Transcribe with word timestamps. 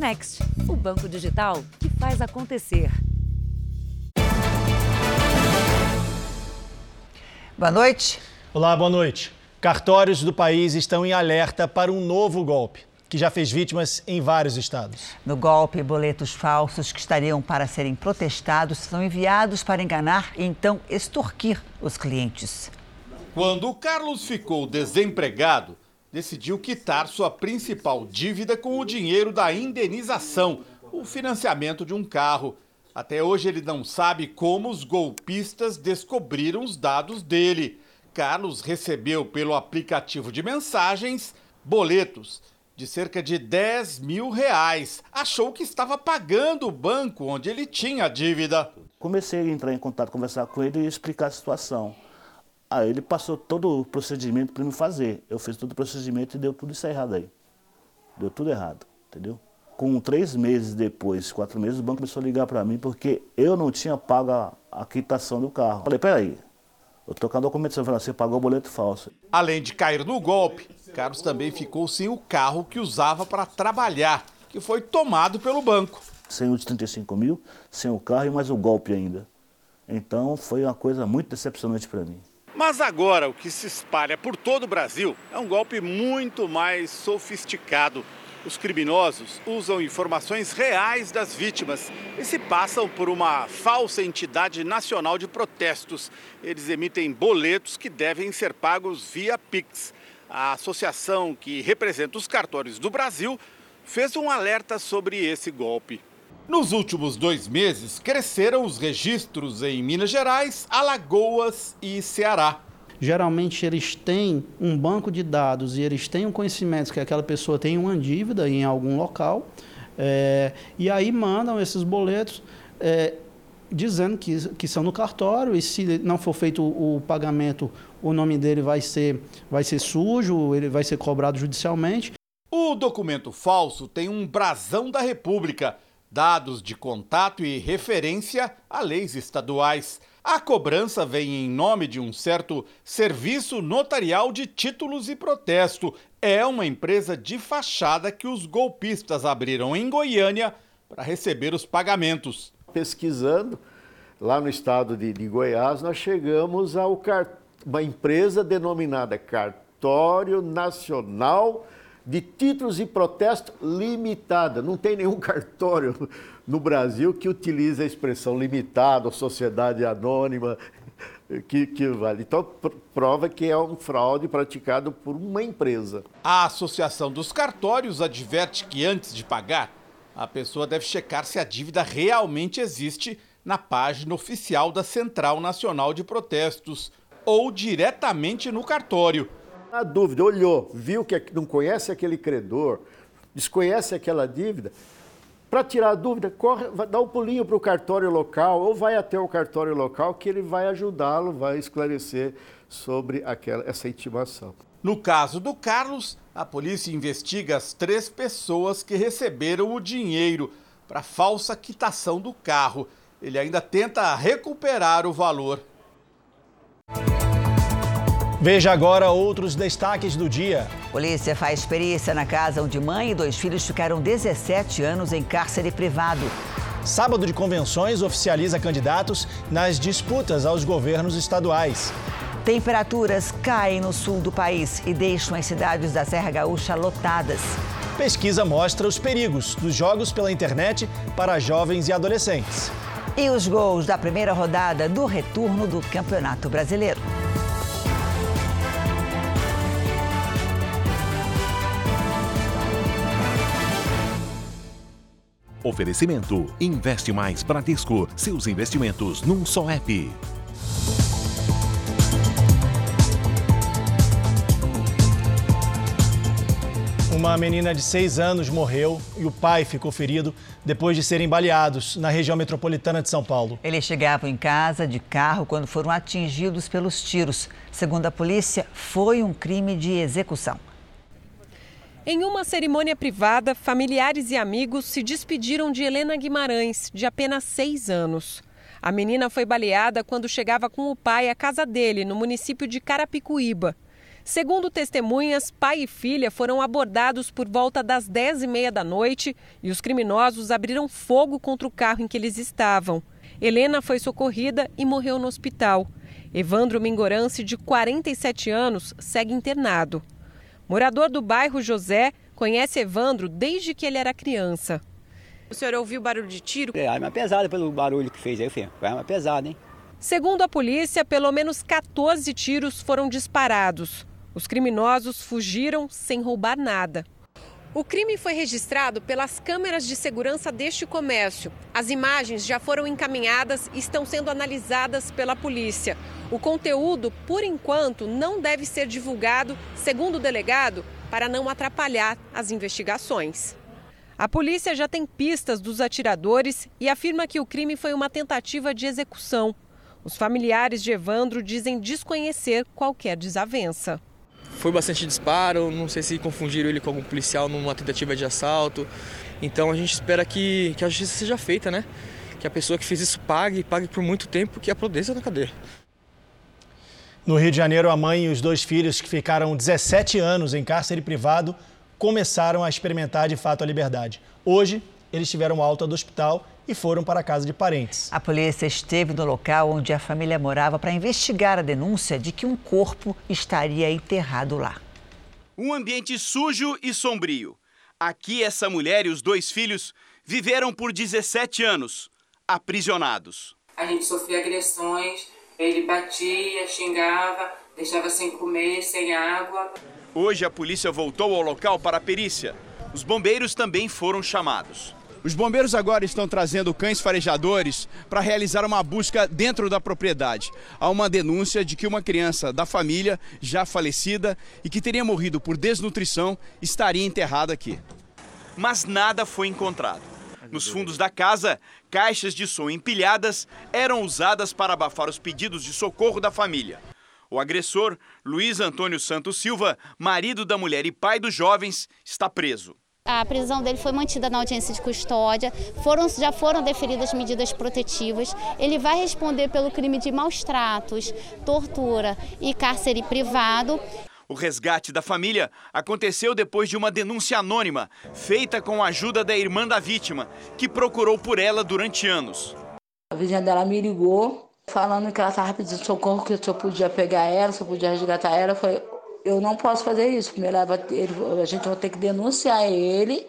Next, 0.00 0.42
o 0.66 0.74
banco 0.74 1.06
digital 1.06 1.62
que 1.78 1.90
faz 1.90 2.22
acontecer. 2.22 2.90
Boa 7.58 7.70
noite. 7.70 8.18
Olá, 8.54 8.74
boa 8.74 8.88
noite. 8.88 9.30
Cartórios 9.60 10.22
do 10.22 10.32
país 10.32 10.72
estão 10.72 11.04
em 11.04 11.12
alerta 11.12 11.68
para 11.68 11.92
um 11.92 12.00
novo 12.00 12.42
golpe, 12.42 12.80
que 13.10 13.18
já 13.18 13.30
fez 13.30 13.52
vítimas 13.52 14.02
em 14.06 14.22
vários 14.22 14.56
estados. 14.56 15.10
No 15.26 15.36
golpe, 15.36 15.82
boletos 15.82 16.32
falsos 16.32 16.92
que 16.92 17.00
estariam 17.00 17.42
para 17.42 17.66
serem 17.66 17.94
protestados 17.94 18.78
são 18.78 19.04
enviados 19.04 19.62
para 19.62 19.82
enganar 19.82 20.32
e 20.34 20.44
então 20.44 20.80
extorquir 20.88 21.62
os 21.78 21.98
clientes. 21.98 22.72
Quando 23.34 23.68
o 23.68 23.74
Carlos 23.74 24.24
ficou 24.24 24.66
desempregado, 24.66 25.76
decidiu 26.12 26.58
quitar 26.58 27.08
sua 27.08 27.30
principal 27.30 28.06
dívida 28.06 28.56
com 28.56 28.78
o 28.78 28.84
dinheiro 28.84 29.32
da 29.32 29.52
indenização, 29.52 30.64
o 30.92 31.04
financiamento 31.04 31.84
de 31.84 31.94
um 31.94 32.02
carro. 32.02 32.56
Até 32.94 33.22
hoje 33.22 33.48
ele 33.48 33.60
não 33.60 33.84
sabe 33.84 34.26
como 34.26 34.68
os 34.68 34.82
golpistas 34.82 35.76
descobriram 35.76 36.64
os 36.64 36.76
dados 36.76 37.22
dele. 37.22 37.80
Carlos 38.12 38.60
recebeu 38.60 39.24
pelo 39.24 39.54
aplicativo 39.54 40.32
de 40.32 40.42
mensagens 40.42 41.34
boletos 41.64 42.42
de 42.80 42.86
cerca 42.86 43.22
de 43.22 43.38
10 43.38 44.00
mil 44.00 44.30
reais. 44.30 45.02
Achou 45.12 45.52
que 45.52 45.62
estava 45.62 45.98
pagando 45.98 46.66
o 46.66 46.72
banco 46.72 47.26
onde 47.26 47.50
ele 47.50 47.66
tinha 47.66 48.06
a 48.06 48.08
dívida. 48.08 48.72
Comecei 48.98 49.40
a 49.40 49.44
entrar 49.44 49.74
em 49.74 49.78
contato, 49.78 50.10
conversar 50.10 50.46
com 50.46 50.62
ele 50.62 50.80
e 50.80 50.86
explicar 50.86 51.26
a 51.26 51.30
situação. 51.30 51.94
Aí 52.70 52.88
ele 52.88 53.02
passou 53.02 53.36
todo 53.36 53.80
o 53.80 53.84
procedimento 53.84 54.52
para 54.52 54.62
me 54.62 54.70
fazer. 54.70 55.24
Eu 55.28 55.40
fiz 55.40 55.56
todo 55.56 55.72
o 55.72 55.74
procedimento 55.74 56.36
e 56.36 56.38
deu 56.38 56.52
tudo 56.54 56.72
isso 56.72 56.86
errado 56.86 57.14
aí. 57.14 57.28
Deu 58.16 58.30
tudo 58.30 58.50
errado, 58.50 58.86
entendeu? 59.08 59.40
Com 59.76 59.98
três 59.98 60.36
meses 60.36 60.72
depois, 60.72 61.32
quatro 61.32 61.58
meses, 61.58 61.80
o 61.80 61.82
banco 61.82 61.96
começou 61.96 62.20
a 62.20 62.24
ligar 62.24 62.46
para 62.46 62.64
mim 62.64 62.78
porque 62.78 63.22
eu 63.36 63.56
não 63.56 63.72
tinha 63.72 63.96
pago 63.96 64.30
a, 64.30 64.52
a 64.70 64.84
quitação 64.84 65.40
do 65.40 65.50
carro. 65.50 65.82
Falei, 65.82 65.98
peraí, 65.98 66.38
eu 67.08 67.14
tô 67.14 67.28
com 67.28 67.38
a 67.38 67.40
documentação, 67.40 67.84
falando, 67.84 68.00
você 68.00 68.12
pagou 68.12 68.36
o 68.36 68.40
boleto 68.40 68.68
falso. 68.68 69.10
Além 69.32 69.60
de 69.60 69.74
cair 69.74 70.06
no 70.06 70.20
golpe, 70.20 70.68
Carlos 70.94 71.20
também 71.22 71.50
ficou 71.50 71.88
sem 71.88 72.08
o 72.08 72.16
carro 72.16 72.62
que 72.62 72.78
usava 72.78 73.26
para 73.26 73.44
trabalhar, 73.44 74.24
que 74.48 74.60
foi 74.60 74.80
tomado 74.80 75.40
pelo 75.40 75.60
banco. 75.60 76.00
Sem 76.28 76.48
os 76.52 76.64
35 76.64 77.16
mil, 77.16 77.42
sem 77.68 77.90
o 77.90 77.98
carro 77.98 78.26
e 78.26 78.30
mais 78.30 78.48
o 78.48 78.56
golpe 78.56 78.92
ainda. 78.92 79.26
Então 79.88 80.36
foi 80.36 80.62
uma 80.62 80.74
coisa 80.74 81.04
muito 81.04 81.30
decepcionante 81.30 81.88
para 81.88 82.04
mim. 82.04 82.20
Mas 82.60 82.78
agora 82.78 83.26
o 83.26 83.32
que 83.32 83.50
se 83.50 83.66
espalha 83.66 84.18
por 84.18 84.36
todo 84.36 84.64
o 84.64 84.66
Brasil 84.66 85.16
é 85.32 85.38
um 85.38 85.48
golpe 85.48 85.80
muito 85.80 86.46
mais 86.46 86.90
sofisticado. 86.90 88.04
Os 88.44 88.58
criminosos 88.58 89.40
usam 89.46 89.80
informações 89.80 90.52
reais 90.52 91.10
das 91.10 91.34
vítimas 91.34 91.90
e 92.18 92.22
se 92.22 92.38
passam 92.38 92.86
por 92.86 93.08
uma 93.08 93.48
falsa 93.48 94.02
entidade 94.02 94.62
nacional 94.62 95.16
de 95.16 95.26
protestos. 95.26 96.12
Eles 96.44 96.68
emitem 96.68 97.10
boletos 97.10 97.78
que 97.78 97.88
devem 97.88 98.30
ser 98.30 98.52
pagos 98.52 99.10
via 99.10 99.38
Pix. 99.38 99.94
A 100.28 100.52
associação 100.52 101.34
que 101.34 101.62
representa 101.62 102.18
os 102.18 102.28
cartórios 102.28 102.78
do 102.78 102.90
Brasil 102.90 103.40
fez 103.86 104.14
um 104.16 104.28
alerta 104.28 104.78
sobre 104.78 105.16
esse 105.16 105.50
golpe. 105.50 105.98
Nos 106.50 106.72
últimos 106.72 107.16
dois 107.16 107.46
meses, 107.46 108.00
cresceram 108.00 108.64
os 108.64 108.76
registros 108.76 109.62
em 109.62 109.80
Minas 109.84 110.10
Gerais, 110.10 110.66
Alagoas 110.68 111.76
e 111.80 112.02
Ceará. 112.02 112.60
Geralmente 113.00 113.64
eles 113.64 113.94
têm 113.94 114.44
um 114.60 114.76
banco 114.76 115.12
de 115.12 115.22
dados 115.22 115.78
e 115.78 115.82
eles 115.82 116.08
têm 116.08 116.26
um 116.26 116.32
conhecimento 116.32 116.92
que 116.92 116.98
aquela 116.98 117.22
pessoa 117.22 117.56
tem 117.56 117.78
uma 117.78 117.96
dívida 117.96 118.48
em 118.48 118.64
algum 118.64 118.96
local, 118.96 119.46
é, 119.96 120.52
e 120.76 120.90
aí 120.90 121.12
mandam 121.12 121.60
esses 121.60 121.84
boletos 121.84 122.42
é, 122.80 123.14
dizendo 123.70 124.18
que, 124.18 124.48
que 124.56 124.66
são 124.66 124.82
no 124.82 124.90
cartório, 124.90 125.54
e 125.54 125.62
se 125.62 125.98
não 125.98 126.18
for 126.18 126.32
feito 126.32 126.64
o, 126.64 126.96
o 126.96 127.00
pagamento, 127.00 127.70
o 128.02 128.12
nome 128.12 128.36
dele 128.36 128.60
vai 128.60 128.80
ser, 128.80 129.20
vai 129.48 129.62
ser 129.62 129.78
sujo, 129.78 130.52
ele 130.52 130.68
vai 130.68 130.82
ser 130.82 130.96
cobrado 130.96 131.38
judicialmente. 131.38 132.12
O 132.50 132.74
documento 132.74 133.30
falso 133.30 133.86
tem 133.86 134.08
um 134.08 134.26
brasão 134.26 134.90
da 134.90 135.00
República 135.00 135.76
dados 136.10 136.62
de 136.62 136.74
contato 136.74 137.44
e 137.44 137.58
referência 137.58 138.52
a 138.68 138.80
leis 138.80 139.14
estaduais. 139.14 140.00
A 140.22 140.40
cobrança 140.40 141.06
vem 141.06 141.44
em 141.44 141.48
nome 141.48 141.86
de 141.86 142.00
um 142.00 142.12
certo 142.12 142.64
Serviço 142.84 143.62
Notarial 143.62 144.32
de 144.32 144.46
Títulos 144.46 145.08
e 145.08 145.16
Protesto. 145.16 145.94
É 146.20 146.44
uma 146.44 146.66
empresa 146.66 147.16
de 147.16 147.38
fachada 147.38 148.10
que 148.10 148.26
os 148.26 148.44
golpistas 148.44 149.24
abriram 149.24 149.74
em 149.74 149.88
Goiânia 149.88 150.54
para 150.88 151.02
receber 151.02 151.54
os 151.54 151.64
pagamentos. 151.64 152.52
Pesquisando 152.72 153.58
lá 154.20 154.40
no 154.40 154.48
estado 154.48 154.96
de, 154.96 155.12
de 155.12 155.26
Goiás, 155.26 155.80
nós 155.80 155.96
chegamos 155.96 156.76
a 156.76 156.86
uma 156.86 157.82
empresa 157.82 158.44
denominada 158.44 159.16
Cartório 159.16 160.42
Nacional 160.42 161.66
de 162.04 162.20
títulos 162.20 162.80
e 162.80 162.86
protesto 162.86 163.52
limitada. 163.62 164.62
Não 164.62 164.76
tem 164.76 164.96
nenhum 164.96 165.18
cartório 165.20 166.08
no 166.46 166.58
Brasil 166.58 167.14
que 167.14 167.28
utilize 167.28 167.82
a 167.82 167.86
expressão 167.86 168.38
limitada 168.38 169.10
sociedade 169.10 169.84
anônima. 169.84 170.58
Que, 171.46 171.64
que 171.64 171.86
vale. 171.86 172.22
Então, 172.22 172.42
prova 172.92 173.28
que 173.28 173.48
é 173.48 173.56
um 173.56 173.76
fraude 173.76 174.26
praticado 174.26 174.90
por 174.90 175.14
uma 175.14 175.40
empresa. 175.40 176.02
A 176.24 176.44
Associação 176.44 177.10
dos 177.10 177.30
Cartórios 177.30 178.02
adverte 178.02 178.64
que 178.64 178.84
antes 178.84 179.14
de 179.14 179.22
pagar, 179.22 179.72
a 180.14 180.26
pessoa 180.26 180.66
deve 180.66 180.84
checar 180.84 181.24
se 181.24 181.38
a 181.38 181.44
dívida 181.44 181.84
realmente 181.84 182.60
existe 182.60 183.16
na 183.44 183.56
página 183.56 184.12
oficial 184.12 184.72
da 184.72 184.82
Central 184.82 185.40
Nacional 185.40 185.94
de 185.94 186.02
Protestos 186.02 186.90
ou 187.24 187.52
diretamente 187.52 188.50
no 188.50 188.64
cartório 188.64 189.30
na 189.70 189.82
dúvida, 189.82 190.24
olhou, 190.24 190.70
viu 190.74 191.04
que 191.04 191.22
não 191.32 191.44
conhece 191.44 191.92
aquele 191.92 192.18
credor, 192.18 192.80
desconhece 193.34 193.94
aquela 193.94 194.26
dívida, 194.26 194.72
para 195.50 195.64
tirar 195.64 195.90
a 195.90 195.94
dúvida, 195.94 196.30
corre, 196.30 196.68
dá 196.88 197.00
um 197.00 197.08
pulinho 197.08 197.44
para 197.44 197.56
o 197.56 197.60
cartório 197.60 198.08
local 198.08 198.60
ou 198.60 198.74
vai 198.74 198.96
até 198.96 199.18
o 199.18 199.26
cartório 199.26 199.74
local 199.74 200.14
que 200.14 200.28
ele 200.28 200.42
vai 200.42 200.66
ajudá-lo, 200.68 201.32
vai 201.32 201.58
esclarecer 201.58 202.34
sobre 202.68 203.22
aquela, 203.24 203.64
essa 203.68 203.88
intimação. 203.88 204.54
No 204.82 204.96
caso 204.96 205.40
do 205.40 205.54
Carlos, 205.54 206.16
a 206.34 206.44
polícia 206.44 206.92
investiga 206.92 207.56
as 207.56 207.72
três 207.72 208.08
pessoas 208.08 208.82
que 208.82 208.94
receberam 208.94 209.74
o 209.74 209.80
dinheiro 209.80 210.52
para 210.86 211.02
falsa 211.02 211.56
quitação 211.56 212.20
do 212.20 212.32
carro. 212.32 212.88
Ele 213.20 213.38
ainda 213.38 213.60
tenta 213.60 214.14
recuperar 214.14 215.04
o 215.04 215.12
valor. 215.12 215.60
Veja 218.42 218.72
agora 218.72 219.10
outros 219.10 219.54
destaques 219.54 220.16
do 220.16 220.26
dia. 220.26 220.66
Polícia 220.90 221.36
faz 221.36 221.66
perícia 221.66 222.14
na 222.14 222.24
casa 222.24 222.62
onde 222.62 222.80
mãe 222.80 223.10
e 223.10 223.14
dois 223.14 223.36
filhos 223.36 223.66
ficaram 223.66 224.00
17 224.00 224.82
anos 224.82 225.12
em 225.12 225.22
cárcere 225.22 225.70
privado. 225.70 226.22
Sábado 226.82 227.26
de 227.26 227.34
convenções 227.34 228.00
oficializa 228.00 228.58
candidatos 228.58 229.28
nas 229.50 229.78
disputas 229.78 230.46
aos 230.46 230.64
governos 230.64 231.16
estaduais. 231.16 231.92
Temperaturas 232.42 233.30
caem 233.42 233.78
no 233.78 233.92
sul 233.92 234.22
do 234.22 234.32
país 234.32 234.82
e 234.86 234.94
deixam 234.94 235.36
as 235.36 235.44
cidades 235.44 235.92
da 235.92 236.06
Serra 236.06 236.30
Gaúcha 236.30 236.74
lotadas. 236.74 237.40
Pesquisa 237.98 238.42
mostra 238.42 238.88
os 238.88 238.98
perigos 238.98 239.54
dos 239.54 239.74
jogos 239.74 240.10
pela 240.12 240.32
internet 240.32 240.88
para 241.14 241.38
jovens 241.38 241.88
e 241.88 241.92
adolescentes. 241.92 242.72
E 243.18 243.28
os 243.28 243.46
gols 243.46 243.84
da 243.84 243.98
primeira 243.98 244.32
rodada 244.32 244.88
do 244.88 245.04
retorno 245.04 245.66
do 245.66 245.82
Campeonato 245.82 246.48
Brasileiro. 246.48 247.19
Oferecimento: 255.62 256.46
Investe 256.60 257.12
Mais 257.12 257.42
Bradesco. 257.42 258.08
Seus 258.16 258.46
investimentos 258.46 259.22
num 259.22 259.44
só 259.44 259.68
app. 259.70 260.10
Uma 267.20 267.36
menina 267.36 267.74
de 267.74 267.82
6 267.82 268.18
anos 268.18 268.48
morreu 268.48 268.98
e 269.18 269.26
o 269.26 269.30
pai 269.30 269.66
ficou 269.66 269.92
ferido 269.92 270.34
depois 270.64 270.96
de 270.96 271.02
serem 271.02 271.28
baleados 271.28 271.96
na 271.96 272.08
região 272.08 272.34
metropolitana 272.34 273.02
de 273.02 273.10
São 273.10 273.22
Paulo. 273.22 273.58
Eles 273.62 273.84
chegavam 273.84 274.30
em 274.30 274.38
casa 274.38 274.86
de 274.86 274.98
carro 274.98 275.44
quando 275.44 275.66
foram 275.66 275.90
atingidos 275.90 276.66
pelos 276.66 277.02
tiros. 277.02 277.50
Segundo 277.70 278.06
a 278.06 278.10
polícia, 278.10 278.66
foi 278.72 279.22
um 279.22 279.34
crime 279.34 279.76
de 279.76 279.92
execução. 279.92 280.58
Em 282.06 282.24
uma 282.24 282.44
cerimônia 282.44 282.96
privada, 282.96 283.54
familiares 283.54 284.30
e 284.30 284.36
amigos 284.36 284.86
se 284.86 285.02
despediram 285.02 285.70
de 285.70 285.82
Helena 285.82 286.16
Guimarães, 286.16 286.90
de 286.94 287.04
apenas 287.04 287.44
seis 287.44 287.90
anos. 287.90 288.42
A 288.80 288.90
menina 288.90 289.28
foi 289.28 289.44
baleada 289.44 290.02
quando 290.02 290.26
chegava 290.26 290.70
com 290.70 290.90
o 290.90 290.96
pai 290.96 291.28
à 291.28 291.34
casa 291.34 291.66
dele, 291.66 292.06
no 292.06 292.14
município 292.14 292.66
de 292.66 292.80
Carapicuíba. 292.80 293.76
Segundo 294.24 294.70
testemunhas, 294.70 295.50
pai 295.50 295.80
e 295.80 295.86
filha 295.86 296.30
foram 296.30 296.62
abordados 296.62 297.30
por 297.30 297.46
volta 297.46 297.82
das 297.82 298.08
10 298.08 298.44
e 298.44 298.46
meia 298.46 298.72
da 298.72 298.82
noite 298.82 299.36
e 299.62 299.70
os 299.70 299.82
criminosos 299.82 300.50
abriram 300.50 300.88
fogo 300.88 301.38
contra 301.38 301.68
o 301.68 301.70
carro 301.70 302.02
em 302.02 302.08
que 302.08 302.16
eles 302.16 302.38
estavam. 302.38 303.02
Helena 303.42 303.82
foi 303.82 303.98
socorrida 303.98 304.70
e 304.76 304.86
morreu 304.86 305.18
no 305.18 305.28
hospital. 305.28 305.86
Evandro 306.32 306.80
Mingorance, 306.80 307.44
de 307.44 307.58
47 307.58 308.48
anos, 308.50 308.94
segue 308.98 309.34
internado. 309.34 310.02
Morador 310.70 311.10
do 311.10 311.20
bairro 311.20 311.60
José, 311.60 312.12
conhece 312.32 312.78
Evandro 312.78 313.28
desde 313.28 313.74
que 313.74 313.84
ele 313.84 313.98
era 313.98 314.14
criança. 314.14 314.80
O 315.50 315.54
senhor 315.54 315.74
ouviu 315.74 316.00
barulho 316.00 316.28
de 316.28 316.38
tiro? 316.38 316.72
É, 316.76 316.86
arma 316.86 317.10
pesada 317.10 317.48
pelo 317.48 317.72
barulho 317.72 318.08
que 318.08 318.20
fez 318.20 318.40
aí, 318.40 318.48
filho. 318.48 318.70
Foi 318.78 318.86
arma 318.86 319.02
pesada, 319.02 319.48
hein? 319.48 319.56
Segundo 319.98 320.42
a 320.42 320.48
polícia, 320.48 321.04
pelo 321.04 321.32
menos 321.32 321.60
14 321.64 322.32
tiros 322.32 322.80
foram 322.80 323.08
disparados. 323.08 324.06
Os 324.32 324.46
criminosos 324.46 325.20
fugiram 325.20 325.88
sem 325.88 326.22
roubar 326.22 326.56
nada. 326.56 327.04
O 327.72 327.84
crime 327.84 328.16
foi 328.16 328.32
registrado 328.32 329.00
pelas 329.00 329.38
câmeras 329.38 329.86
de 329.86 329.94
segurança 329.94 330.50
deste 330.50 330.84
comércio. 330.84 331.52
As 331.72 331.88
imagens 331.88 332.44
já 332.44 332.58
foram 332.58 332.84
encaminhadas 332.84 333.70
e 333.72 333.78
estão 333.78 334.04
sendo 334.04 334.28
analisadas 334.28 335.12
pela 335.12 335.36
polícia. 335.36 335.96
O 336.32 336.38
conteúdo, 336.38 337.12
por 337.28 337.44
enquanto, 337.44 338.08
não 338.08 338.40
deve 338.40 338.66
ser 338.66 338.88
divulgado, 338.88 339.56
segundo 339.76 340.16
o 340.16 340.20
delegado, 340.20 340.84
para 341.12 341.28
não 341.28 341.48
atrapalhar 341.48 342.18
as 342.34 342.50
investigações. 342.50 343.54
A 344.18 344.28
polícia 344.28 344.74
já 344.74 344.88
tem 344.88 345.06
pistas 345.06 345.60
dos 345.60 345.80
atiradores 345.80 346.68
e 346.80 346.88
afirma 346.88 347.28
que 347.28 347.38
o 347.38 347.46
crime 347.46 347.76
foi 347.76 347.94
uma 347.94 348.10
tentativa 348.10 348.74
de 348.74 348.86
execução. 348.86 349.54
Os 350.02 350.16
familiares 350.16 350.82
de 350.82 350.90
Evandro 350.90 351.40
dizem 351.40 351.78
desconhecer 351.78 352.66
qualquer 352.74 353.16
desavença. 353.16 354.00
Foi 354.60 354.70
bastante 354.70 355.06
disparo, 355.06 355.70
não 355.70 355.88
sei 355.88 356.02
se 356.02 356.18
confundiram 356.18 356.68
ele 356.68 356.80
com 356.80 356.90
algum 356.90 357.02
policial 357.02 357.48
numa 357.48 357.74
tentativa 357.74 358.14
de 358.14 358.26
assalto. 358.26 358.86
Então 359.40 359.70
a 359.70 359.74
gente 359.74 359.94
espera 359.94 360.22
que, 360.22 360.74
que 360.76 360.84
a 360.84 360.88
justiça 360.90 361.16
seja 361.16 361.38
feita, 361.38 361.70
né? 361.70 361.82
Que 362.38 362.46
a 362.46 362.50
pessoa 362.50 362.78
que 362.78 362.84
fez 362.84 363.00
isso 363.00 363.18
pague, 363.20 363.64
pague 363.64 363.88
por 363.88 364.02
muito 364.02 364.28
tempo, 364.28 364.60
que 364.60 364.70
apodreça 364.70 365.14
na 365.14 365.22
cadeia. 365.22 365.50
No 367.24 367.38
Rio 367.38 367.50
de 367.50 367.56
Janeiro, 367.56 367.88
a 367.88 367.96
mãe 367.96 368.26
e 368.26 368.28
os 368.28 368.42
dois 368.42 368.62
filhos, 368.62 369.00
que 369.00 369.08
ficaram 369.08 369.56
17 369.56 370.18
anos 370.18 370.52
em 370.52 370.62
cárcere 370.62 371.00
privado, 371.00 371.56
começaram 371.96 372.62
a 372.62 372.68
experimentar 372.68 373.30
de 373.30 373.36
fato 373.36 373.64
a 373.64 373.66
liberdade. 373.66 374.20
Hoje, 374.44 374.82
eles 375.12 375.30
tiveram 375.30 375.62
alta 375.62 375.86
do 375.86 375.94
hospital 375.94 376.46
e 376.66 376.74
foram 376.74 377.02
para 377.02 377.20
a 377.20 377.22
casa 377.22 377.44
de 377.44 377.52
parentes. 377.52 378.12
A 378.12 378.20
polícia 378.20 378.66
esteve 378.66 379.12
no 379.12 379.24
local 379.24 379.70
onde 379.70 379.92
a 379.92 379.98
família 379.98 380.38
morava 380.38 380.78
para 380.78 380.92
investigar 380.92 381.58
a 381.58 381.62
denúncia 381.62 382.18
de 382.18 382.30
que 382.30 382.46
um 382.46 382.56
corpo 382.56 383.16
estaria 383.28 383.90
enterrado 383.90 384.56
lá. 384.56 384.80
Um 385.58 385.74
ambiente 385.74 386.18
sujo 386.18 386.78
e 386.82 386.94
sombrio. 386.94 387.56
Aqui, 387.98 388.42
essa 388.42 388.70
mulher 388.70 389.04
e 389.04 389.10
os 389.10 389.20
dois 389.20 389.50
filhos 389.50 389.92
viveram 390.24 390.72
por 390.72 390.92
17 390.92 391.64
anos, 391.64 392.08
aprisionados. 392.46 393.56
A 393.76 393.84
gente 393.84 394.04
sofria 394.04 394.38
agressões, 394.38 395.26
ele 395.58 395.82
batia, 395.82 396.66
xingava, 396.66 397.52
deixava 397.76 398.08
sem 398.08 398.30
comer, 398.30 398.82
sem 398.82 399.14
água. 399.14 399.74
Hoje 400.14 400.44
a 400.44 400.50
polícia 400.50 400.90
voltou 400.90 401.34
ao 401.34 401.42
local 401.42 401.78
para 401.78 401.96
a 401.96 402.00
perícia. 402.00 402.54
Os 402.94 403.02
bombeiros 403.02 403.54
também 403.54 403.88
foram 403.88 404.22
chamados. 404.22 404.94
Os 405.22 405.34
bombeiros 405.34 405.74
agora 405.74 406.02
estão 406.02 406.26
trazendo 406.26 406.72
cães 406.72 406.98
farejadores 406.98 407.86
para 408.08 408.20
realizar 408.20 408.64
uma 408.64 408.82
busca 408.82 409.28
dentro 409.28 409.68
da 409.68 409.78
propriedade. 409.78 410.50
Há 410.78 410.88
uma 410.88 411.10
denúncia 411.10 411.62
de 411.62 411.76
que 411.76 411.86
uma 411.86 412.00
criança 412.00 412.50
da 412.52 412.64
família, 412.64 413.20
já 413.38 413.66
falecida 413.66 414.36
e 414.64 414.70
que 414.70 414.80
teria 414.80 415.04
morrido 415.04 415.38
por 415.38 415.58
desnutrição, 415.58 416.38
estaria 416.62 417.04
enterrada 417.04 417.52
aqui. 417.52 417.78
Mas 418.56 418.86
nada 418.86 419.26
foi 419.26 419.48
encontrado. 419.48 420.00
Nos 420.50 420.66
fundos 420.66 420.96
da 420.96 421.10
casa, 421.10 421.60
caixas 421.90 422.34
de 422.34 422.46
som 422.46 422.70
empilhadas 422.70 423.46
eram 423.74 424.02
usadas 424.02 424.54
para 424.54 424.72
abafar 424.72 425.08
os 425.08 425.18
pedidos 425.18 425.62
de 425.62 425.72
socorro 425.72 426.18
da 426.18 426.30
família. 426.30 426.80
O 427.30 427.38
agressor, 427.38 427.96
Luiz 428.24 428.58
Antônio 428.58 428.98
Santos 428.98 429.36
Silva, 429.36 429.78
marido 429.98 430.46
da 430.46 430.56
mulher 430.56 430.86
e 430.86 430.90
pai 430.90 431.20
dos 431.20 431.34
jovens, 431.34 431.88
está 432.04 432.28
preso. 432.28 432.74
A 433.12 433.24
prisão 433.24 433.60
dele 433.60 433.76
foi 433.76 433.90
mantida 433.90 434.30
na 434.30 434.38
audiência 434.38 434.72
de 434.72 434.80
custódia, 434.80 435.52
foram, 435.82 436.08
já 436.08 436.30
foram 436.30 436.62
deferidas 436.62 437.12
medidas 437.12 437.52
protetivas. 437.52 438.34
Ele 438.56 438.78
vai 438.78 439.00
responder 439.00 439.48
pelo 439.48 439.68
crime 439.68 439.98
de 439.98 440.12
maus 440.12 440.44
tratos, 440.44 441.12
tortura 441.44 442.16
e 442.40 442.54
cárcere 442.54 443.02
privado. 443.02 443.80
O 444.28 444.34
resgate 444.34 444.92
da 444.92 445.02
família 445.02 445.50
aconteceu 445.72 446.36
depois 446.36 446.68
de 446.68 446.76
uma 446.76 446.88
denúncia 446.88 447.36
anônima, 447.36 447.90
feita 448.14 448.62
com 448.62 448.80
a 448.82 448.86
ajuda 448.86 449.24
da 449.24 449.36
irmã 449.36 449.66
da 449.66 449.80
vítima, 449.80 450.28
que 450.56 450.68
procurou 450.68 451.18
por 451.18 451.40
ela 451.40 451.64
durante 451.64 452.06
anos. 452.06 452.56
A 453.12 453.16
vizinha 453.16 453.42
dela 453.42 453.64
me 453.64 453.80
ligou, 453.80 454.48
falando 454.68 455.12
que 455.12 455.20
ela 455.20 455.30
estava 455.30 455.52
pedindo 455.52 455.84
socorro, 455.84 456.24
que 456.24 456.48
eu 456.48 456.54
podia 456.54 456.88
pegar 456.88 457.24
ela, 457.24 457.50
se 457.50 457.60
eu 457.60 457.66
podia 457.66 457.90
resgatar 457.90 458.30
ela. 458.36 458.52
Eu 458.52 458.56
falei, 458.56 458.80
eu 459.24 459.40
não 459.40 459.56
posso 459.56 459.84
fazer 459.84 460.08
isso. 460.08 460.32
Primeiro, 460.32 460.56
a 460.58 461.44
gente 461.44 461.66
vai 461.66 461.76
ter 461.76 461.90
que 461.90 461.98
denunciar 461.98 462.64
ele 462.64 463.26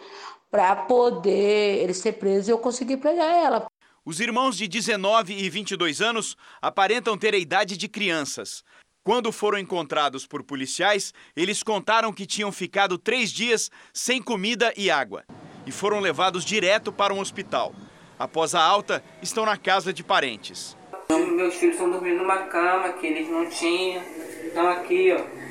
para 0.50 0.76
poder 0.76 1.82
ele 1.82 1.94
ser 1.94 2.12
preso 2.12 2.50
e 2.50 2.52
eu 2.52 2.58
conseguir 2.58 2.98
pegar 2.98 3.24
ela. 3.24 3.66
Os 4.04 4.20
irmãos 4.20 4.56
de 4.56 4.66
19 4.66 5.32
e 5.32 5.48
22 5.48 6.00
anos 6.02 6.36
aparentam 6.60 7.16
ter 7.16 7.34
a 7.34 7.38
idade 7.38 7.76
de 7.76 7.88
crianças. 7.88 8.64
Quando 9.04 9.32
foram 9.32 9.58
encontrados 9.58 10.26
por 10.26 10.42
policiais, 10.42 11.12
eles 11.36 11.62
contaram 11.62 12.12
que 12.12 12.26
tinham 12.26 12.52
ficado 12.52 12.98
três 12.98 13.30
dias 13.30 13.70
sem 13.92 14.20
comida 14.20 14.72
e 14.76 14.90
água 14.90 15.24
e 15.66 15.72
foram 15.72 16.00
levados 16.00 16.44
direto 16.44 16.92
para 16.92 17.14
um 17.14 17.20
hospital. 17.20 17.72
Após 18.18 18.54
a 18.54 18.62
alta, 18.62 19.02
estão 19.20 19.44
na 19.44 19.56
casa 19.56 19.92
de 19.92 20.04
parentes. 20.04 20.76
Meus 21.08 21.54
filhos 21.54 21.74
estão 21.74 21.90
dormindo 21.90 22.18
numa 22.18 22.44
cama 22.44 22.92
que 22.94 23.06
eles 23.06 23.28
não 23.28 23.48
tinham. 23.48 24.02
Estão 24.44 24.68
aqui, 24.68 25.12
ó 25.12 25.41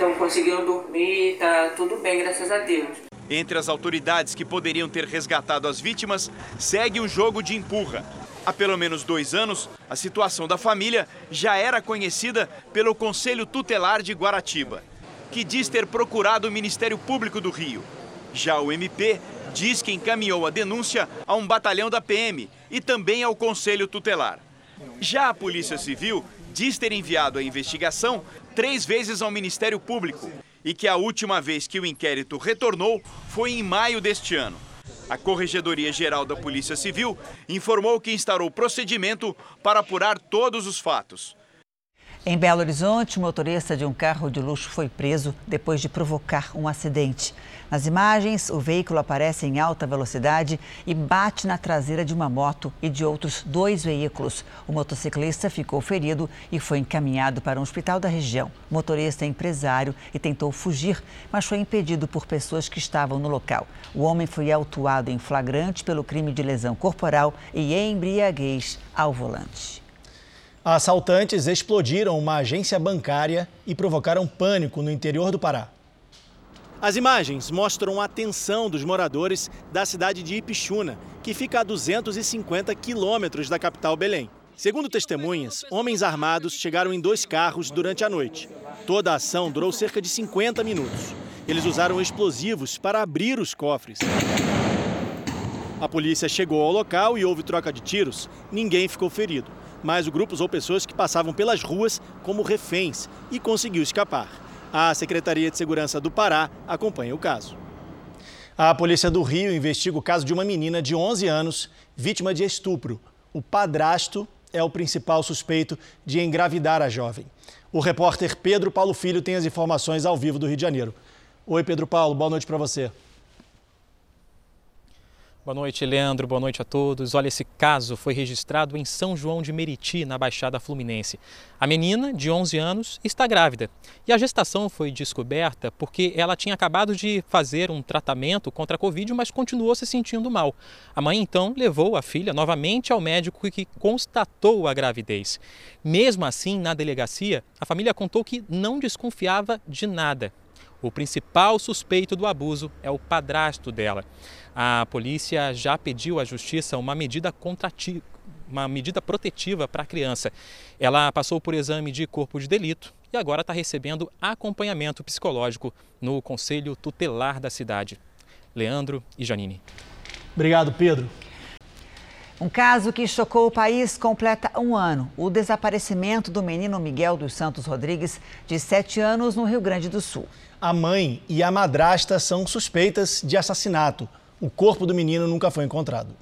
estão 0.00 0.14
conseguindo 0.14 0.64
dormir, 0.64 1.36
tá 1.38 1.74
tudo 1.76 1.98
bem, 1.98 2.20
graças 2.20 2.50
a 2.50 2.58
Deus. 2.60 2.88
Entre 3.28 3.58
as 3.58 3.68
autoridades 3.68 4.34
que 4.34 4.46
poderiam 4.46 4.88
ter 4.88 5.04
resgatado 5.04 5.68
as 5.68 5.78
vítimas, 5.78 6.30
segue 6.58 7.00
o 7.00 7.06
jogo 7.06 7.42
de 7.42 7.54
empurra. 7.54 8.04
Há 8.44 8.52
pelo 8.52 8.78
menos 8.78 9.04
dois 9.04 9.34
anos, 9.34 9.68
a 9.88 9.94
situação 9.94 10.48
da 10.48 10.56
família 10.56 11.06
já 11.30 11.56
era 11.56 11.82
conhecida 11.82 12.48
pelo 12.72 12.94
Conselho 12.94 13.44
Tutelar 13.44 14.02
de 14.02 14.14
Guaratiba, 14.14 14.82
que 15.30 15.44
diz 15.44 15.68
ter 15.68 15.86
procurado 15.86 16.48
o 16.48 16.50
Ministério 16.50 16.96
Público 16.96 17.38
do 17.38 17.50
Rio. 17.50 17.84
Já 18.32 18.58
o 18.58 18.72
MP 18.72 19.20
diz 19.52 19.82
que 19.82 19.92
encaminhou 19.92 20.46
a 20.46 20.50
denúncia 20.50 21.06
a 21.26 21.34
um 21.34 21.46
batalhão 21.46 21.90
da 21.90 22.00
PM 22.00 22.48
e 22.70 22.80
também 22.80 23.22
ao 23.22 23.36
Conselho 23.36 23.86
Tutelar. 23.86 24.38
Já 24.98 25.28
a 25.28 25.34
Polícia 25.34 25.76
Civil 25.76 26.24
diz 26.52 26.78
ter 26.78 26.92
enviado 26.92 27.38
a 27.38 27.42
investigação 27.42 28.24
três 28.60 28.84
vezes 28.84 29.22
ao 29.22 29.30
Ministério 29.30 29.80
Público 29.80 30.30
e 30.62 30.74
que 30.74 30.86
a 30.86 30.94
última 30.94 31.40
vez 31.40 31.66
que 31.66 31.80
o 31.80 31.86
inquérito 31.86 32.36
retornou 32.36 33.00
foi 33.30 33.52
em 33.52 33.62
maio 33.62 34.02
deste 34.02 34.36
ano. 34.36 34.58
A 35.08 35.16
Corregedoria 35.16 35.90
Geral 35.90 36.26
da 36.26 36.36
Polícia 36.36 36.76
Civil 36.76 37.16
informou 37.48 37.98
que 37.98 38.12
instaurou 38.12 38.50
procedimento 38.50 39.34
para 39.62 39.80
apurar 39.80 40.18
todos 40.18 40.66
os 40.66 40.78
fatos. 40.78 41.34
Em 42.26 42.36
Belo 42.36 42.60
Horizonte, 42.60 43.18
o 43.18 43.22
motorista 43.22 43.74
de 43.74 43.86
um 43.86 43.94
carro 43.94 44.30
de 44.30 44.40
luxo 44.40 44.68
foi 44.68 44.90
preso 44.90 45.34
depois 45.46 45.80
de 45.80 45.88
provocar 45.88 46.50
um 46.54 46.68
acidente. 46.68 47.34
Nas 47.70 47.86
imagens, 47.86 48.50
o 48.50 48.58
veículo 48.58 48.98
aparece 48.98 49.46
em 49.46 49.60
alta 49.60 49.86
velocidade 49.86 50.58
e 50.84 50.92
bate 50.92 51.46
na 51.46 51.56
traseira 51.56 52.04
de 52.04 52.12
uma 52.12 52.28
moto 52.28 52.72
e 52.82 52.88
de 52.88 53.04
outros 53.04 53.44
dois 53.46 53.84
veículos. 53.84 54.44
O 54.66 54.72
motociclista 54.72 55.48
ficou 55.48 55.80
ferido 55.80 56.28
e 56.50 56.58
foi 56.58 56.78
encaminhado 56.78 57.40
para 57.40 57.60
um 57.60 57.62
hospital 57.62 58.00
da 58.00 58.08
região. 58.08 58.50
O 58.68 58.74
motorista 58.74 59.24
é 59.24 59.28
empresário 59.28 59.94
e 60.12 60.18
tentou 60.18 60.50
fugir, 60.50 61.00
mas 61.30 61.44
foi 61.44 61.58
impedido 61.58 62.08
por 62.08 62.26
pessoas 62.26 62.68
que 62.68 62.80
estavam 62.80 63.20
no 63.20 63.28
local. 63.28 63.68
O 63.94 64.02
homem 64.02 64.26
foi 64.26 64.50
autuado 64.50 65.08
em 65.08 65.18
flagrante 65.18 65.84
pelo 65.84 66.02
crime 66.02 66.32
de 66.32 66.42
lesão 66.42 66.74
corporal 66.74 67.32
e 67.54 67.72
embriaguez 67.72 68.80
ao 68.92 69.12
volante. 69.12 69.80
Assaltantes 70.64 71.46
explodiram 71.46 72.18
uma 72.18 72.38
agência 72.38 72.80
bancária 72.80 73.48
e 73.64 73.76
provocaram 73.76 74.26
pânico 74.26 74.82
no 74.82 74.90
interior 74.90 75.30
do 75.30 75.38
Pará. 75.38 75.68
As 76.82 76.96
imagens 76.96 77.50
mostram 77.50 78.00
a 78.00 78.08
tensão 78.08 78.70
dos 78.70 78.82
moradores 78.84 79.50
da 79.70 79.84
cidade 79.84 80.22
de 80.22 80.36
Ipixuna, 80.36 80.98
que 81.22 81.34
fica 81.34 81.60
a 81.60 81.62
250 81.62 82.74
quilômetros 82.74 83.50
da 83.50 83.58
capital 83.58 83.94
Belém. 83.96 84.30
Segundo 84.56 84.88
testemunhas, 84.88 85.62
homens 85.70 86.02
armados 86.02 86.54
chegaram 86.54 86.90
em 86.90 86.98
dois 86.98 87.26
carros 87.26 87.70
durante 87.70 88.02
a 88.02 88.08
noite. 88.08 88.48
Toda 88.86 89.12
a 89.12 89.16
ação 89.16 89.50
durou 89.50 89.70
cerca 89.70 90.00
de 90.00 90.08
50 90.08 90.64
minutos. 90.64 91.14
Eles 91.46 91.66
usaram 91.66 92.00
explosivos 92.00 92.78
para 92.78 93.02
abrir 93.02 93.38
os 93.38 93.52
cofres. 93.52 93.98
A 95.78 95.88
polícia 95.88 96.30
chegou 96.30 96.62
ao 96.62 96.72
local 96.72 97.18
e 97.18 97.24
houve 97.26 97.42
troca 97.42 97.70
de 97.70 97.82
tiros. 97.82 98.28
Ninguém 98.50 98.88
ficou 98.88 99.10
ferido 99.10 99.50
mas 99.82 100.06
o 100.06 100.12
grupo 100.12 100.34
usou 100.34 100.48
pessoas 100.48 100.84
que 100.84 100.94
passavam 100.94 101.32
pelas 101.32 101.62
ruas 101.62 102.00
como 102.22 102.42
reféns 102.42 103.08
e 103.30 103.38
conseguiu 103.38 103.82
escapar. 103.82 104.28
A 104.72 104.94
Secretaria 104.94 105.50
de 105.50 105.58
Segurança 105.58 106.00
do 106.00 106.12
Pará 106.12 106.48
acompanha 106.66 107.12
o 107.12 107.18
caso. 107.18 107.56
A 108.56 108.72
Polícia 108.72 109.10
do 109.10 109.20
Rio 109.20 109.52
investiga 109.52 109.98
o 109.98 110.02
caso 110.02 110.24
de 110.24 110.32
uma 110.32 110.44
menina 110.44 110.80
de 110.80 110.94
11 110.94 111.26
anos, 111.26 111.68
vítima 111.96 112.32
de 112.32 112.44
estupro. 112.44 113.00
O 113.32 113.42
padrasto 113.42 114.28
é 114.52 114.62
o 114.62 114.70
principal 114.70 115.24
suspeito 115.24 115.76
de 116.06 116.20
engravidar 116.20 116.82
a 116.82 116.88
jovem. 116.88 117.26
O 117.72 117.80
repórter 117.80 118.36
Pedro 118.36 118.70
Paulo 118.70 118.94
Filho 118.94 119.20
tem 119.20 119.34
as 119.34 119.44
informações 119.44 120.06
ao 120.06 120.16
vivo 120.16 120.38
do 120.38 120.46
Rio 120.46 120.56
de 120.56 120.62
Janeiro. 120.62 120.94
Oi, 121.44 121.64
Pedro 121.64 121.86
Paulo, 121.86 122.14
boa 122.14 122.30
noite 122.30 122.46
para 122.46 122.56
você. 122.56 122.92
Boa 125.42 125.54
noite, 125.54 125.86
Leandro. 125.86 126.26
Boa 126.26 126.38
noite 126.38 126.60
a 126.60 126.66
todos. 126.66 127.14
Olha, 127.14 127.28
esse 127.28 127.44
caso 127.44 127.96
foi 127.96 128.12
registrado 128.12 128.76
em 128.76 128.84
São 128.84 129.16
João 129.16 129.40
de 129.40 129.54
Meriti, 129.54 130.04
na 130.04 130.18
Baixada 130.18 130.60
Fluminense. 130.60 131.18
A 131.58 131.66
menina, 131.66 132.12
de 132.12 132.30
11 132.30 132.58
anos, 132.58 133.00
está 133.02 133.26
grávida. 133.26 133.70
E 134.06 134.12
a 134.12 134.18
gestação 134.18 134.68
foi 134.68 134.90
descoberta 134.90 135.72
porque 135.72 136.12
ela 136.14 136.36
tinha 136.36 136.54
acabado 136.54 136.94
de 136.94 137.24
fazer 137.26 137.70
um 137.70 137.80
tratamento 137.80 138.52
contra 138.52 138.74
a 138.74 138.78
Covid, 138.78 139.14
mas 139.14 139.30
continuou 139.30 139.74
se 139.74 139.86
sentindo 139.86 140.30
mal. 140.30 140.54
A 140.94 141.00
mãe, 141.00 141.18
então, 141.18 141.54
levou 141.56 141.96
a 141.96 142.02
filha 142.02 142.34
novamente 142.34 142.92
ao 142.92 143.00
médico 143.00 143.50
que 143.50 143.64
constatou 143.78 144.68
a 144.68 144.74
gravidez. 144.74 145.40
Mesmo 145.82 146.26
assim, 146.26 146.58
na 146.58 146.74
delegacia, 146.74 147.42
a 147.58 147.64
família 147.64 147.94
contou 147.94 148.22
que 148.22 148.44
não 148.46 148.78
desconfiava 148.78 149.58
de 149.66 149.86
nada. 149.86 150.34
O 150.82 150.90
principal 150.90 151.58
suspeito 151.58 152.16
do 152.16 152.26
abuso 152.26 152.72
é 152.82 152.90
o 152.90 152.98
padrasto 152.98 153.70
dela. 153.70 154.02
A 154.54 154.86
polícia 154.90 155.54
já 155.54 155.78
pediu 155.78 156.18
à 156.18 156.24
justiça 156.24 156.76
uma 156.76 156.94
medida 156.94 157.30
contrativa 157.32 158.02
uma 158.50 158.66
medida 158.66 159.00
protetiva 159.00 159.68
para 159.68 159.84
a 159.84 159.86
criança. 159.86 160.32
Ela 160.78 161.12
passou 161.12 161.40
por 161.40 161.54
exame 161.54 161.92
de 161.92 162.06
corpo 162.06 162.40
de 162.40 162.48
delito 162.48 162.92
e 163.12 163.16
agora 163.16 163.42
está 163.42 163.52
recebendo 163.52 164.10
acompanhamento 164.20 165.04
psicológico 165.04 165.72
no 166.00 166.20
Conselho 166.20 166.74
Tutelar 166.74 167.38
da 167.38 167.48
cidade. 167.48 167.98
Leandro 168.54 169.02
e 169.16 169.24
Janine. 169.24 169.62
Obrigado, 170.34 170.72
Pedro. 170.72 171.08
Um 172.40 172.48
caso 172.48 172.92
que 172.92 173.06
chocou 173.06 173.46
o 173.46 173.50
país 173.50 173.98
completa 173.98 174.50
um 174.58 174.74
ano: 174.74 175.12
o 175.16 175.28
desaparecimento 175.28 176.30
do 176.30 176.42
menino 176.42 176.80
Miguel 176.80 177.16
dos 177.16 177.34
Santos 177.34 177.66
Rodrigues, 177.66 178.20
de 178.46 178.58
7 178.58 178.98
anos, 178.98 179.36
no 179.36 179.44
Rio 179.44 179.60
Grande 179.60 179.88
do 179.88 180.00
Sul. 180.00 180.26
A 180.60 180.72
mãe 180.72 181.22
e 181.28 181.42
a 181.42 181.50
madrasta 181.50 182.18
são 182.18 182.46
suspeitas 182.46 183.20
de 183.22 183.36
assassinato. 183.36 184.08
O 184.40 184.48
corpo 184.48 184.86
do 184.86 184.94
menino 184.94 185.28
nunca 185.28 185.50
foi 185.50 185.64
encontrado. 185.64 186.16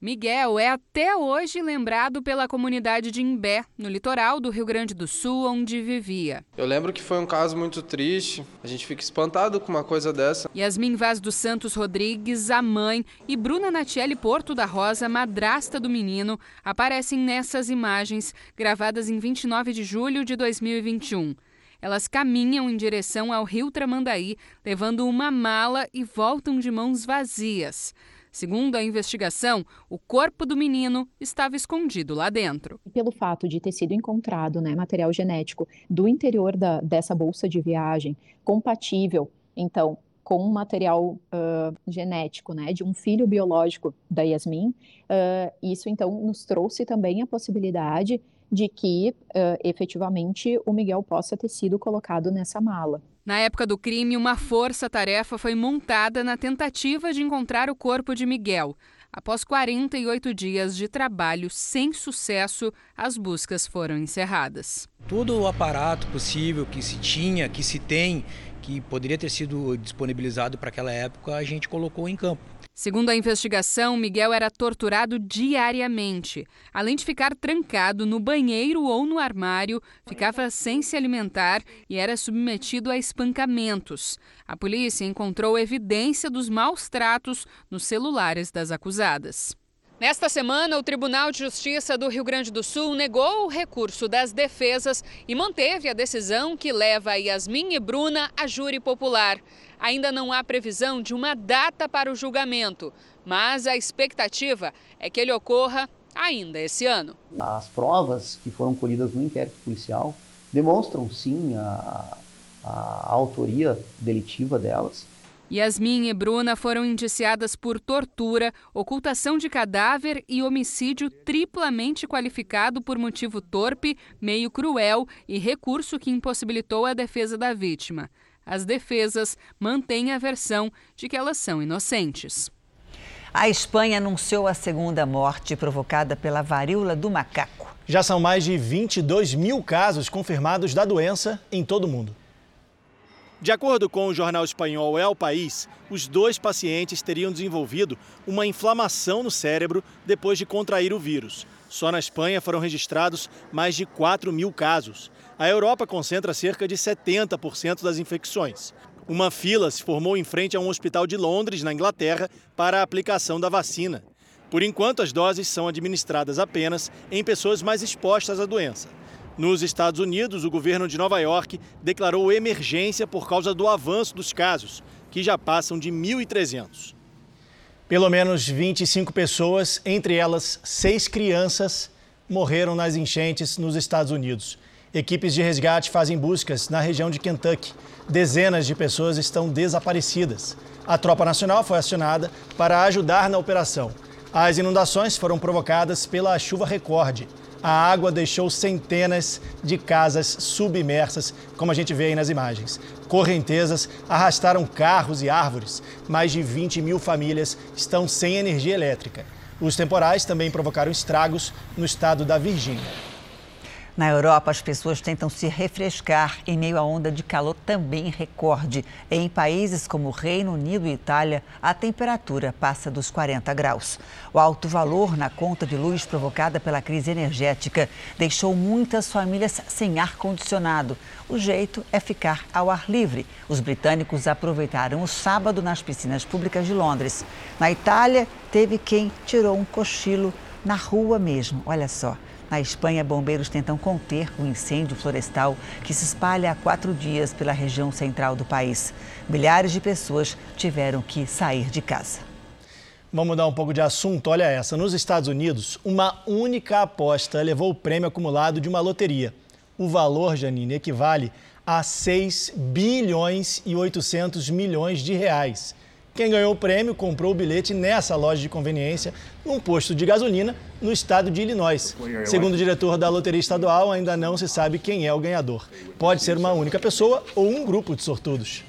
Miguel 0.00 0.58
é 0.58 0.68
até 0.68 1.14
hoje 1.14 1.62
lembrado 1.62 2.22
pela 2.22 2.48
comunidade 2.48 3.12
de 3.12 3.22
Imbé, 3.22 3.64
no 3.78 3.88
litoral 3.88 4.40
do 4.40 4.50
Rio 4.50 4.64
Grande 4.64 4.94
do 4.94 5.06
Sul, 5.06 5.46
onde 5.46 5.80
vivia. 5.80 6.42
Eu 6.56 6.66
lembro 6.66 6.92
que 6.92 7.02
foi 7.02 7.18
um 7.18 7.26
caso 7.26 7.56
muito 7.56 7.82
triste, 7.82 8.44
a 8.64 8.66
gente 8.66 8.84
fica 8.84 9.00
espantado 9.00 9.60
com 9.60 9.70
uma 9.70 9.84
coisa 9.84 10.12
dessa. 10.12 10.50
Yasmin 10.56 10.96
Vaz 10.96 11.20
dos 11.20 11.36
Santos 11.36 11.74
Rodrigues, 11.74 12.50
a 12.50 12.60
mãe, 12.60 13.04
e 13.28 13.36
Bruna 13.36 13.70
Natiele 13.70 14.16
Porto 14.16 14.56
da 14.56 14.64
Rosa, 14.64 15.08
madrasta 15.08 15.78
do 15.78 15.88
menino, 15.88 16.40
aparecem 16.64 17.18
nessas 17.18 17.70
imagens, 17.70 18.34
gravadas 18.56 19.08
em 19.08 19.20
29 19.20 19.72
de 19.72 19.84
julho 19.84 20.24
de 20.24 20.34
2021. 20.34 21.36
Elas 21.82 22.06
caminham 22.06 22.70
em 22.70 22.76
direção 22.76 23.32
ao 23.32 23.42
rio 23.42 23.68
Tramandaí, 23.68 24.36
levando 24.64 25.04
uma 25.04 25.32
mala 25.32 25.88
e 25.92 26.04
voltam 26.04 26.60
de 26.60 26.70
mãos 26.70 27.04
vazias. 27.04 27.92
Segundo 28.30 28.76
a 28.76 28.84
investigação, 28.84 29.66
o 29.90 29.98
corpo 29.98 30.46
do 30.46 30.56
menino 30.56 31.08
estava 31.20 31.56
escondido 31.56 32.14
lá 32.14 32.30
dentro. 32.30 32.80
Pelo 32.94 33.10
fato 33.10 33.48
de 33.48 33.58
ter 33.58 33.72
sido 33.72 33.92
encontrado 33.92 34.60
né, 34.60 34.76
material 34.76 35.12
genético 35.12 35.66
do 35.90 36.06
interior 36.06 36.56
da, 36.56 36.80
dessa 36.80 37.16
bolsa 37.16 37.48
de 37.48 37.60
viagem 37.60 38.16
compatível, 38.44 39.28
então, 39.56 39.98
com 40.22 40.38
um 40.38 40.52
material 40.52 41.18
uh, 41.34 41.76
genético 41.88 42.54
né, 42.54 42.72
de 42.72 42.84
um 42.84 42.94
filho 42.94 43.26
biológico 43.26 43.92
da 44.08 44.22
Yasmin, 44.22 44.68
uh, 44.68 45.52
isso 45.60 45.88
então 45.88 46.12
nos 46.22 46.44
trouxe 46.44 46.86
também 46.86 47.22
a 47.22 47.26
possibilidade 47.26 48.20
de 48.52 48.68
que 48.68 49.14
uh, 49.30 49.58
efetivamente 49.64 50.60
o 50.66 50.72
Miguel 50.74 51.02
possa 51.02 51.36
ter 51.36 51.48
sido 51.48 51.78
colocado 51.78 52.30
nessa 52.30 52.60
mala. 52.60 53.02
Na 53.24 53.38
época 53.38 53.66
do 53.66 53.78
crime, 53.78 54.16
uma 54.16 54.36
força-tarefa 54.36 55.38
foi 55.38 55.54
montada 55.54 56.22
na 56.22 56.36
tentativa 56.36 57.12
de 57.12 57.22
encontrar 57.22 57.70
o 57.70 57.74
corpo 57.74 58.14
de 58.14 58.26
Miguel. 58.26 58.76
Após 59.10 59.44
48 59.44 60.34
dias 60.34 60.76
de 60.76 60.88
trabalho 60.88 61.48
sem 61.48 61.92
sucesso, 61.92 62.72
as 62.96 63.16
buscas 63.16 63.66
foram 63.66 63.96
encerradas. 63.96 64.88
Todo 65.06 65.38
o 65.38 65.46
aparato 65.46 66.06
possível 66.08 66.66
que 66.66 66.82
se 66.82 66.98
tinha, 66.98 67.48
que 67.48 67.62
se 67.62 67.78
tem, 67.78 68.24
que 68.60 68.80
poderia 68.80 69.18
ter 69.18 69.30
sido 69.30 69.76
disponibilizado 69.76 70.58
para 70.58 70.70
aquela 70.70 70.92
época, 70.92 71.34
a 71.34 71.44
gente 71.44 71.68
colocou 71.68 72.08
em 72.08 72.16
campo. 72.16 72.42
Segundo 72.74 73.10
a 73.10 73.14
investigação, 73.14 73.98
Miguel 73.98 74.32
era 74.32 74.50
torturado 74.50 75.18
diariamente. 75.18 76.46
Além 76.72 76.96
de 76.96 77.04
ficar 77.04 77.34
trancado 77.36 78.06
no 78.06 78.18
banheiro 78.18 78.84
ou 78.84 79.04
no 79.04 79.18
armário, 79.18 79.80
ficava 80.06 80.48
sem 80.48 80.80
se 80.80 80.96
alimentar 80.96 81.62
e 81.88 81.96
era 81.96 82.16
submetido 82.16 82.90
a 82.90 82.96
espancamentos. 82.96 84.18
A 84.48 84.56
polícia 84.56 85.04
encontrou 85.04 85.58
evidência 85.58 86.30
dos 86.30 86.48
maus 86.48 86.88
tratos 86.88 87.46
nos 87.70 87.84
celulares 87.84 88.50
das 88.50 88.70
acusadas. 88.70 89.54
Nesta 90.02 90.28
semana, 90.28 90.76
o 90.76 90.82
Tribunal 90.82 91.30
de 91.30 91.38
Justiça 91.38 91.96
do 91.96 92.08
Rio 92.08 92.24
Grande 92.24 92.50
do 92.50 92.60
Sul 92.60 92.92
negou 92.92 93.44
o 93.44 93.48
recurso 93.48 94.08
das 94.08 94.32
defesas 94.32 95.04
e 95.28 95.34
manteve 95.34 95.88
a 95.88 95.92
decisão 95.92 96.56
que 96.56 96.72
leva 96.72 97.14
Yasmin 97.14 97.74
e 97.74 97.78
Bruna 97.78 98.28
a 98.36 98.48
júri 98.48 98.80
popular. 98.80 99.38
Ainda 99.82 100.12
não 100.12 100.32
há 100.32 100.44
previsão 100.44 101.02
de 101.02 101.12
uma 101.12 101.34
data 101.34 101.88
para 101.88 102.08
o 102.08 102.14
julgamento, 102.14 102.92
mas 103.26 103.66
a 103.66 103.76
expectativa 103.76 104.72
é 104.96 105.10
que 105.10 105.20
ele 105.20 105.32
ocorra 105.32 105.90
ainda 106.14 106.60
esse 106.60 106.86
ano. 106.86 107.16
As 107.36 107.66
provas 107.66 108.38
que 108.44 108.50
foram 108.52 108.76
colhidas 108.76 109.12
no 109.12 109.20
inquérito 109.24 109.56
policial 109.64 110.14
demonstram, 110.52 111.10
sim, 111.10 111.56
a, 111.56 112.16
a 112.62 113.12
autoria 113.12 113.76
delitiva 113.98 114.56
delas. 114.56 115.04
Yasmin 115.50 116.08
e 116.08 116.14
Bruna 116.14 116.54
foram 116.54 116.84
indiciadas 116.84 117.56
por 117.56 117.80
tortura, 117.80 118.54
ocultação 118.72 119.36
de 119.36 119.50
cadáver 119.50 120.24
e 120.28 120.44
homicídio 120.44 121.10
triplamente 121.10 122.06
qualificado 122.06 122.80
por 122.80 122.96
motivo 122.96 123.40
torpe, 123.40 123.98
meio 124.20 124.48
cruel 124.48 125.08
e 125.26 125.38
recurso 125.38 125.98
que 125.98 126.08
impossibilitou 126.08 126.86
a 126.86 126.94
defesa 126.94 127.36
da 127.36 127.52
vítima. 127.52 128.08
As 128.44 128.64
defesas 128.64 129.36
mantêm 129.58 130.12
a 130.12 130.18
versão 130.18 130.72
de 130.96 131.08
que 131.08 131.16
elas 131.16 131.36
são 131.36 131.62
inocentes. 131.62 132.50
A 133.32 133.48
Espanha 133.48 133.96
anunciou 133.96 134.46
a 134.46 134.52
segunda 134.52 135.06
morte 135.06 135.56
provocada 135.56 136.14
pela 136.14 136.42
varíola 136.42 136.94
do 136.94 137.08
macaco. 137.08 137.74
Já 137.86 138.02
são 138.02 138.20
mais 138.20 138.44
de 138.44 138.58
22 138.58 139.34
mil 139.34 139.62
casos 139.62 140.08
confirmados 140.08 140.74
da 140.74 140.84
doença 140.84 141.40
em 141.50 141.64
todo 141.64 141.84
o 141.84 141.88
mundo. 141.88 142.14
De 143.40 143.50
acordo 143.50 143.88
com 143.88 144.06
o 144.06 144.14
jornal 144.14 144.44
espanhol 144.44 144.96
El 144.96 145.16
País, 145.16 145.68
os 145.90 146.06
dois 146.06 146.38
pacientes 146.38 147.02
teriam 147.02 147.32
desenvolvido 147.32 147.98
uma 148.24 148.46
inflamação 148.46 149.22
no 149.22 149.32
cérebro 149.32 149.82
depois 150.06 150.38
de 150.38 150.46
contrair 150.46 150.92
o 150.92 150.98
vírus. 150.98 151.44
Só 151.68 151.90
na 151.90 151.98
Espanha 151.98 152.40
foram 152.40 152.60
registrados 152.60 153.28
mais 153.50 153.74
de 153.74 153.84
4 153.84 154.32
mil 154.32 154.52
casos. 154.52 155.10
A 155.42 155.48
Europa 155.48 155.88
concentra 155.88 156.32
cerca 156.32 156.68
de 156.68 156.76
70% 156.76 157.82
das 157.82 157.98
infecções. 157.98 158.72
Uma 159.08 159.28
fila 159.28 159.68
se 159.72 159.82
formou 159.82 160.16
em 160.16 160.22
frente 160.22 160.56
a 160.56 160.60
um 160.60 160.68
hospital 160.68 161.04
de 161.04 161.16
Londres, 161.16 161.64
na 161.64 161.72
Inglaterra, 161.72 162.30
para 162.54 162.78
a 162.78 162.82
aplicação 162.82 163.40
da 163.40 163.48
vacina. 163.48 164.04
Por 164.48 164.62
enquanto, 164.62 165.02
as 165.02 165.12
doses 165.12 165.48
são 165.48 165.66
administradas 165.66 166.38
apenas 166.38 166.92
em 167.10 167.24
pessoas 167.24 167.60
mais 167.60 167.82
expostas 167.82 168.38
à 168.38 168.46
doença. 168.46 168.88
Nos 169.36 169.62
Estados 169.64 169.98
Unidos, 169.98 170.44
o 170.44 170.50
governo 170.50 170.86
de 170.86 170.96
Nova 170.96 171.18
York 171.18 171.58
declarou 171.82 172.30
emergência 172.30 173.04
por 173.04 173.28
causa 173.28 173.52
do 173.52 173.66
avanço 173.66 174.14
dos 174.14 174.32
casos, 174.32 174.80
que 175.10 175.24
já 175.24 175.36
passam 175.36 175.76
de 175.76 175.90
1.300. 175.90 176.94
Pelo 177.88 178.08
menos 178.08 178.46
25 178.46 179.12
pessoas, 179.12 179.82
entre 179.84 180.14
elas 180.14 180.60
seis 180.62 181.08
crianças, 181.08 181.90
morreram 182.28 182.76
nas 182.76 182.94
enchentes 182.94 183.58
nos 183.58 183.74
Estados 183.74 184.12
Unidos. 184.12 184.56
Equipes 184.94 185.34
de 185.34 185.42
resgate 185.42 185.90
fazem 185.90 186.18
buscas 186.18 186.68
na 186.68 186.80
região 186.80 187.10
de 187.10 187.18
Kentucky. 187.18 187.72
Dezenas 188.08 188.66
de 188.66 188.74
pessoas 188.74 189.16
estão 189.16 189.48
desaparecidas. 189.48 190.56
A 190.86 190.98
Tropa 190.98 191.24
Nacional 191.24 191.64
foi 191.64 191.78
acionada 191.78 192.30
para 192.56 192.82
ajudar 192.82 193.30
na 193.30 193.38
operação. 193.38 193.90
As 194.32 194.58
inundações 194.58 195.16
foram 195.16 195.38
provocadas 195.38 196.06
pela 196.06 196.38
chuva 196.38 196.66
recorde 196.66 197.28
a 197.62 197.70
água 197.70 198.10
deixou 198.10 198.50
centenas 198.50 199.40
de 199.62 199.78
casas 199.78 200.26
submersas, 200.26 201.32
como 201.56 201.70
a 201.70 201.74
gente 201.74 201.94
vê 201.94 202.06
aí 202.06 202.14
nas 202.14 202.28
imagens. 202.28 202.80
Correntezas 203.06 203.88
arrastaram 204.08 204.66
carros 204.66 205.22
e 205.22 205.30
árvores. 205.30 205.80
Mais 206.08 206.32
de 206.32 206.42
20 206.42 206.82
mil 206.82 206.98
famílias 206.98 207.56
estão 207.76 208.08
sem 208.08 208.34
energia 208.34 208.74
elétrica. 208.74 209.24
Os 209.60 209.76
temporais 209.76 210.24
também 210.24 210.50
provocaram 210.50 210.90
estragos 210.90 211.52
no 211.76 211.84
estado 211.84 212.24
da 212.24 212.36
Virgínia. 212.36 213.11
Na 213.94 214.08
Europa, 214.08 214.50
as 214.50 214.62
pessoas 214.62 215.02
tentam 215.02 215.28
se 215.28 215.46
refrescar 215.48 216.38
em 216.46 216.56
meio 216.56 216.78
à 216.78 216.82
onda 216.82 217.12
de 217.12 217.22
calor 217.22 217.54
também 217.66 218.08
recorde. 218.08 218.86
Em 219.10 219.28
países 219.28 219.86
como 219.86 220.08
Reino 220.08 220.54
Unido 220.54 220.86
e 220.86 220.94
Itália, 220.94 221.42
a 221.60 221.74
temperatura 221.74 222.54
passa 222.58 222.90
dos 222.90 223.10
40 223.10 223.52
graus. 223.52 224.00
O 224.32 224.38
alto 224.38 224.66
valor 224.66 225.14
na 225.14 225.28
conta 225.28 225.66
de 225.66 225.76
luz 225.76 226.06
provocada 226.06 226.58
pela 226.58 226.80
crise 226.80 227.10
energética 227.10 227.86
deixou 228.16 228.56
muitas 228.56 229.12
famílias 229.12 229.60
sem 229.68 229.98
ar-condicionado. 229.98 230.96
O 231.28 231.36
jeito 231.36 231.84
é 231.92 232.00
ficar 232.00 232.46
ao 232.50 232.70
ar 232.70 232.84
livre. 232.88 233.26
Os 233.46 233.60
britânicos 233.60 234.26
aproveitaram 234.26 235.02
o 235.02 235.06
sábado 235.06 235.60
nas 235.60 235.82
piscinas 235.82 236.24
públicas 236.24 236.64
de 236.66 236.72
Londres. 236.72 237.26
Na 237.60 237.70
Itália, 237.70 238.26
teve 238.50 238.78
quem 238.78 239.12
tirou 239.26 239.54
um 239.54 239.66
cochilo 239.66 240.32
na 240.64 240.76
rua 240.76 241.18
mesmo. 241.18 241.62
Olha 241.66 241.88
só. 241.88 242.16
Na 242.52 242.60
Espanha, 242.60 243.02
bombeiros 243.02 243.48
tentam 243.48 243.78
conter 243.78 244.30
o 244.38 244.44
incêndio 244.44 244.94
florestal 244.94 245.56
que 245.82 245.94
se 245.94 246.04
espalha 246.04 246.50
há 246.50 246.54
quatro 246.54 246.92
dias 246.92 247.32
pela 247.32 247.50
região 247.50 247.90
central 247.90 248.36
do 248.36 248.44
país. 248.44 248.92
Milhares 249.26 249.72
de 249.72 249.80
pessoas 249.80 250.36
tiveram 250.54 251.00
que 251.00 251.26
sair 251.26 251.70
de 251.70 251.80
casa. 251.80 252.18
Vamos 253.10 253.28
mudar 253.28 253.46
um 253.46 253.54
pouco 253.54 253.72
de 253.72 253.80
assunto. 253.80 254.28
Olha 254.28 254.44
essa: 254.44 254.76
nos 254.76 254.92
Estados 254.92 255.30
Unidos, 255.30 255.78
uma 255.82 256.22
única 256.26 256.82
aposta 256.82 257.40
levou 257.40 257.70
o 257.70 257.74
prêmio 257.74 258.06
acumulado 258.06 258.60
de 258.60 258.68
uma 258.68 258.80
loteria. 258.80 259.32
O 259.78 259.88
valor, 259.88 260.36
Janine, 260.36 260.74
equivale 260.74 261.32
a 261.66 261.82
6 261.82 262.52
bilhões 262.54 263.62
e 263.64 263.74
800 263.74 264.50
milhões 264.50 264.98
de 264.98 265.14
reais. 265.14 265.74
Quem 266.14 266.30
ganhou 266.30 266.52
o 266.52 266.56
prêmio 266.56 266.94
comprou 266.94 267.32
o 267.32 267.34
bilhete 267.34 267.72
nessa 267.72 268.14
loja 268.14 268.42
de 268.42 268.48
conveniência, 268.48 269.14
num 269.46 269.58
posto 269.58 269.94
de 269.94 270.04
gasolina, 270.04 270.54
no 270.80 270.92
estado 270.92 271.30
de 271.30 271.40
Illinois. 271.40 271.96
Segundo 272.26 272.52
o 272.52 272.56
diretor 272.56 272.98
da 272.98 273.08
loteria 273.08 273.40
estadual, 273.40 273.90
ainda 273.90 274.14
não 274.14 274.36
se 274.36 274.46
sabe 274.46 274.78
quem 274.78 275.06
é 275.06 275.14
o 275.14 275.18
ganhador. 275.18 275.66
Pode 275.98 276.22
ser 276.22 276.36
uma 276.36 276.52
única 276.52 276.78
pessoa 276.78 277.24
ou 277.34 277.48
um 277.48 277.64
grupo 277.64 277.96
de 277.96 278.02
sortudos. 278.02 278.62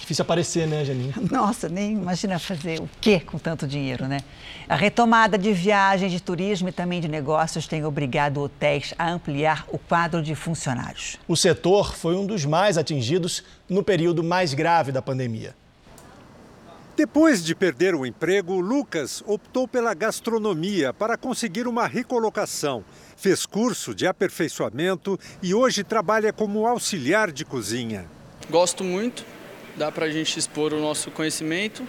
Difícil 0.00 0.22
aparecer, 0.22 0.68
né, 0.68 0.84
Janine? 0.84 1.12
Nossa, 1.28 1.68
nem 1.68 1.92
imagina 1.92 2.38
fazer 2.38 2.80
o 2.80 2.88
quê 3.00 3.18
com 3.18 3.36
tanto 3.36 3.66
dinheiro, 3.66 4.06
né? 4.06 4.20
A 4.68 4.76
retomada 4.76 5.36
de 5.36 5.52
viagens, 5.52 6.12
de 6.12 6.20
turismo 6.20 6.68
e 6.68 6.72
também 6.72 7.00
de 7.00 7.08
negócios 7.08 7.66
tem 7.66 7.84
obrigado 7.84 8.40
hotéis 8.40 8.94
a 8.96 9.10
ampliar 9.10 9.64
o 9.68 9.78
quadro 9.78 10.22
de 10.22 10.36
funcionários. 10.36 11.16
O 11.26 11.36
setor 11.36 11.96
foi 11.96 12.14
um 12.14 12.26
dos 12.26 12.44
mais 12.44 12.78
atingidos 12.78 13.42
no 13.68 13.82
período 13.82 14.22
mais 14.22 14.54
grave 14.54 14.92
da 14.92 15.02
pandemia. 15.02 15.54
Depois 17.00 17.42
de 17.42 17.54
perder 17.54 17.94
o 17.94 18.04
emprego, 18.04 18.60
Lucas 18.60 19.24
optou 19.26 19.66
pela 19.66 19.94
gastronomia 19.94 20.92
para 20.92 21.16
conseguir 21.16 21.66
uma 21.66 21.86
recolocação. 21.86 22.84
Fez 23.16 23.46
curso 23.46 23.94
de 23.94 24.06
aperfeiçoamento 24.06 25.18
e 25.42 25.54
hoje 25.54 25.82
trabalha 25.82 26.30
como 26.30 26.66
auxiliar 26.66 27.32
de 27.32 27.42
cozinha. 27.42 28.04
Gosto 28.50 28.84
muito, 28.84 29.24
dá 29.76 29.90
para 29.90 30.04
a 30.04 30.10
gente 30.10 30.38
expor 30.38 30.74
o 30.74 30.78
nosso 30.78 31.10
conhecimento 31.10 31.88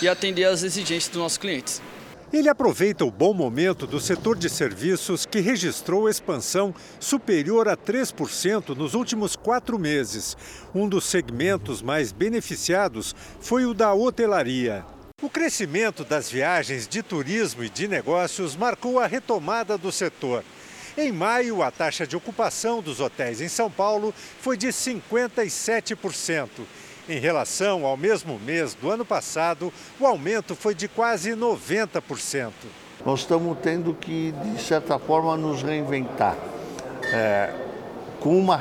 e 0.00 0.06
atender 0.06 0.44
às 0.44 0.62
exigências 0.62 1.08
dos 1.08 1.20
nossos 1.20 1.38
clientes. 1.38 1.82
Ele 2.32 2.48
aproveita 2.48 3.04
o 3.04 3.10
bom 3.10 3.34
momento 3.34 3.86
do 3.86 4.00
setor 4.00 4.38
de 4.38 4.48
serviços 4.48 5.26
que 5.26 5.38
registrou 5.38 6.08
expansão 6.08 6.74
superior 6.98 7.68
a 7.68 7.76
3% 7.76 8.74
nos 8.74 8.94
últimos 8.94 9.36
quatro 9.36 9.78
meses. 9.78 10.34
Um 10.74 10.88
dos 10.88 11.04
segmentos 11.04 11.82
mais 11.82 12.10
beneficiados 12.10 13.14
foi 13.38 13.66
o 13.66 13.74
da 13.74 13.92
hotelaria. 13.92 14.82
O 15.20 15.28
crescimento 15.28 16.04
das 16.04 16.30
viagens 16.30 16.88
de 16.88 17.02
turismo 17.02 17.62
e 17.64 17.68
de 17.68 17.86
negócios 17.86 18.56
marcou 18.56 18.98
a 18.98 19.06
retomada 19.06 19.76
do 19.76 19.92
setor. 19.92 20.42
Em 20.96 21.12
maio, 21.12 21.62
a 21.62 21.70
taxa 21.70 22.06
de 22.06 22.16
ocupação 22.16 22.80
dos 22.80 22.98
hotéis 22.98 23.42
em 23.42 23.48
São 23.48 23.70
Paulo 23.70 24.14
foi 24.40 24.56
de 24.56 24.68
57%. 24.68 26.48
Em 27.12 27.18
relação 27.18 27.84
ao 27.84 27.94
mesmo 27.94 28.38
mês 28.38 28.72
do 28.72 28.90
ano 28.90 29.04
passado, 29.04 29.70
o 30.00 30.06
aumento 30.06 30.56
foi 30.56 30.74
de 30.74 30.88
quase 30.88 31.32
90%. 31.32 32.52
Nós 33.04 33.20
estamos 33.20 33.58
tendo 33.60 33.92
que, 33.92 34.32
de 34.32 34.62
certa 34.62 34.98
forma, 34.98 35.36
nos 35.36 35.62
reinventar. 35.62 36.34
É, 37.12 37.52
com, 38.18 38.38
uma, 38.38 38.58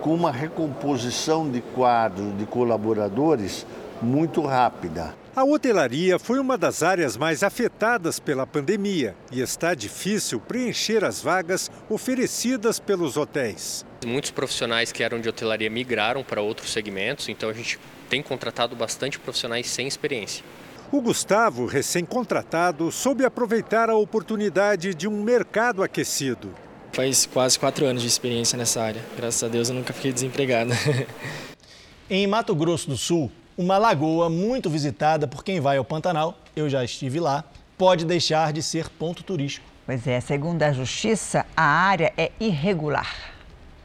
com 0.00 0.14
uma 0.14 0.30
recomposição 0.30 1.50
de 1.50 1.60
quadro 1.60 2.30
de 2.34 2.46
colaboradores 2.46 3.66
muito 4.00 4.42
rápida. 4.42 5.16
A 5.34 5.42
hotelaria 5.42 6.20
foi 6.20 6.38
uma 6.38 6.56
das 6.56 6.84
áreas 6.84 7.16
mais 7.16 7.42
afetadas 7.42 8.20
pela 8.20 8.46
pandemia 8.46 9.16
e 9.32 9.40
está 9.40 9.74
difícil 9.74 10.38
preencher 10.38 11.02
as 11.02 11.20
vagas 11.20 11.68
oferecidas 11.90 12.78
pelos 12.78 13.16
hotéis. 13.16 13.84
Muitos 14.04 14.30
profissionais 14.30 14.92
que 14.92 15.02
eram 15.02 15.20
de 15.20 15.28
hotelaria 15.28 15.70
migraram 15.70 16.22
para 16.22 16.40
outros 16.40 16.72
segmentos, 16.72 17.28
então 17.28 17.48
a 17.48 17.52
gente 17.52 17.78
tem 18.08 18.22
contratado 18.22 18.76
bastante 18.76 19.18
profissionais 19.18 19.66
sem 19.68 19.86
experiência. 19.86 20.44
O 20.90 21.00
Gustavo, 21.00 21.64
recém-contratado, 21.64 22.92
soube 22.92 23.24
aproveitar 23.24 23.88
a 23.88 23.96
oportunidade 23.96 24.94
de 24.94 25.08
um 25.08 25.22
mercado 25.22 25.82
aquecido. 25.82 26.54
Faz 26.92 27.24
quase 27.24 27.58
quatro 27.58 27.86
anos 27.86 28.02
de 28.02 28.08
experiência 28.08 28.58
nessa 28.58 28.82
área. 28.82 29.02
Graças 29.16 29.42
a 29.42 29.48
Deus 29.48 29.70
eu 29.70 29.74
nunca 29.74 29.94
fiquei 29.94 30.12
desempregado. 30.12 30.72
em 32.10 32.26
Mato 32.26 32.54
Grosso 32.54 32.90
do 32.90 32.98
Sul, 32.98 33.32
uma 33.56 33.78
lagoa 33.78 34.28
muito 34.28 34.68
visitada 34.68 35.26
por 35.26 35.42
quem 35.42 35.60
vai 35.60 35.78
ao 35.78 35.84
Pantanal, 35.84 36.38
eu 36.54 36.68
já 36.68 36.84
estive 36.84 37.18
lá, 37.18 37.42
pode 37.78 38.04
deixar 38.04 38.52
de 38.52 38.62
ser 38.62 38.90
ponto 38.90 39.22
turístico. 39.22 39.66
Pois 39.86 40.06
é, 40.06 40.20
segundo 40.20 40.62
a 40.62 40.72
Justiça, 40.72 41.46
a 41.56 41.64
área 41.64 42.12
é 42.18 42.30
irregular. 42.38 43.31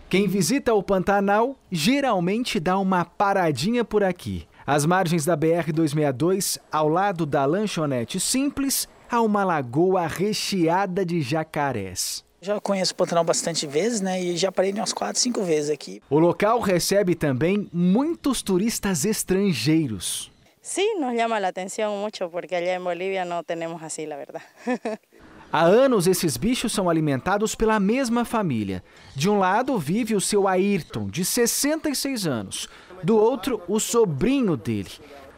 Quem 0.10 0.26
visita 0.26 0.74
o 0.74 0.82
Pantanal 0.82 1.58
geralmente 1.70 2.62
dá 2.62 2.80
uma 2.80 3.04
paradinha 3.04 3.84
por 3.84 4.06
aqui. 4.06 4.48
Às 4.66 4.86
margens 4.86 5.26
da 5.26 5.36
BR-262, 5.36 6.58
ao 6.72 6.88
lado 6.88 7.26
da 7.26 7.44
lanchonete 7.44 8.18
simples, 8.18 8.88
há 9.12 9.22
uma 9.22 9.44
lagoa 9.44 10.08
recheada 10.08 11.06
de 11.06 11.22
jacarés. 11.22 12.24
Já 12.40 12.58
conheço 12.62 12.94
o 12.94 12.96
Pantanal 12.96 13.26
bastante 13.26 13.68
vezes, 13.68 14.00
né? 14.00 14.22
E 14.22 14.38
já 14.38 14.50
parei 14.50 14.72
umas 14.72 14.94
quatro, 14.94 15.20
cinco 15.20 15.44
vezes 15.44 15.70
aqui. 15.70 16.02
O 16.10 16.20
local 16.20 16.62
recebe 16.62 17.14
também 17.14 17.68
muitos 17.74 18.42
turistas 18.42 19.04
estrangeiros. 19.04 20.32
Sim, 20.62 21.00
nos 21.02 21.18
chama 21.18 21.38
a 21.38 21.48
atenção 21.50 21.98
muito 21.98 22.30
porque 22.30 22.56
allá 22.56 22.76
em 22.76 22.80
Bolívia 22.80 23.26
não 23.26 23.44
temos 23.44 23.84
assim, 23.84 24.06
la 24.06 24.16
verdade. 24.16 24.46
Há 25.52 25.64
anos, 25.64 26.08
esses 26.08 26.36
bichos 26.36 26.74
são 26.74 26.90
alimentados 26.90 27.56
pela 27.56 27.80
mesma 27.80 28.26
família. 28.26 28.84
De 29.16 29.30
um 29.30 29.40
lado 29.40 29.78
vive 29.78 30.14
o 30.14 30.22
seu 30.22 30.48
Ayrton, 30.48 31.08
de 31.08 31.24
66 31.24 32.28
anos. 32.28 32.68
Do 33.02 33.18
outro, 33.18 33.62
o 33.68 33.80
sobrinho 33.80 34.58
dele. 34.58 34.92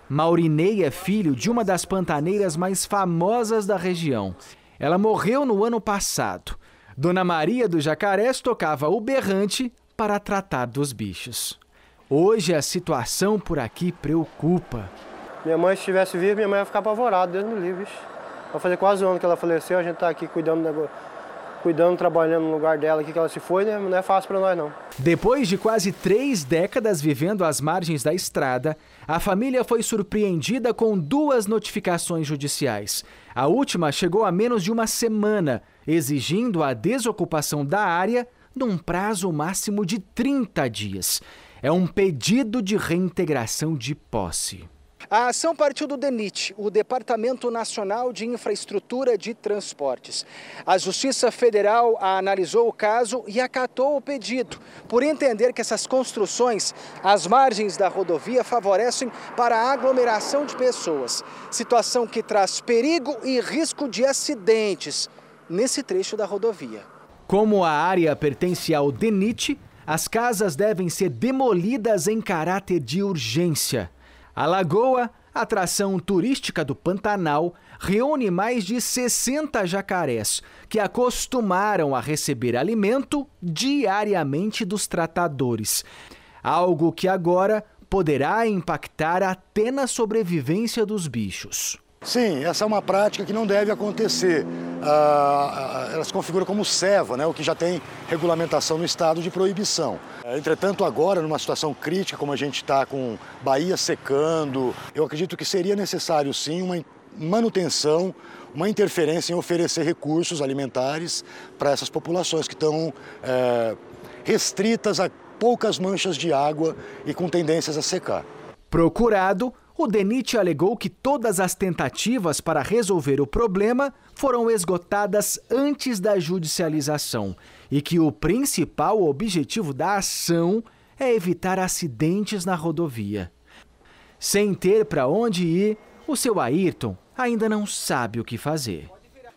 Maurinei 0.10 0.84
é 0.84 0.89
filho 0.89 1.36
de 1.36 1.52
uma 1.52 1.63
das 1.63 1.86
pantaneiras 1.86 2.58
mais 2.58 2.86
famosas 2.86 3.67
da 3.67 3.78
região. 3.78 4.36
Ela 4.80 4.98
morreu 4.98 5.45
no 5.45 5.63
ano 5.63 5.80
passado. 5.80 6.58
Dona 6.98 7.24
Maria 7.24 7.69
dos 7.69 7.84
Jacarés 7.84 8.41
tocava 8.41 8.89
o 8.89 9.00
berrante 9.00 9.72
para 9.95 10.19
tratar 10.19 10.65
dos 10.65 10.91
bichos. 10.91 11.60
Hoje 12.10 12.56
a 12.56 12.62
situação 12.62 13.39
por 13.39 13.60
aqui 13.60 13.91
preocupa. 13.91 14.89
Minha 15.45 15.58
mãe, 15.58 15.76
se 15.76 15.82
estivesse 15.82 16.17
viva, 16.17 16.36
minha 16.36 16.48
mãe 16.48 16.60
ia 16.60 16.65
ficar 16.65 16.80
apavorada, 16.80 17.32
Deus 17.32 17.45
me 17.45 17.60
livre. 17.60 17.88
Vai 18.52 18.60
fazer 18.60 18.78
quase 18.78 19.06
um 19.06 19.10
ano 19.10 19.20
que 19.20 19.26
ela 19.26 19.36
faleceu, 19.36 19.78
a 19.78 19.84
gente 19.84 19.94
está 19.94 20.10
aqui 20.10 20.28
cuidando, 20.28 20.90
cuidando, 21.62 21.98
trabalhando 21.98 22.46
no 22.46 22.52
lugar 22.52 22.80
dela 22.80 23.02
aqui 23.02 23.14
que 23.14 23.20
ela 23.20 23.30
se 23.30 23.40
foi, 23.40 23.64
né? 23.64 23.78
Não 23.78 23.96
é 23.96 24.02
fácil 24.02 24.28
para 24.28 24.40
nós, 24.40 24.58
não. 24.58 24.74
Depois 24.98 25.48
de 25.48 25.58
quase 25.58 25.92
três 25.92 26.44
décadas 26.44 27.00
vivendo 27.00 27.46
às 27.46 27.62
margens 27.62 28.02
da 28.02 28.12
estrada, 28.12 28.76
a 29.08 29.20
família 29.20 29.64
foi 29.64 29.84
surpreendida 29.84 30.74
com 30.74 30.98
duas 30.98 31.46
notificações 31.46 32.26
judiciais. 32.26 33.06
A 33.36 33.46
última 33.46 33.92
chegou 33.92 34.26
a 34.26 34.32
menos 34.32 34.64
de 34.64 34.72
uma 34.72 34.88
semana, 34.88 35.62
exigindo 35.88 36.64
a 36.64 36.74
desocupação 36.74 37.64
da 37.64 37.82
área 37.82 38.28
num 38.56 38.78
prazo 38.78 39.32
máximo 39.32 39.86
de 39.86 40.00
30 40.00 40.68
dias. 40.70 41.22
É 41.62 41.72
um 41.72 41.86
pedido 41.86 42.62
de 42.62 42.76
reintegração 42.78 43.76
de 43.76 43.94
posse. 43.94 44.68
A 45.12 45.30
ação 45.30 45.56
partiu 45.56 45.88
do 45.88 45.98
DENIT, 45.98 46.54
o 46.56 46.69
Departamento 46.69 47.50
Nacional 47.50 48.13
de 48.13 48.28
Infraestrutura 48.28 49.17
de 49.17 49.34
Transportes. 49.34 50.24
A 50.63 50.78
Justiça 50.78 51.32
Federal 51.32 51.98
analisou 52.00 52.67
o 52.67 52.74
caso 52.74 53.24
e 53.28 53.41
acatou 53.41 53.98
o 53.98 54.02
pedido, 54.02 54.60
por 54.88 55.02
entender 55.02 55.52
que 55.52 55.62
essas 55.62 55.88
construções 55.88 56.76
às 57.04 57.26
margens 57.26 57.76
da 57.76 57.88
rodovia 57.88 58.43
favorecem 58.43 59.12
para 59.36 59.58
a 59.58 59.72
aglomeração 59.72 60.45
de 60.45 60.56
pessoas, 60.56 61.24
situação 61.50 62.06
que 62.06 62.22
traz 62.22 62.62
perigo 62.62 63.17
e 63.24 63.39
risco 63.39 63.89
de 63.89 64.06
acidentes 64.06 65.10
nesse 65.50 65.82
trecho 65.82 66.15
da 66.15 66.28
rodovia. 66.28 66.84
Como 67.26 67.63
a 67.63 67.72
área 67.72 68.15
pertence 68.15 68.76
ao 68.76 68.91
DENIT, 68.91 69.60
as 69.88 70.08
casas 70.08 70.56
devem 70.56 70.88
ser 70.88 71.10
demolidas 71.10 72.08
em 72.08 72.22
caráter 72.22 72.80
de 72.80 73.02
urgência. 73.02 73.89
A 74.39 74.45
lagoa 74.45 75.10
atração 75.34 75.99
turística 75.99 76.63
do 76.63 76.73
Pantanal 76.73 77.54
reúne 77.78 78.32
mais 78.32 78.63
de 78.63 78.80
60 78.80 79.65
jacarés 79.65 80.41
que 80.69 80.80
acostumaram 80.80 81.93
a 81.93 81.99
receber 81.99 82.56
alimento 82.56 83.28
diariamente 83.43 84.63
dos 84.63 84.88
tratadores. 84.88 85.84
Algo 86.41 86.93
que 86.93 87.06
agora 87.06 87.65
poderá 87.89 88.47
impactar 88.47 89.23
até 89.23 89.71
na 89.71 89.88
sobrevivência 89.88 90.86
dos 90.86 91.06
bichos. 91.06 91.78
Sim, 92.02 92.46
essa 92.46 92.64
é 92.64 92.68
uma 92.68 92.82
prática 92.82 93.26
que 93.26 93.34
não 93.34 93.46
deve 93.46 93.72
acontecer. 93.72 94.46
Ah, 94.82 95.90
ela 95.94 96.04
se 96.04 96.14
configura 96.14 96.46
como 96.46 96.64
ceva, 96.64 97.18
né, 97.18 97.26
o 97.26 97.34
que 97.34 97.44
já 97.44 97.54
tem 97.54 97.82
regulamentação 98.08 98.78
no 98.78 98.86
estado 98.86 99.22
de 99.22 99.30
proibição. 99.30 100.00
Entretanto, 100.26 100.86
agora, 100.86 101.22
numa 101.22 101.38
situação 101.38 101.74
crítica, 101.74 102.18
como 102.18 102.32
a 102.32 102.38
gente 102.38 102.56
está 102.56 102.86
com 102.86 103.18
Bahia 103.42 103.76
secando, 103.76 104.74
eu 104.96 105.04
acredito 105.04 105.36
que 105.36 105.44
seria 105.44 105.76
necessário 105.76 106.34
sim 106.34 106.62
uma 106.62 106.84
manutenção, 107.18 108.16
uma 108.56 108.70
interferência 108.70 109.34
em 109.34 109.36
oferecer 109.36 109.84
recursos 109.84 110.42
alimentares 110.42 111.26
para 111.58 111.72
essas 111.72 111.90
populações 111.90 112.48
que 112.48 112.54
estão 112.54 112.94
é, 113.22 113.76
restritas 114.24 115.02
a 115.02 115.12
poucas 115.38 115.78
manchas 115.78 116.16
de 116.16 116.32
água 116.32 116.78
e 117.06 117.14
com 117.14 117.28
tendências 117.28 117.78
a 117.78 117.82
secar. 117.82 118.24
Procurado, 118.70 119.54
o 119.80 119.88
DENIT 119.88 120.38
alegou 120.38 120.76
que 120.76 120.89
todas 120.89 121.39
as 121.39 121.56
tentativas 121.56 122.42
para 122.42 122.62
resolver 122.62 123.22
o 123.22 123.26
problema 123.26 123.94
foram 124.13 124.52
esgotadas 124.52 125.39
antes 125.50 126.02
da 126.02 126.20
judicialização 126.20 127.34
e 127.72 127.82
que 127.82 127.98
o 127.98 128.12
principal 128.12 129.02
objetivo 129.02 129.74
da 129.74 129.96
ação 129.96 130.62
é 131.00 131.15
evitar 131.15 131.58
acidentes 131.58 132.44
na 132.44 132.56
rodovia. 132.56 133.32
Sem 134.20 134.54
ter 134.54 134.84
para 134.84 135.08
onde 135.08 135.48
ir, 135.48 135.78
o 136.06 136.13
seu 136.18 136.42
Ayrton 136.42 136.98
ainda 137.18 137.48
não 137.48 137.65
sabe 137.65 138.20
o 138.20 138.26
que 138.26 138.38
fazer. 138.38 138.89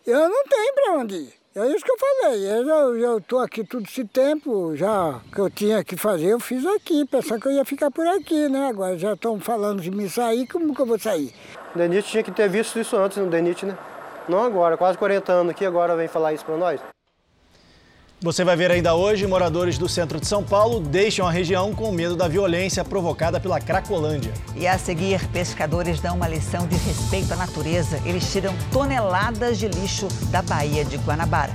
Eu 0.05 0.27
não 0.27 0.43
tenho 0.43 0.73
para 0.75 0.97
onde 0.97 1.15
ir. 1.15 1.42
É 1.55 1.67
isso 1.67 1.85
que 1.85 1.91
eu 1.91 1.97
falei. 1.99 3.03
Eu 3.05 3.19
estou 3.19 3.37
aqui 3.37 3.63
todo 3.63 3.83
esse 3.83 4.03
tempo, 4.05 4.75
já 4.75 5.21
que 5.31 5.39
eu 5.39 5.51
tinha 5.51 5.83
que 5.83 5.95
fazer, 5.95 6.29
eu 6.29 6.39
fiz 6.39 6.65
aqui, 6.65 7.05
pensando 7.05 7.39
que 7.39 7.47
eu 7.47 7.51
ia 7.51 7.63
ficar 7.63 7.91
por 7.91 8.07
aqui, 8.07 8.49
né? 8.49 8.69
Agora 8.69 8.97
já 8.97 9.13
estão 9.13 9.39
falando 9.39 9.79
de 9.79 9.91
me 9.91 10.09
sair, 10.09 10.47
como 10.47 10.73
que 10.73 10.81
eu 10.81 10.85
vou 10.87 10.97
sair? 10.97 11.31
O 11.75 11.77
Denit 11.77 12.09
tinha 12.09 12.23
que 12.23 12.31
ter 12.31 12.49
visto 12.49 12.79
isso 12.79 12.97
antes 12.97 13.19
no 13.19 13.29
Denit, 13.29 13.67
né? 13.67 13.77
Não 14.27 14.43
agora, 14.43 14.77
quase 14.77 14.97
40 14.97 15.31
anos 15.31 15.51
aqui, 15.51 15.63
agora 15.63 15.95
vem 15.95 16.07
falar 16.07 16.33
isso 16.33 16.43
para 16.43 16.57
nós. 16.57 16.81
Você 18.23 18.45
vai 18.45 18.55
ver 18.55 18.71
ainda 18.71 18.95
hoje, 18.95 19.27
moradores 19.27 19.77
do 19.77 19.89
centro 19.89 20.17
de 20.17 20.25
São 20.25 20.41
Paulo 20.41 20.79
deixam 20.79 21.27
a 21.27 21.29
região 21.29 21.75
com 21.75 21.91
medo 21.91 22.15
da 22.15 22.25
violência 22.25 22.81
provocada 22.81 23.37
pela 23.37 23.59
Cracolândia. 23.59 24.33
E 24.55 24.65
a 24.65 24.77
seguir, 24.77 25.27
pescadores 25.27 25.99
dão 25.99 26.15
uma 26.15 26.29
lição 26.29 26.65
de 26.65 26.77
respeito 26.77 27.33
à 27.33 27.35
natureza. 27.35 27.99
Eles 28.05 28.31
tiram 28.31 28.55
toneladas 28.71 29.59
de 29.59 29.67
lixo 29.67 30.07
da 30.31 30.41
Baía 30.41 30.85
de 30.85 30.95
Guanabara. 30.99 31.51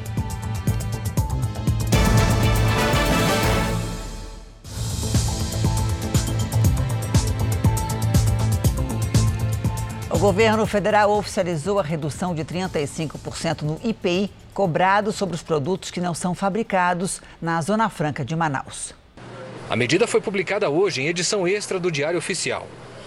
Governo 10.28 10.66
federal 10.66 11.10
oficializou 11.12 11.78
a 11.78 11.82
redução 11.82 12.34
de 12.34 12.44
35% 12.44 13.62
no 13.62 13.80
IPI 13.82 14.30
cobrado 14.52 15.10
sobre 15.10 15.34
os 15.34 15.42
produtos 15.42 15.90
que 15.90 16.02
não 16.02 16.12
são 16.12 16.34
fabricados 16.34 17.22
na 17.40 17.58
Zona 17.62 17.88
Franca 17.88 18.22
de 18.22 18.36
Manaus. 18.36 18.92
A 19.70 19.74
medida 19.74 20.06
foi 20.06 20.20
publicada 20.20 20.68
hoje 20.68 21.00
em 21.00 21.06
edição 21.06 21.48
extra 21.48 21.80
do 21.80 21.90
Diário 21.90 22.18
Oficial. 22.18 22.66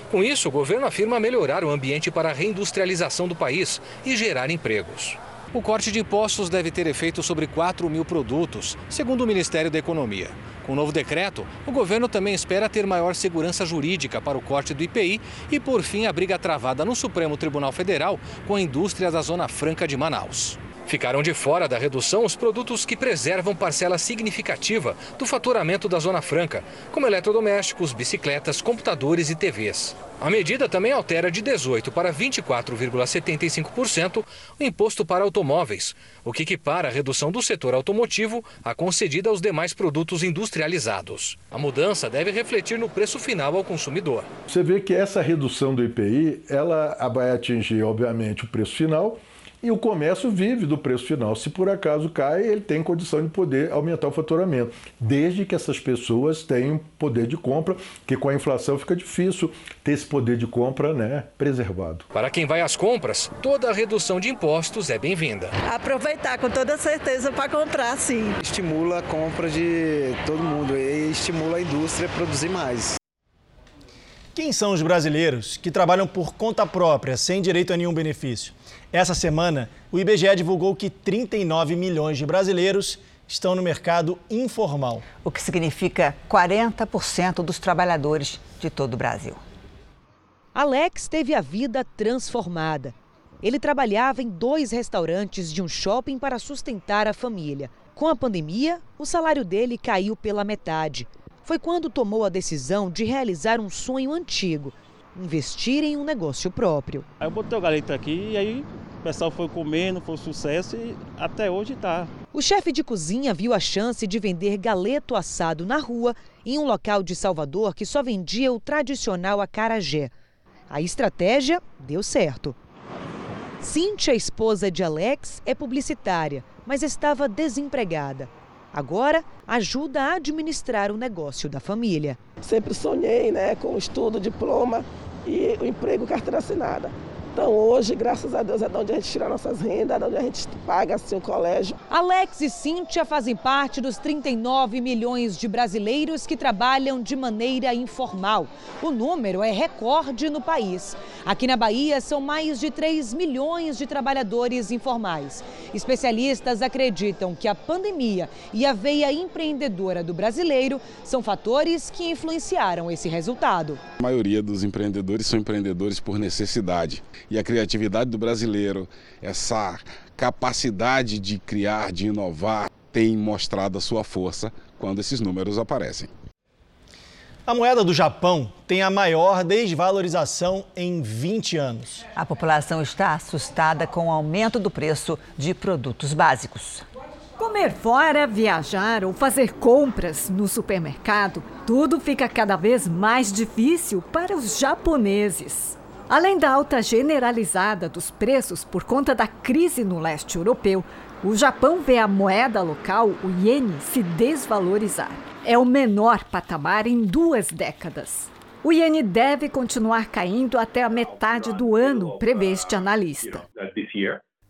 Com 0.09 0.23
isso, 0.23 0.49
o 0.49 0.51
governo 0.51 0.87
afirma 0.87 1.19
melhorar 1.19 1.63
o 1.63 1.69
ambiente 1.69 2.09
para 2.09 2.31
a 2.31 2.33
reindustrialização 2.33 3.27
do 3.27 3.35
país 3.35 3.79
e 4.03 4.17
gerar 4.17 4.49
empregos. 4.49 5.15
O 5.53 5.61
corte 5.61 5.91
de 5.91 5.99
impostos 5.99 6.49
deve 6.49 6.71
ter 6.71 6.87
efeito 6.87 7.21
sobre 7.21 7.45
4 7.45 7.89
mil 7.89 8.05
produtos, 8.05 8.77
segundo 8.89 9.25
o 9.25 9.27
Ministério 9.27 9.69
da 9.69 9.77
Economia. 9.77 10.29
Com 10.65 10.71
o 10.71 10.75
novo 10.77 10.93
decreto, 10.93 11.45
o 11.67 11.73
governo 11.73 12.07
também 12.07 12.33
espera 12.33 12.69
ter 12.69 12.87
maior 12.87 13.13
segurança 13.13 13.65
jurídica 13.65 14.21
para 14.21 14.37
o 14.37 14.41
corte 14.41 14.73
do 14.73 14.81
IPI 14.81 15.19
e, 15.51 15.59
por 15.59 15.83
fim, 15.83 16.05
a 16.05 16.13
briga 16.13 16.39
travada 16.39 16.85
no 16.85 16.95
Supremo 16.95 17.35
Tribunal 17.35 17.73
Federal 17.73 18.17
com 18.47 18.55
a 18.55 18.61
indústria 18.61 19.11
da 19.11 19.21
Zona 19.21 19.49
Franca 19.49 19.85
de 19.85 19.97
Manaus. 19.97 20.57
Ficaram 20.91 21.23
de 21.23 21.33
fora 21.33 21.69
da 21.69 21.77
redução 21.77 22.25
os 22.25 22.35
produtos 22.35 22.85
que 22.85 22.97
preservam 22.97 23.55
parcela 23.55 23.97
significativa 23.97 24.93
do 25.17 25.25
faturamento 25.25 25.87
da 25.87 25.97
Zona 25.99 26.21
Franca, 26.21 26.65
como 26.91 27.07
eletrodomésticos, 27.07 27.93
bicicletas, 27.93 28.61
computadores 28.61 29.29
e 29.29 29.35
TVs. 29.35 29.95
A 30.19 30.29
medida 30.29 30.67
também 30.67 30.91
altera 30.91 31.31
de 31.31 31.41
18% 31.41 31.91
para 31.91 32.13
24,75% 32.13 34.25
o 34.59 34.61
imposto 34.61 35.05
para 35.05 35.23
automóveis, 35.23 35.95
o 36.25 36.33
que 36.33 36.43
equipara 36.43 36.89
a 36.89 36.91
redução 36.91 37.31
do 37.31 37.41
setor 37.41 37.73
automotivo 37.73 38.43
a 38.61 38.75
concedida 38.75 39.29
aos 39.29 39.39
demais 39.39 39.73
produtos 39.73 40.23
industrializados. 40.23 41.37
A 41.49 41.57
mudança 41.57 42.09
deve 42.09 42.31
refletir 42.31 42.77
no 42.77 42.89
preço 42.89 43.17
final 43.17 43.55
ao 43.55 43.63
consumidor. 43.63 44.25
Você 44.45 44.61
vê 44.61 44.81
que 44.81 44.93
essa 44.93 45.21
redução 45.21 45.73
do 45.73 45.85
IPI, 45.85 46.43
ela 46.49 46.97
vai 47.13 47.31
atingir, 47.31 47.81
obviamente, 47.81 48.43
o 48.43 48.47
preço 48.47 48.75
final 48.75 49.17
e 49.63 49.69
o 49.69 49.77
comércio 49.77 50.29
vive 50.29 50.65
do 50.65 50.77
preço 50.77 51.05
final. 51.05 51.35
Se 51.35 51.49
por 51.49 51.69
acaso 51.69 52.09
cai, 52.09 52.45
ele 52.45 52.61
tem 52.61 52.81
condição 52.81 53.21
de 53.23 53.29
poder 53.29 53.71
aumentar 53.71 54.07
o 54.07 54.11
faturamento, 54.11 54.71
desde 54.99 55.45
que 55.45 55.53
essas 55.53 55.79
pessoas 55.79 56.43
tenham 56.43 56.79
poder 56.97 57.27
de 57.27 57.37
compra, 57.37 57.75
que 58.05 58.17
com 58.17 58.29
a 58.29 58.33
inflação 58.33 58.77
fica 58.77 58.95
difícil 58.95 59.51
ter 59.83 59.91
esse 59.91 60.05
poder 60.05 60.37
de 60.37 60.47
compra 60.47 60.93
né, 60.93 61.25
preservado. 61.37 62.05
Para 62.11 62.29
quem 62.29 62.45
vai 62.45 62.61
às 62.61 62.75
compras, 62.75 63.31
toda 63.41 63.69
a 63.69 63.73
redução 63.73 64.19
de 64.19 64.29
impostos 64.29 64.89
é 64.89 64.97
bem-vinda. 64.97 65.49
Aproveitar 65.71 66.37
com 66.37 66.49
toda 66.49 66.77
certeza 66.77 67.31
para 67.31 67.49
comprar, 67.49 67.97
sim. 67.97 68.33
Estimula 68.41 68.99
a 68.99 69.01
compra 69.01 69.49
de 69.49 70.13
todo 70.25 70.41
mundo 70.41 70.77
e 70.77 71.11
estimula 71.11 71.57
a 71.57 71.61
indústria 71.61 72.07
a 72.07 72.11
produzir 72.11 72.49
mais. 72.49 72.95
Quem 74.33 74.53
são 74.53 74.71
os 74.71 74.81
brasileiros 74.81 75.57
que 75.57 75.69
trabalham 75.69 76.07
por 76.07 76.33
conta 76.33 76.65
própria, 76.65 77.17
sem 77.17 77.41
direito 77.41 77.73
a 77.73 77.77
nenhum 77.77 77.93
benefício? 77.93 78.53
Essa 78.93 79.15
semana, 79.15 79.69
o 79.91 79.97
IBGE 79.97 80.35
divulgou 80.35 80.75
que 80.75 80.89
39 80.89 81.75
milhões 81.75 82.17
de 82.17 82.25
brasileiros 82.25 82.99
estão 83.25 83.55
no 83.55 83.61
mercado 83.61 84.19
informal. 84.29 85.01
O 85.23 85.31
que 85.31 85.41
significa 85.41 86.13
40% 86.29 87.43
dos 87.43 87.57
trabalhadores 87.57 88.39
de 88.59 88.69
todo 88.69 88.95
o 88.95 88.97
Brasil. 88.97 89.35
Alex 90.53 91.07
teve 91.07 91.33
a 91.33 91.39
vida 91.39 91.85
transformada. 91.95 92.93
Ele 93.41 93.57
trabalhava 93.57 94.21
em 94.21 94.29
dois 94.29 94.71
restaurantes 94.71 95.53
de 95.53 95.61
um 95.61 95.67
shopping 95.67 96.19
para 96.19 96.37
sustentar 96.37 97.07
a 97.07 97.13
família. 97.13 97.71
Com 97.95 98.07
a 98.07 98.15
pandemia, 98.15 98.81
o 98.99 99.05
salário 99.05 99.45
dele 99.45 99.77
caiu 99.77 100.17
pela 100.17 100.43
metade 100.43 101.07
foi 101.43 101.59
quando 101.59 101.89
tomou 101.89 102.23
a 102.23 102.29
decisão 102.29 102.89
de 102.89 103.03
realizar 103.03 103.59
um 103.59 103.69
sonho 103.69 104.13
antigo, 104.13 104.71
investir 105.15 105.83
em 105.83 105.97
um 105.97 106.03
negócio 106.03 106.49
próprio. 106.51 107.03
Aí 107.19 107.27
eu 107.27 107.31
botei 107.31 107.57
o 107.57 107.61
galeta 107.61 107.93
aqui 107.93 108.31
e 108.31 108.37
aí 108.37 108.65
o 108.99 109.03
pessoal 109.03 109.31
foi 109.31 109.47
comendo, 109.49 109.99
foi 110.01 110.15
um 110.15 110.17
sucesso 110.17 110.75
e 110.75 110.95
até 111.17 111.49
hoje 111.49 111.73
está. 111.73 112.07
O 112.31 112.41
chefe 112.41 112.71
de 112.71 112.83
cozinha 112.83 113.33
viu 113.33 113.53
a 113.53 113.59
chance 113.59 114.05
de 114.07 114.19
vender 114.19 114.57
galeto 114.57 115.15
assado 115.15 115.65
na 115.65 115.77
rua 115.77 116.15
em 116.45 116.57
um 116.57 116.65
local 116.65 117.03
de 117.03 117.15
Salvador 117.15 117.75
que 117.75 117.85
só 117.85 118.01
vendia 118.01 118.53
o 118.53 118.59
tradicional 118.59 119.41
acarajé. 119.41 120.09
A 120.69 120.81
estratégia 120.81 121.61
deu 121.79 122.01
certo. 122.01 122.55
Cíntia, 123.59 124.15
esposa 124.15 124.71
de 124.71 124.83
Alex, 124.83 125.41
é 125.45 125.53
publicitária, 125.53 126.43
mas 126.65 126.81
estava 126.81 127.27
desempregada. 127.27 128.29
Agora, 128.73 129.23
ajuda 129.45 130.01
a 130.01 130.13
administrar 130.13 130.91
o 130.91 130.97
negócio 130.97 131.49
da 131.49 131.59
família. 131.59 132.17
Sempre 132.41 132.73
sonhei 132.73 133.31
né, 133.31 133.55
com 133.55 133.77
estudo, 133.77 134.19
diploma 134.19 134.83
e 135.27 135.57
o 135.59 135.65
emprego 135.65 136.07
carteira 136.07 136.37
assinada. 136.37 136.89
Então 137.33 137.49
hoje, 137.53 137.95
graças 137.95 138.35
a 138.35 138.43
Deus, 138.43 138.61
é 138.61 138.67
de 138.67 138.75
onde 138.75 138.91
a 138.91 138.95
gente 138.95 139.09
tira 139.09 139.29
nossas 139.29 139.61
rendas, 139.61 139.95
é 139.95 139.99
de 139.99 140.05
onde 140.05 140.17
a 140.17 140.21
gente 140.21 140.47
paga 140.65 140.95
assim, 140.95 141.15
o 141.15 141.21
colégio. 141.21 141.77
Alex 141.89 142.41
e 142.41 142.49
Cíntia 142.49 143.05
fazem 143.05 143.37
parte 143.37 143.79
dos 143.79 143.97
39 143.97 144.81
milhões 144.81 145.37
de 145.37 145.47
brasileiros 145.47 146.27
que 146.27 146.35
trabalham 146.35 147.01
de 147.01 147.15
maneira 147.15 147.73
informal. 147.73 148.47
O 148.83 148.91
número 148.91 149.41
é 149.41 149.49
recorde 149.49 150.29
no 150.29 150.41
país. 150.41 150.97
Aqui 151.25 151.47
na 151.47 151.55
Bahia 151.55 152.01
são 152.01 152.19
mais 152.19 152.59
de 152.59 152.69
3 152.69 153.13
milhões 153.13 153.77
de 153.77 153.87
trabalhadores 153.87 154.69
informais. 154.69 155.41
Especialistas 155.73 156.61
acreditam 156.61 157.33
que 157.33 157.47
a 157.47 157.55
pandemia 157.55 158.29
e 158.53 158.65
a 158.65 158.73
veia 158.73 159.09
empreendedora 159.09 160.03
do 160.03 160.13
brasileiro 160.13 160.81
são 161.05 161.23
fatores 161.23 161.89
que 161.89 162.09
influenciaram 162.09 162.91
esse 162.91 163.07
resultado. 163.07 163.79
A 163.99 164.03
maioria 164.03 164.43
dos 164.43 164.65
empreendedores 164.65 165.27
são 165.27 165.39
empreendedores 165.39 165.97
por 165.97 166.19
necessidade 166.19 167.01
e 167.31 167.39
a 167.39 167.43
criatividade 167.43 168.09
do 168.09 168.17
brasileiro, 168.17 168.85
essa 169.21 169.79
capacidade 170.17 171.17
de 171.17 171.39
criar, 171.39 171.93
de 171.93 172.07
inovar, 172.07 172.69
tem 172.91 173.15
mostrado 173.15 173.77
a 173.77 173.81
sua 173.81 174.03
força 174.03 174.51
quando 174.77 174.99
esses 174.99 175.21
números 175.21 175.57
aparecem. 175.57 176.09
A 177.47 177.55
moeda 177.55 177.85
do 177.85 177.93
Japão 177.93 178.51
tem 178.67 178.81
a 178.81 178.89
maior 178.89 179.45
desvalorização 179.45 180.65
em 180.75 181.01
20 181.01 181.55
anos. 181.55 182.05
A 182.13 182.25
população 182.25 182.81
está 182.81 183.13
assustada 183.13 183.87
com 183.87 184.07
o 184.07 184.11
aumento 184.11 184.59
do 184.59 184.69
preço 184.69 185.17
de 185.37 185.53
produtos 185.53 186.13
básicos. 186.13 186.83
Comer 187.37 187.71
fora, 187.71 188.27
viajar 188.27 189.05
ou 189.05 189.13
fazer 189.13 189.53
compras 189.53 190.29
no 190.29 190.49
supermercado, 190.49 191.41
tudo 191.65 191.97
fica 191.97 192.27
cada 192.27 192.57
vez 192.57 192.89
mais 192.89 193.31
difícil 193.31 194.01
para 194.01 194.35
os 194.35 194.59
japoneses. 194.59 195.79
Além 196.11 196.37
da 196.37 196.49
alta 196.51 196.81
generalizada 196.81 197.87
dos 197.87 198.11
preços 198.11 198.65
por 198.65 198.83
conta 198.83 199.15
da 199.15 199.27
crise 199.27 199.81
no 199.81 199.97
leste 199.97 200.37
europeu, 200.37 200.83
o 201.23 201.33
Japão 201.37 201.79
vê 201.79 201.99
a 201.99 202.05
moeda 202.05 202.61
local, 202.61 203.11
o 203.23 203.29
iene, 203.41 203.79
se 203.79 204.03
desvalorizar. 204.03 205.09
É 205.45 205.57
o 205.57 205.63
menor 205.63 206.25
patamar 206.25 206.85
em 206.85 207.01
duas 207.01 207.47
décadas. 207.47 208.29
O 208.61 208.73
iene 208.73 209.01
deve 209.01 209.47
continuar 209.47 210.09
caindo 210.09 210.59
até 210.59 210.83
a 210.83 210.89
metade 210.89 211.53
do 211.53 211.77
ano, 211.77 212.17
prevê 212.19 212.51
este 212.51 212.75
analista. 212.75 213.47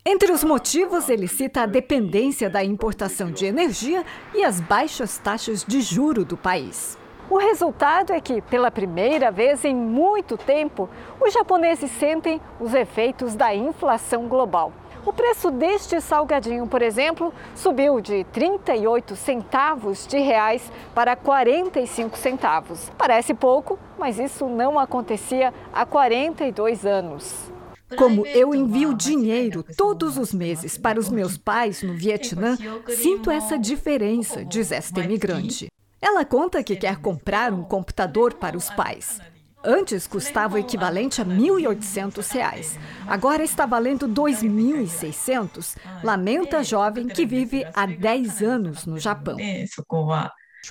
Entre 0.04 0.32
os 0.32 0.44
motivos, 0.44 1.10
ele 1.10 1.28
cita 1.28 1.62
a 1.62 1.68
dependência 1.68 2.50
da 2.50 2.64
importação 2.64 3.30
de 3.32 3.46
energia 3.46 4.04
e 4.34 4.44
as 4.44 4.60
baixas 4.60 5.20
taxas 5.20 5.64
de 5.64 5.80
juro 5.80 6.26
do 6.26 6.36
país. 6.36 6.98
O 7.32 7.38
resultado 7.38 8.12
é 8.12 8.20
que, 8.20 8.42
pela 8.42 8.70
primeira 8.70 9.32
vez 9.32 9.64
em 9.64 9.74
muito 9.74 10.36
tempo, 10.36 10.90
os 11.18 11.34
japoneses 11.34 11.90
sentem 11.92 12.42
os 12.60 12.74
efeitos 12.74 13.36
da 13.36 13.56
inflação 13.56 14.28
global. 14.28 14.74
O 15.06 15.14
preço 15.14 15.50
deste 15.50 16.02
salgadinho, 16.02 16.68
por 16.68 16.82
exemplo, 16.82 17.34
subiu 17.56 18.02
de 18.02 18.26
38 18.34 19.16
centavos 19.16 20.06
de 20.06 20.20
reais 20.20 20.70
para 20.94 21.16
45 21.16 22.18
centavos. 22.18 22.92
Parece 22.98 23.34
pouco, 23.34 23.80
mas 23.98 24.20
isso 24.20 24.50
não 24.50 24.78
acontecia 24.78 25.54
há 25.72 25.86
42 25.86 26.86
anos. 26.86 27.50
Como 27.96 28.26
eu 28.26 28.54
envio 28.54 28.94
dinheiro 28.94 29.64
todos 29.78 30.18
os 30.18 30.34
meses 30.34 30.78
para 30.78 31.00
os 31.00 31.08
meus 31.08 31.38
pais 31.38 31.82
no 31.82 31.94
Vietnã, 31.94 32.58
sinto 32.90 33.32
essa 33.32 33.58
diferença, 33.58 34.44
diz 34.44 34.70
esta 34.70 35.00
imigrante. 35.00 35.72
Ela 36.02 36.26
conta 36.26 36.64
que 36.64 36.76
quer 36.76 36.98
comprar 36.98 37.54
um 37.54 37.64
computador 37.64 38.34
para 38.34 38.58
os 38.58 38.72
pais. 38.72 39.22
Antes 39.64 40.08
custava 40.08 40.56
o 40.56 40.58
equivalente 40.58 41.22
a 41.22 41.24
R$ 41.24 41.32
1.800. 41.32 42.78
Agora 43.08 43.44
está 43.44 43.68
valendo 43.68 44.08
R$ 44.08 44.14
2.600. 44.14 45.78
Lamenta 46.04 46.58
a 46.58 46.64
jovem 46.64 47.08
que 47.08 47.26
vive 47.26 47.64
há 47.76 47.86
10 47.86 48.42
anos 48.42 48.86
no 48.88 48.98
Japão. 48.98 49.38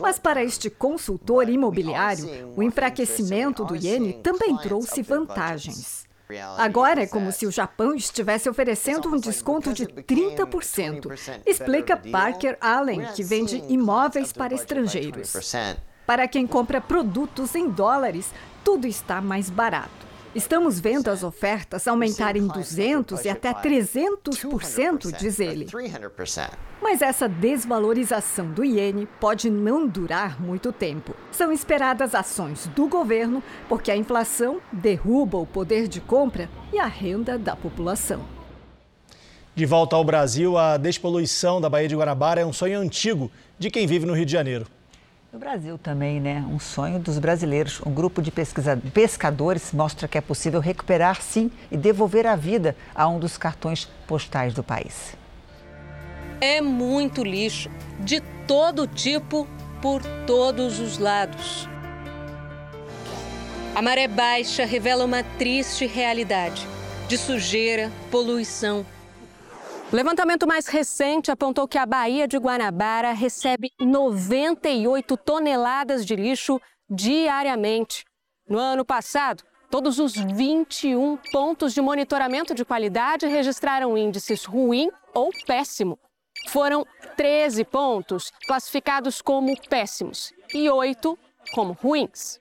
Mas 0.01 0.19
para 0.19 0.43
este 0.43 0.69
consultor 0.69 1.49
imobiliário, 1.49 2.53
o 2.57 2.63
enfraquecimento 2.63 3.65
do 3.65 3.77
iene 3.77 4.15
também 4.15 4.57
trouxe 4.57 5.03
vantagens. 5.03 6.10
Agora 6.59 7.03
é 7.03 7.07
como 7.07 7.33
se 7.33 7.47
o 7.47 7.51
Japão 7.51 7.95
estivesse 7.95 8.49
oferecendo 8.49 9.09
um 9.09 9.19
desconto 9.19 9.73
de 9.73 9.87
30%, 9.87 11.41
explica 11.47 11.97
Parker 11.97 12.57
Allen, 12.61 13.07
que 13.15 13.23
vende 13.23 13.63
imóveis 13.69 14.33
para 14.33 14.55
estrangeiros. 14.55 15.33
Para 16.07 16.27
quem 16.27 16.47
compra 16.47 16.81
produtos 16.81 17.55
em 17.55 17.69
dólares, 17.69 18.33
tudo 18.65 18.87
está 18.87 19.21
mais 19.21 19.49
barato. 19.49 20.10
Estamos 20.33 20.79
vendo 20.79 21.09
as 21.09 21.25
ofertas 21.25 21.89
aumentarem 21.89 22.47
200 22.47 23.25
e 23.25 23.29
até 23.29 23.53
300%, 23.53 25.17
diz 25.19 25.41
ele. 25.41 25.67
Mas 26.81 27.03
essa 27.03 27.29
desvalorização 27.29 28.53
do 28.53 28.65
iene 28.65 29.09
pode 29.19 29.51
não 29.51 29.89
durar 29.89 30.41
muito 30.41 30.73
tempo. 30.73 31.17
São 31.33 31.51
esperadas 31.51 32.15
ações 32.15 32.69
do 32.77 32.87
governo 32.87 33.43
porque 33.69 33.91
a 33.91 33.97
inflação 33.97 34.61
derruba 34.71 35.37
o 35.37 35.47
poder 35.47 35.89
de 35.89 36.01
compra 36.01 36.49
e 36.73 36.79
a 36.79 36.87
renda 36.87 37.37
da 37.37 37.57
população. 37.57 38.25
De 39.53 39.67
volta 39.67 39.97
ao 39.97 40.05
Brasil, 40.05 40.57
a 40.57 40.77
despoluição 40.77 41.61
da 41.61 41.69
Baía 41.69 41.89
de 41.89 41.97
Guanabara 41.97 42.41
é 42.41 42.47
um 42.47 42.53
sonho 42.53 42.79
antigo 42.79 43.33
de 43.59 43.69
quem 43.69 43.85
vive 43.85 44.07
no 44.07 44.15
Rio 44.15 44.25
de 44.25 44.33
Janeiro. 44.33 44.65
No 45.33 45.39
Brasil 45.39 45.79
também, 45.79 46.19
né? 46.21 46.45
Um 46.51 46.59
sonho 46.59 46.99
dos 46.99 47.17
brasileiros. 47.21 47.81
Um 47.87 47.95
grupo 47.95 48.21
de 48.21 48.33
pescadores 48.33 49.73
mostra 49.73 50.09
que 50.09 50.19
é 50.19 50.21
possível 50.21 50.59
recuperar, 50.59 51.23
sim, 51.23 51.53
e 51.71 51.77
devolver 51.77 52.27
a 52.27 52.35
vida 52.35 52.75
a 52.93 53.07
um 53.07 53.21
dos 53.21 53.39
cartões 53.39 53.89
postais 54.09 54.53
do 54.53 54.65
país. 54.65 55.15
É 56.41 56.61
muito 56.61 57.23
lixo, 57.23 57.71
de 58.01 58.21
todo 58.45 58.89
tipo, 58.89 59.47
por 59.81 60.03
todos 60.27 60.81
os 60.81 60.99
lados. 60.99 61.69
A 63.73 63.81
maré 63.81 64.09
baixa 64.09 64.65
revela 64.65 65.05
uma 65.05 65.23
triste 65.23 65.87
realidade 65.87 66.67
de 67.07 67.17
sujeira, 67.17 67.93
poluição 68.11 68.85
o 69.93 69.97
levantamento 69.97 70.47
mais 70.47 70.69
recente 70.69 71.33
apontou 71.33 71.67
que 71.67 71.77
a 71.77 71.85
Baía 71.85 72.29
de 72.29 72.39
Guanabara 72.39 73.13
recebe 73.13 73.73
98 73.81 75.17
toneladas 75.17 76.07
de 76.07 76.15
lixo 76.15 76.61
diariamente. 76.89 78.05
No 78.49 78.59
ano 78.59 78.85
passado, 78.85 79.43
todos 79.69 79.99
os 79.99 80.15
21 80.15 81.17
pontos 81.33 81.75
de 81.75 81.81
monitoramento 81.81 82.55
de 82.55 82.65
qualidade 82.65 83.27
registraram 83.27 83.99
índices 83.99 84.45
ruim 84.45 84.91
ou 85.13 85.31
péssimo. 85.45 85.99
Foram 86.49 86.87
13 87.17 87.65
pontos 87.65 88.31
classificados 88.47 89.21
como 89.21 89.61
péssimos 89.69 90.33
e 90.55 90.71
8 90.71 91.19
como 91.53 91.73
ruins. 91.73 92.41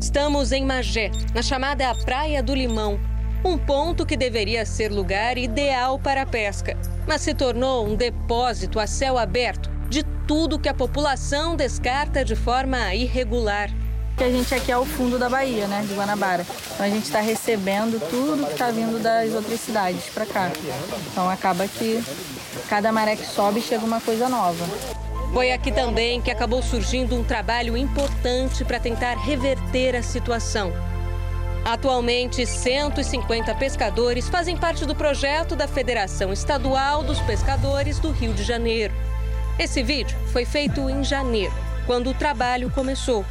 Estamos 0.00 0.52
em 0.52 0.64
Magé, 0.64 1.10
na 1.34 1.42
chamada 1.42 1.94
Praia 2.04 2.42
do 2.42 2.54
Limão, 2.54 2.98
um 3.44 3.56
ponto 3.56 4.04
que 4.04 4.16
deveria 4.16 4.66
ser 4.66 4.90
lugar 4.90 5.38
ideal 5.38 5.98
para 5.98 6.22
a 6.22 6.26
pesca, 6.26 6.76
mas 7.06 7.22
se 7.22 7.34
tornou 7.34 7.86
um 7.86 7.94
depósito 7.94 8.80
a 8.80 8.86
céu 8.86 9.16
aberto 9.16 9.70
de 9.88 10.02
tudo 10.26 10.58
que 10.58 10.68
a 10.68 10.74
população 10.74 11.56
descarta 11.56 12.24
de 12.24 12.34
forma 12.34 12.94
irregular. 12.94 13.70
Que 14.16 14.24
a 14.24 14.30
gente 14.30 14.52
aqui 14.52 14.72
é 14.72 14.76
o 14.76 14.84
fundo 14.84 15.16
da 15.16 15.28
Bahia, 15.28 15.68
né, 15.68 15.84
de 15.86 15.94
Guanabara. 15.94 16.44
Então 16.74 16.84
a 16.84 16.88
gente 16.88 17.04
está 17.04 17.20
recebendo 17.20 18.00
tudo 18.10 18.44
que 18.46 18.52
está 18.52 18.70
vindo 18.70 19.00
das 19.00 19.32
outras 19.32 19.60
cidades 19.60 20.06
para 20.12 20.26
cá. 20.26 20.50
Então 21.12 21.30
acaba 21.30 21.68
que 21.68 22.02
cada 22.68 22.90
maré 22.90 23.14
que 23.14 23.24
sobe 23.24 23.60
chega 23.60 23.84
uma 23.84 24.00
coisa 24.00 24.28
nova. 24.28 24.64
Foi 25.32 25.52
aqui 25.52 25.70
também 25.70 26.20
que 26.20 26.30
acabou 26.30 26.62
surgindo 26.62 27.14
um 27.14 27.22
trabalho 27.22 27.76
importante 27.76 28.64
para 28.64 28.80
tentar 28.80 29.14
reverter 29.14 29.94
a 29.94 30.02
situação. 30.02 30.72
Atualmente, 31.68 32.46
150 32.46 33.54
pescadores 33.56 34.26
fazem 34.26 34.56
parte 34.56 34.86
do 34.86 34.94
projeto 34.94 35.54
da 35.54 35.68
Federação 35.68 36.32
Estadual 36.32 37.02
dos 37.02 37.20
Pescadores 37.20 37.98
do 37.98 38.10
Rio 38.10 38.32
de 38.32 38.42
Janeiro. 38.42 38.94
Esse 39.58 39.82
vídeo 39.82 40.16
foi 40.32 40.46
feito 40.46 40.88
em 40.88 41.04
janeiro, 41.04 41.52
quando 41.84 42.08
o 42.08 42.14
trabalho 42.14 42.70
começou. 42.70 43.22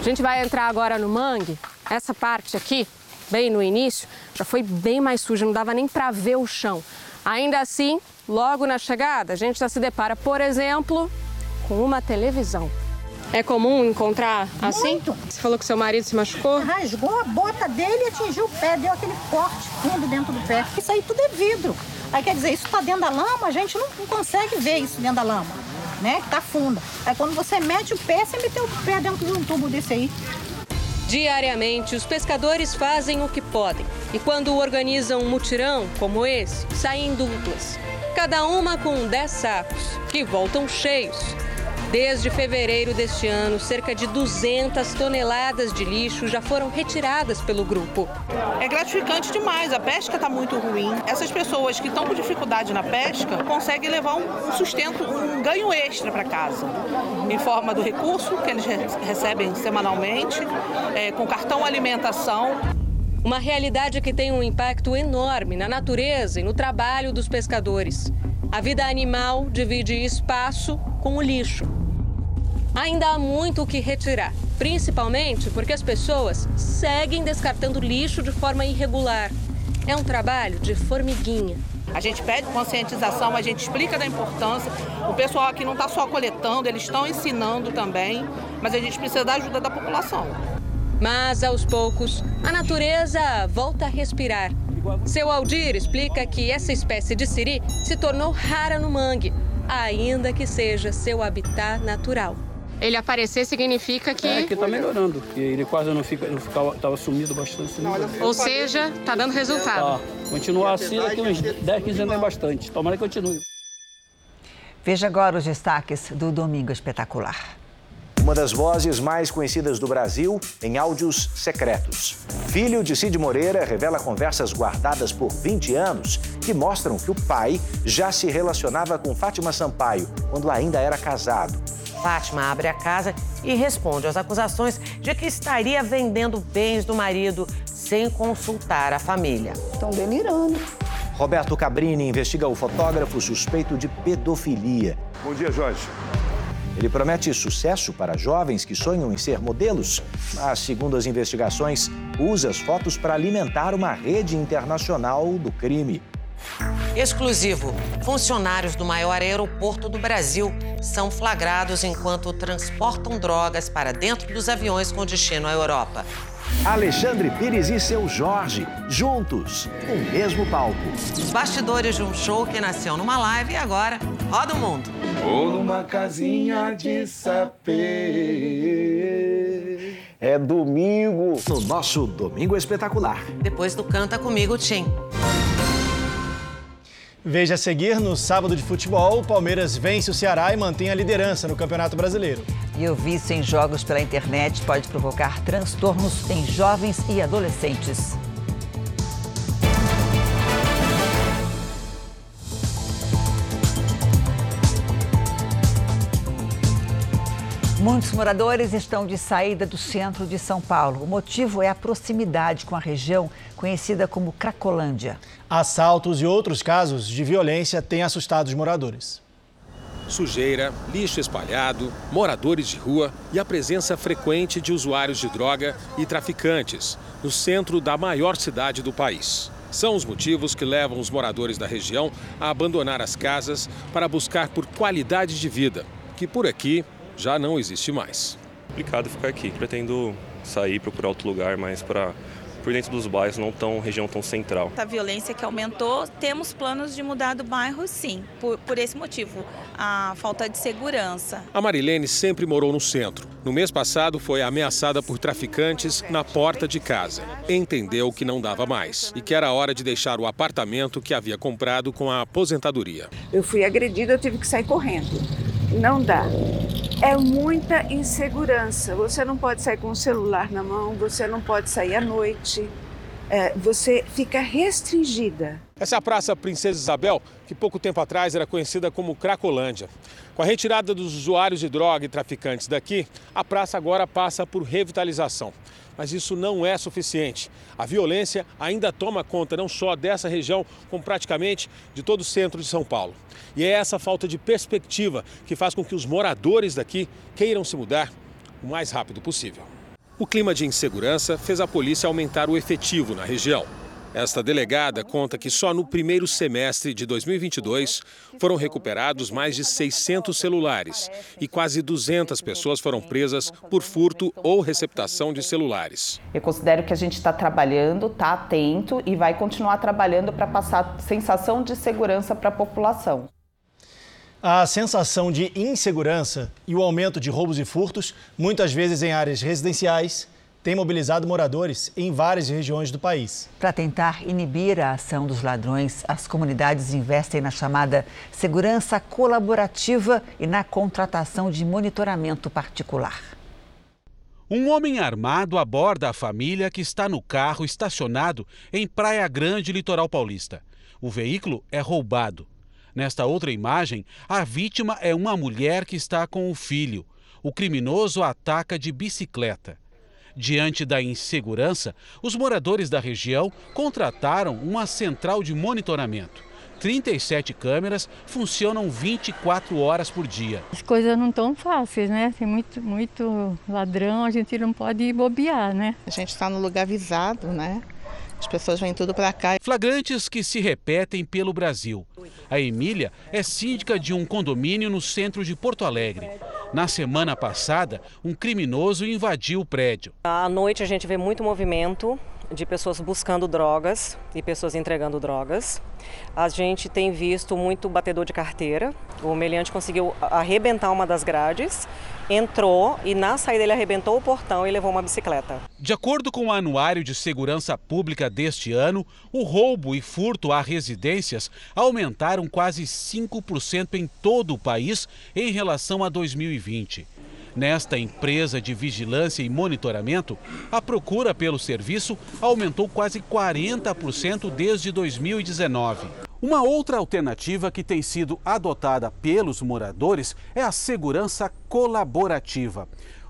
A 0.00 0.02
gente 0.02 0.22
vai 0.22 0.42
entrar 0.42 0.66
agora 0.66 0.98
no 0.98 1.10
mangue. 1.10 1.58
Essa 1.90 2.14
parte 2.14 2.56
aqui, 2.56 2.88
bem 3.30 3.50
no 3.50 3.62
início, 3.62 4.08
já 4.34 4.42
foi 4.42 4.62
bem 4.62 4.98
mais 4.98 5.20
suja, 5.20 5.44
não 5.44 5.52
dava 5.52 5.74
nem 5.74 5.86
para 5.86 6.10
ver 6.10 6.36
o 6.36 6.46
chão. 6.46 6.82
Ainda 7.22 7.60
assim, 7.60 8.00
logo 8.26 8.66
na 8.66 8.78
chegada, 8.78 9.34
a 9.34 9.36
gente 9.36 9.58
já 9.58 9.68
se 9.68 9.78
depara, 9.78 10.16
por 10.16 10.40
exemplo, 10.40 11.10
com 11.68 11.84
uma 11.84 12.00
televisão. 12.00 12.70
É 13.32 13.42
comum 13.42 13.84
encontrar 13.84 14.48
assim? 14.62 14.92
Muito. 14.92 15.16
Você 15.28 15.40
falou 15.40 15.58
que 15.58 15.64
seu 15.64 15.76
marido 15.76 16.04
se 16.04 16.14
machucou? 16.14 16.60
Rasgou 16.60 17.20
a 17.20 17.24
bota 17.24 17.68
dele 17.68 18.04
e 18.04 18.08
atingiu 18.08 18.44
o 18.44 18.48
pé, 18.48 18.76
deu 18.76 18.92
aquele 18.92 19.14
corte 19.30 19.68
fundo 19.82 20.06
dentro 20.06 20.32
do 20.32 20.40
pé. 20.46 20.64
Isso 20.78 20.90
aí 20.92 21.02
tudo 21.02 21.20
é 21.20 21.28
vidro. 21.28 21.76
Aí 22.12 22.22
quer 22.22 22.34
dizer, 22.34 22.52
isso 22.52 22.66
está 22.66 22.80
dentro 22.80 23.00
da 23.00 23.10
lama, 23.10 23.46
a 23.46 23.50
gente 23.50 23.76
não, 23.76 23.86
não, 23.98 24.06
consegue 24.06 24.56
ver 24.56 24.78
isso 24.78 25.00
dentro 25.00 25.16
da 25.16 25.22
lama, 25.22 25.46
né? 26.00 26.20
Que 26.22 26.30
tá 26.30 26.40
funda. 26.40 26.80
Aí 27.04 27.14
quando 27.14 27.34
você 27.34 27.58
mete 27.60 27.92
o 27.92 27.98
pé, 27.98 28.24
você 28.24 28.38
meteu 28.38 28.64
o 28.64 28.68
pé 28.84 29.00
dentro 29.00 29.24
de 29.26 29.32
um 29.32 29.44
tubo 29.44 29.68
desse 29.68 29.92
aí. 29.92 30.10
Diariamente, 31.08 31.94
os 31.94 32.04
pescadores 32.04 32.74
fazem 32.74 33.22
o 33.22 33.28
que 33.28 33.40
podem. 33.40 33.86
E 34.12 34.18
quando 34.18 34.56
organizam 34.56 35.20
um 35.20 35.28
mutirão 35.28 35.86
como 35.98 36.26
esse, 36.26 36.66
saem 36.74 37.14
duplas. 37.14 37.78
Cada 38.14 38.44
uma 38.46 38.76
com 38.78 39.06
10 39.06 39.30
sacos, 39.30 39.82
que 40.10 40.24
voltam 40.24 40.68
cheios. 40.68 41.16
Desde 41.98 42.28
fevereiro 42.28 42.92
deste 42.92 43.26
ano, 43.26 43.58
cerca 43.58 43.94
de 43.94 44.06
200 44.08 44.92
toneladas 44.92 45.72
de 45.72 45.82
lixo 45.82 46.28
já 46.28 46.42
foram 46.42 46.68
retiradas 46.68 47.40
pelo 47.40 47.64
grupo. 47.64 48.06
É 48.60 48.68
gratificante 48.68 49.32
demais, 49.32 49.72
a 49.72 49.80
pesca 49.80 50.16
está 50.16 50.28
muito 50.28 50.58
ruim. 50.58 50.90
Essas 51.06 51.32
pessoas 51.32 51.80
que 51.80 51.88
estão 51.88 52.04
com 52.04 52.12
dificuldade 52.12 52.70
na 52.74 52.82
pesca 52.82 53.42
conseguem 53.44 53.88
levar 53.88 54.16
um 54.16 54.52
sustento, 54.52 55.04
um 55.04 55.42
ganho 55.42 55.72
extra 55.72 56.12
para 56.12 56.24
casa, 56.24 56.66
em 57.30 57.38
forma 57.38 57.72
do 57.72 57.80
recurso 57.80 58.36
que 58.42 58.50
eles 58.50 58.66
recebem 59.02 59.54
semanalmente, 59.54 60.38
é, 60.94 61.12
com 61.12 61.26
cartão 61.26 61.64
alimentação. 61.64 62.60
Uma 63.24 63.38
realidade 63.38 64.02
que 64.02 64.12
tem 64.12 64.30
um 64.30 64.42
impacto 64.42 64.94
enorme 64.94 65.56
na 65.56 65.66
natureza 65.66 66.40
e 66.40 66.44
no 66.44 66.52
trabalho 66.52 67.10
dos 67.10 67.26
pescadores. 67.26 68.12
A 68.52 68.60
vida 68.60 68.84
animal 68.84 69.48
divide 69.48 69.94
espaço 69.94 70.78
com 71.00 71.16
o 71.16 71.22
lixo. 71.22 71.75
Ainda 72.76 73.06
há 73.08 73.18
muito 73.18 73.62
o 73.62 73.66
que 73.66 73.80
retirar, 73.80 74.34
principalmente 74.58 75.48
porque 75.48 75.72
as 75.72 75.82
pessoas 75.82 76.46
seguem 76.58 77.24
descartando 77.24 77.80
lixo 77.80 78.22
de 78.22 78.30
forma 78.30 78.66
irregular. 78.66 79.30
É 79.86 79.96
um 79.96 80.04
trabalho 80.04 80.58
de 80.58 80.74
formiguinha. 80.74 81.56
A 81.94 82.00
gente 82.00 82.22
pede 82.22 82.46
conscientização, 82.48 83.34
a 83.34 83.40
gente 83.40 83.60
explica 83.60 83.98
da 83.98 84.04
importância. 84.04 84.70
O 85.08 85.14
pessoal 85.14 85.48
aqui 85.48 85.64
não 85.64 85.72
está 85.72 85.88
só 85.88 86.06
coletando, 86.06 86.68
eles 86.68 86.82
estão 86.82 87.06
ensinando 87.06 87.72
também, 87.72 88.28
mas 88.60 88.74
a 88.74 88.78
gente 88.78 88.98
precisa 88.98 89.24
da 89.24 89.36
ajuda 89.36 89.58
da 89.58 89.70
população. 89.70 90.26
Mas 91.00 91.42
aos 91.42 91.64
poucos, 91.64 92.22
a 92.46 92.52
natureza 92.52 93.46
volta 93.48 93.86
a 93.86 93.88
respirar. 93.88 94.50
Seu 95.06 95.30
Aldir 95.30 95.74
explica 95.74 96.26
que 96.26 96.50
essa 96.50 96.74
espécie 96.74 97.16
de 97.16 97.26
siri 97.26 97.62
se 97.86 97.96
tornou 97.96 98.32
rara 98.32 98.78
no 98.78 98.90
mangue, 98.90 99.32
ainda 99.66 100.30
que 100.30 100.46
seja 100.46 100.92
seu 100.92 101.22
habitat 101.22 101.82
natural. 101.82 102.36
Ele 102.80 102.96
aparecer 102.96 103.46
significa 103.46 104.14
que. 104.14 104.26
É, 104.26 104.42
que 104.42 104.54
está 104.54 104.68
melhorando, 104.68 105.22
ele 105.34 105.64
quase 105.64 105.90
não 105.90 106.04
fica, 106.04 106.26
não 106.28 106.38
ficava, 106.38 106.74
estava 106.74 106.96
sumido 106.96 107.34
bastante. 107.34 107.72
Sumido. 107.72 108.08
Ou 108.20 108.34
seja, 108.34 108.88
está 108.88 109.14
dando 109.14 109.32
resultado. 109.32 109.98
Tá. 109.98 110.28
Continuar 110.28 110.74
assim, 110.74 110.98
daqui 110.98 111.20
uns 111.20 111.40
10, 111.40 111.84
15 111.84 112.02
anos 112.02 112.14
é 112.14 112.18
bastante. 112.18 112.70
Tomara 112.70 112.96
que 112.96 113.02
continue. 113.02 113.40
Veja 114.84 115.06
agora 115.06 115.38
os 115.38 115.44
destaques 115.44 116.10
do 116.10 116.30
Domingo 116.30 116.70
Espetacular. 116.70 117.56
Uma 118.20 118.34
das 118.34 118.52
vozes 118.52 118.98
mais 118.98 119.30
conhecidas 119.30 119.78
do 119.78 119.86
Brasil 119.86 120.40
em 120.62 120.76
áudios 120.78 121.30
secretos. 121.34 122.16
Filho 122.48 122.82
de 122.82 122.96
Cid 122.96 123.16
Moreira 123.18 123.64
revela 123.64 124.00
conversas 124.00 124.52
guardadas 124.52 125.12
por 125.12 125.30
20 125.30 125.74
anos 125.76 126.16
que 126.40 126.52
mostram 126.52 126.96
que 126.98 127.10
o 127.10 127.14
pai 127.14 127.60
já 127.84 128.10
se 128.10 128.26
relacionava 128.26 128.98
com 128.98 129.14
Fátima 129.14 129.52
Sampaio 129.52 130.08
quando 130.30 130.50
ainda 130.50 130.80
era 130.80 130.98
casado. 130.98 131.56
Fátima 132.06 132.52
abre 132.52 132.68
a 132.68 132.72
casa 132.72 133.12
e 133.42 133.56
responde 133.56 134.06
às 134.06 134.16
acusações 134.16 134.78
de 135.00 135.12
que 135.12 135.26
estaria 135.26 135.82
vendendo 135.82 136.38
bens 136.38 136.84
do 136.84 136.94
marido 136.94 137.48
sem 137.64 138.08
consultar 138.08 138.92
a 138.92 138.98
família. 139.00 139.54
Estão 139.72 139.90
delirando. 139.90 140.56
Roberto 141.14 141.56
Cabrini 141.56 142.08
investiga 142.08 142.46
o 142.46 142.54
fotógrafo 142.54 143.20
suspeito 143.20 143.76
de 143.76 143.88
pedofilia. 143.88 144.96
Bom 145.24 145.34
dia, 145.34 145.50
Jorge. 145.50 145.80
Ele 146.76 146.88
promete 146.88 147.34
sucesso 147.34 147.92
para 147.92 148.16
jovens 148.16 148.64
que 148.64 148.76
sonham 148.76 149.12
em 149.12 149.18
ser 149.18 149.40
modelos, 149.40 150.00
mas, 150.34 150.60
segundo 150.60 150.96
as 150.96 151.06
investigações, 151.06 151.90
usa 152.20 152.50
as 152.50 152.58
fotos 152.60 152.96
para 152.96 153.14
alimentar 153.14 153.74
uma 153.74 153.92
rede 153.92 154.36
internacional 154.36 155.26
do 155.32 155.50
crime. 155.50 156.00
Exclusivo. 156.94 157.74
Funcionários 158.02 158.74
do 158.74 158.84
maior 158.84 159.20
aeroporto 159.20 159.88
do 159.88 159.98
Brasil 159.98 160.52
são 160.82 161.10
flagrados 161.10 161.84
enquanto 161.84 162.32
transportam 162.32 163.18
drogas 163.18 163.68
para 163.68 163.92
dentro 163.92 164.32
dos 164.32 164.48
aviões 164.48 164.90
com 164.92 165.04
destino 165.04 165.46
à 165.46 165.52
Europa. 165.52 166.04
Alexandre 166.64 167.30
Pires 167.30 167.68
e 167.68 167.78
seu 167.78 168.08
Jorge, 168.08 168.66
juntos, 168.88 169.68
no 169.86 169.96
mesmo 170.12 170.46
palco. 170.46 170.76
Os 171.12 171.30
bastidores 171.30 171.96
de 171.96 172.02
um 172.02 172.14
show 172.14 172.46
que 172.46 172.60
nasceu 172.60 172.96
numa 172.96 173.18
live 173.18 173.52
e 173.52 173.56
agora 173.56 173.98
roda 174.30 174.54
o 174.54 174.58
mundo. 174.58 174.90
Ou 175.24 175.50
numa 175.50 175.84
casinha 175.84 176.72
de 176.72 177.06
sapê. 177.06 177.76
É 180.18 180.38
domingo, 180.38 181.40
no 181.48 181.60
nosso 181.60 182.06
Domingo 182.06 182.56
Espetacular. 182.56 183.22
Depois 183.42 183.74
do 183.74 183.84
Canta 183.84 184.18
Comigo, 184.18 184.56
Tim. 184.56 184.86
Veja 187.28 187.54
a 187.54 187.58
seguir 187.58 187.98
no 187.98 188.16
sábado 188.16 188.54
de 188.54 188.62
futebol, 188.62 189.18
o 189.18 189.26
Palmeiras 189.26 189.76
vence 189.76 190.08
o 190.08 190.14
Ceará 190.14 190.52
e 190.52 190.56
mantém 190.56 190.90
a 190.90 190.94
liderança 190.94 191.48
no 191.48 191.56
Campeonato 191.56 191.96
Brasileiro. 191.96 192.40
E 192.78 192.88
o 192.88 192.94
vício 192.94 193.34
em 193.34 193.42
jogos 193.42 193.82
pela 193.82 194.00
internet 194.00 194.62
pode 194.62 194.86
provocar 194.86 195.42
transtornos 195.44 196.30
em 196.30 196.46
jovens 196.46 197.00
e 197.08 197.20
adolescentes. 197.20 198.16
Muitos 207.86 208.10
moradores 208.10 208.72
estão 208.72 209.06
de 209.06 209.16
saída 209.16 209.64
do 209.64 209.78
centro 209.78 210.26
de 210.26 210.40
São 210.40 210.60
Paulo. 210.60 211.04
O 211.04 211.06
motivo 211.06 211.62
é 211.62 211.68
a 211.68 211.74
proximidade 211.74 212.66
com 212.66 212.74
a 212.74 212.80
região 212.80 213.30
conhecida 213.54 214.08
como 214.08 214.32
Cracolândia. 214.32 215.20
Assaltos 215.48 216.20
e 216.20 216.26
outros 216.26 216.64
casos 216.64 217.06
de 217.06 217.22
violência 217.22 217.80
têm 217.80 218.02
assustado 218.02 218.48
os 218.48 218.54
moradores. 218.54 219.22
Sujeira, 220.08 220.72
lixo 220.92 221.20
espalhado, 221.20 221.92
moradores 222.10 222.66
de 222.66 222.76
rua 222.76 223.14
e 223.32 223.38
a 223.38 223.44
presença 223.44 223.96
frequente 223.96 224.60
de 224.60 224.72
usuários 224.72 225.18
de 225.18 225.28
droga 225.28 225.76
e 225.96 226.04
traficantes 226.04 226.98
no 227.22 227.30
centro 227.30 227.80
da 227.80 227.96
maior 227.96 228.36
cidade 228.36 228.82
do 228.82 228.92
país. 228.92 229.48
São 229.70 229.94
os 229.94 230.04
motivos 230.04 230.56
que 230.56 230.64
levam 230.64 230.98
os 230.98 231.08
moradores 231.08 231.56
da 231.56 231.68
região 231.68 232.10
a 232.40 232.50
abandonar 232.50 233.00
as 233.00 233.14
casas 233.14 233.70
para 233.92 234.08
buscar 234.08 234.48
por 234.48 234.66
qualidade 234.66 235.38
de 235.38 235.48
vida, 235.48 235.86
que 236.16 236.26
por 236.26 236.48
aqui 236.48 236.84
já 237.16 237.38
não 237.38 237.58
existe 237.58 237.90
mais. 237.92 238.38
Complicado 238.68 239.08
ficar 239.08 239.28
aqui. 239.28 239.50
Pretendo 239.50 240.14
sair, 240.44 240.80
procurar 240.80 241.08
outro 241.08 241.28
lugar, 241.28 241.56
mas 241.56 241.82
para 241.82 242.12
por 242.66 242.72
dentro 242.72 242.90
dos 242.90 243.06
bairros, 243.06 243.38
não 243.38 243.52
tão 243.52 243.78
região 243.78 244.08
tão 244.08 244.20
central. 244.20 244.72
A 244.76 244.84
violência 244.84 245.32
que 245.32 245.44
aumentou, 245.44 246.04
temos 246.18 246.52
planos 246.52 246.96
de 246.96 247.02
mudar 247.02 247.34
do 247.34 247.44
bairro, 247.44 247.86
sim, 247.86 248.24
por, 248.40 248.58
por 248.58 248.76
esse 248.76 248.96
motivo, 248.96 249.44
a 249.78 250.14
falta 250.16 250.48
de 250.48 250.58
segurança. 250.58 251.44
A 251.54 251.60
Marilene 251.60 252.08
sempre 252.08 252.44
morou 252.44 252.72
no 252.72 252.80
centro. 252.80 253.28
No 253.44 253.52
mês 253.52 253.70
passado, 253.70 254.18
foi 254.18 254.42
ameaçada 254.42 255.00
por 255.00 255.16
traficantes 255.16 256.02
na 256.10 256.24
porta 256.24 256.66
de 256.66 256.80
casa. 256.80 257.22
Entendeu 257.48 258.12
que 258.12 258.24
não 258.24 258.40
dava 258.40 258.66
mais 258.66 259.12
e 259.14 259.20
que 259.20 259.32
era 259.32 259.52
hora 259.52 259.72
de 259.72 259.84
deixar 259.84 260.18
o 260.18 260.26
apartamento 260.26 261.00
que 261.00 261.14
havia 261.14 261.38
comprado 261.38 261.92
com 261.92 262.10
a 262.10 262.22
aposentadoria. 262.22 263.08
Eu 263.32 263.44
fui 263.44 263.64
agredida, 263.64 264.14
eu 264.14 264.18
tive 264.18 264.38
que 264.38 264.46
sair 264.46 264.64
correndo. 264.64 265.55
Não 265.72 266.02
dá. 266.02 266.24
É 267.02 267.16
muita 267.16 267.92
insegurança. 267.92 268.94
Você 268.94 269.24
não 269.24 269.36
pode 269.36 269.62
sair 269.62 269.76
com 269.76 269.90
o 269.90 269.96
celular 269.96 270.50
na 270.50 270.62
mão, 270.62 270.94
você 270.94 271.26
não 271.26 271.40
pode 271.40 271.68
sair 271.68 271.96
à 271.96 272.00
noite, 272.00 272.68
você 273.56 274.04
fica 274.14 274.40
restringida. 274.40 275.60
Essa 275.78 275.96
é 275.96 275.98
a 275.98 276.02
Praça 276.02 276.34
Princesa 276.34 276.78
Isabel, 276.78 277.20
que 277.46 277.54
pouco 277.54 277.78
tempo 277.78 278.00
atrás 278.00 278.34
era 278.34 278.46
conhecida 278.46 278.90
como 278.90 279.14
Cracolândia. 279.14 279.88
Com 280.34 280.42
a 280.42 280.44
retirada 280.44 280.94
dos 280.94 281.14
usuários 281.14 281.60
de 281.60 281.68
droga 281.68 282.04
e 282.04 282.08
traficantes 282.08 282.66
daqui, 282.66 283.06
a 283.34 283.44
praça 283.44 283.76
agora 283.76 284.06
passa 284.06 284.46
por 284.46 284.62
revitalização. 284.62 285.52
Mas 285.96 286.12
isso 286.12 286.36
não 286.36 286.64
é 286.64 286.76
suficiente. 286.76 287.50
A 287.76 287.86
violência 287.86 288.46
ainda 288.60 288.92
toma 288.92 289.24
conta 289.24 289.56
não 289.56 289.68
só 289.68 289.96
dessa 289.96 290.28
região, 290.28 290.64
como 290.90 291.02
praticamente 291.02 291.70
de 291.94 292.02
todo 292.02 292.20
o 292.20 292.24
centro 292.24 292.60
de 292.60 292.66
São 292.66 292.84
Paulo. 292.84 293.14
E 293.56 293.64
é 293.64 293.70
essa 293.70 293.98
falta 293.98 294.28
de 294.28 294.36
perspectiva 294.36 295.24
que 295.46 295.56
faz 295.56 295.74
com 295.74 295.84
que 295.84 295.94
os 295.94 296.04
moradores 296.04 296.74
daqui 296.74 297.08
queiram 297.34 297.64
se 297.64 297.76
mudar 297.76 298.12
o 298.62 298.66
mais 298.66 298.90
rápido 298.90 299.20
possível. 299.20 299.62
O 300.18 300.26
clima 300.26 300.54
de 300.54 300.64
insegurança 300.64 301.36
fez 301.36 301.60
a 301.60 301.68
polícia 301.68 302.06
aumentar 302.06 302.48
o 302.48 302.56
efetivo 302.56 303.14
na 303.14 303.22
região. 303.22 303.66
Esta 304.14 304.42
delegada 304.42 305.04
conta 305.04 305.36
que 305.36 305.50
só 305.50 305.74
no 305.74 305.86
primeiro 305.86 306.26
semestre 306.26 306.94
de 306.94 307.04
2022 307.04 308.00
foram 308.40 308.56
recuperados 308.56 309.30
mais 309.30 309.54
de 309.54 309.62
600 309.62 310.34
celulares 310.34 311.10
e 311.38 311.46
quase 311.46 311.82
200 311.82 312.40
pessoas 312.40 312.80
foram 312.80 312.98
presas 312.98 313.50
por 313.50 313.82
furto 313.82 314.32
ou 314.36 314.62
receptação 314.62 315.34
de 315.34 315.42
celulares. 315.42 316.18
Eu 316.32 316.40
considero 316.40 316.82
que 316.82 316.94
a 316.94 316.96
gente 316.96 317.12
está 317.12 317.30
trabalhando, 317.30 318.06
está 318.06 318.32
atento 318.32 319.02
e 319.04 319.14
vai 319.14 319.36
continuar 319.36 319.76
trabalhando 319.76 320.32
para 320.32 320.46
passar 320.46 320.98
sensação 320.98 321.62
de 321.62 321.76
segurança 321.76 322.34
para 322.34 322.48
a 322.48 322.52
população. 322.52 323.28
A 324.42 324.66
sensação 324.66 325.32
de 325.32 325.50
insegurança 325.56 326.52
e 326.66 326.74
o 326.74 326.82
aumento 326.82 327.18
de 327.18 327.30
roubos 327.30 327.58
e 327.58 327.64
furtos, 327.64 328.14
muitas 328.36 328.70
vezes 328.70 329.02
em 329.02 329.10
áreas 329.10 329.40
residenciais, 329.40 330.28
tem 330.62 330.74
mobilizado 330.74 331.26
moradores 331.26 331.90
em 331.96 332.12
várias 332.12 332.50
regiões 332.50 332.90
do 332.90 332.98
país. 332.98 333.48
Para 333.58 333.72
tentar 333.72 334.22
inibir 334.28 334.78
a 334.78 334.92
ação 334.92 335.26
dos 335.26 335.42
ladrões, 335.42 336.04
as 336.06 336.26
comunidades 336.26 336.92
investem 336.92 337.40
na 337.40 337.50
chamada 337.50 338.04
segurança 338.30 339.00
colaborativa 339.00 340.22
e 340.38 340.46
na 340.46 340.62
contratação 340.62 341.50
de 341.50 341.64
monitoramento 341.64 342.50
particular. 342.50 343.22
Um 344.50 344.68
homem 344.68 344.98
armado 344.98 345.56
aborda 345.56 346.10
a 346.10 346.12
família 346.12 346.70
que 346.70 346.82
está 346.82 347.08
no 347.08 347.22
carro 347.22 347.64
estacionado 347.64 348.46
em 348.70 348.86
Praia 348.86 349.26
Grande, 349.28 349.72
litoral 349.72 350.08
paulista. 350.08 350.62
O 351.00 351.10
veículo 351.10 351.64
é 351.72 351.80
roubado. 351.80 352.46
Nesta 352.96 353.26
outra 353.26 353.52
imagem, 353.52 354.06
a 354.26 354.42
vítima 354.42 354.96
é 355.02 355.14
uma 355.14 355.36
mulher 355.36 355.84
que 355.84 355.96
está 355.96 356.26
com 356.26 356.50
o 356.50 356.54
filho. 356.54 357.04
O 357.42 357.52
criminoso 357.52 358.22
ataca 358.22 358.78
de 358.78 358.90
bicicleta. 358.90 359.78
Diante 360.34 360.82
da 360.86 361.02
insegurança, 361.02 361.94
os 362.22 362.34
moradores 362.34 362.88
da 362.88 362.98
região 362.98 363.52
contrataram 363.74 364.54
uma 364.54 364.86
central 364.86 365.42
de 365.42 365.54
monitoramento. 365.54 366.42
37 366.80 367.52
câmeras 367.52 368.08
funcionam 368.26 368.88
24 368.88 369.78
horas 369.78 370.10
por 370.10 370.26
dia. 370.26 370.64
As 370.72 370.80
coisas 370.80 371.18
não 371.18 371.28
estão 371.28 371.54
fáceis, 371.54 372.08
né? 372.08 372.34
Tem 372.38 372.48
muito, 372.48 372.80
muito 372.80 373.58
ladrão, 373.68 374.24
a 374.24 374.30
gente 374.30 374.56
não 374.58 374.72
pode 374.72 375.12
bobear, 375.12 375.74
né? 375.74 375.94
A 376.06 376.10
gente 376.10 376.28
está 376.28 376.48
no 376.48 376.58
lugar 376.58 376.82
avisado, 376.82 377.48
né? 377.48 377.82
As 378.38 378.46
pessoas 378.46 378.78
vêm 378.78 378.92
tudo 378.92 379.14
para 379.14 379.32
cá. 379.32 379.56
Flagrantes 379.60 380.28
que 380.28 380.44
se 380.44 380.60
repetem 380.60 381.24
pelo 381.24 381.52
Brasil. 381.52 382.06
A 382.50 382.60
Emília 382.60 383.10
é 383.32 383.42
síndica 383.42 383.98
de 383.98 384.12
um 384.12 384.24
condomínio 384.24 384.90
no 384.90 385.00
centro 385.00 385.44
de 385.44 385.56
Porto 385.56 385.84
Alegre. 385.84 386.28
Na 386.72 386.86
semana 386.86 387.34
passada, 387.34 388.00
um 388.24 388.34
criminoso 388.34 389.06
invadiu 389.06 389.60
o 389.60 389.64
prédio. 389.64 390.12
À 390.24 390.48
noite 390.48 390.82
a 390.82 390.86
gente 390.86 391.06
vê 391.06 391.16
muito 391.16 391.42
movimento 391.42 392.18
de 392.52 392.64
pessoas 392.64 393.00
buscando 393.00 393.48
drogas 393.48 394.16
e 394.34 394.42
pessoas 394.42 394.74
entregando 394.74 395.18
drogas. 395.18 395.80
A 396.34 396.48
gente 396.48 396.88
tem 396.88 397.12
visto 397.12 397.56
muito 397.56 397.88
batedor 397.88 398.24
de 398.24 398.32
carteira. 398.32 398.94
O 399.22 399.34
meliante 399.34 399.72
conseguiu 399.72 400.14
arrebentar 400.20 400.90
uma 400.92 401.06
das 401.06 401.24
grades, 401.24 401.88
entrou 402.28 402.98
e 403.04 403.14
na 403.14 403.38
saída 403.38 403.64
ele 403.64 403.72
arrebentou 403.72 404.16
o 404.16 404.20
portão 404.20 404.66
e 404.66 404.70
levou 404.70 404.90
uma 404.90 405.02
bicicleta. 405.02 405.60
De 405.78 405.92
acordo 405.92 406.30
com 406.30 406.46
o 406.46 406.52
Anuário 406.52 407.02
de 407.02 407.14
Segurança 407.14 407.76
Pública 407.76 408.28
deste 408.28 408.72
ano, 408.72 409.06
o 409.32 409.42
roubo 409.42 409.94
e 409.94 410.00
furto 410.00 410.52
a 410.52 410.60
residências 410.60 411.50
aumentaram 411.74 412.46
quase 412.46 412.84
5% 412.84 413.94
em 413.94 414.06
todo 414.22 414.54
o 414.54 414.58
país 414.58 415.08
em 415.34 415.50
relação 415.50 416.04
a 416.04 416.08
2020. 416.08 417.06
Nesta 417.56 417.98
empresa 417.98 418.60
de 418.60 418.74
vigilância 418.74 419.42
e 419.42 419.48
monitoramento, 419.48 420.36
a 420.70 420.82
procura 420.82 421.34
pelo 421.34 421.58
serviço 421.58 422.18
aumentou 422.38 422.86
quase 422.86 423.18
40% 423.20 424.50
desde 424.50 424.92
2019. 424.92 426.06
Uma 426.42 426.62
outra 426.62 426.98
alternativa 426.98 427.70
que 427.70 427.82
tem 427.82 428.02
sido 428.02 428.38
adotada 428.44 429.10
pelos 429.10 429.62
moradores 429.62 430.36
é 430.54 430.60
a 430.60 430.70
segurança 430.70 431.50
colaborativa 431.66 432.86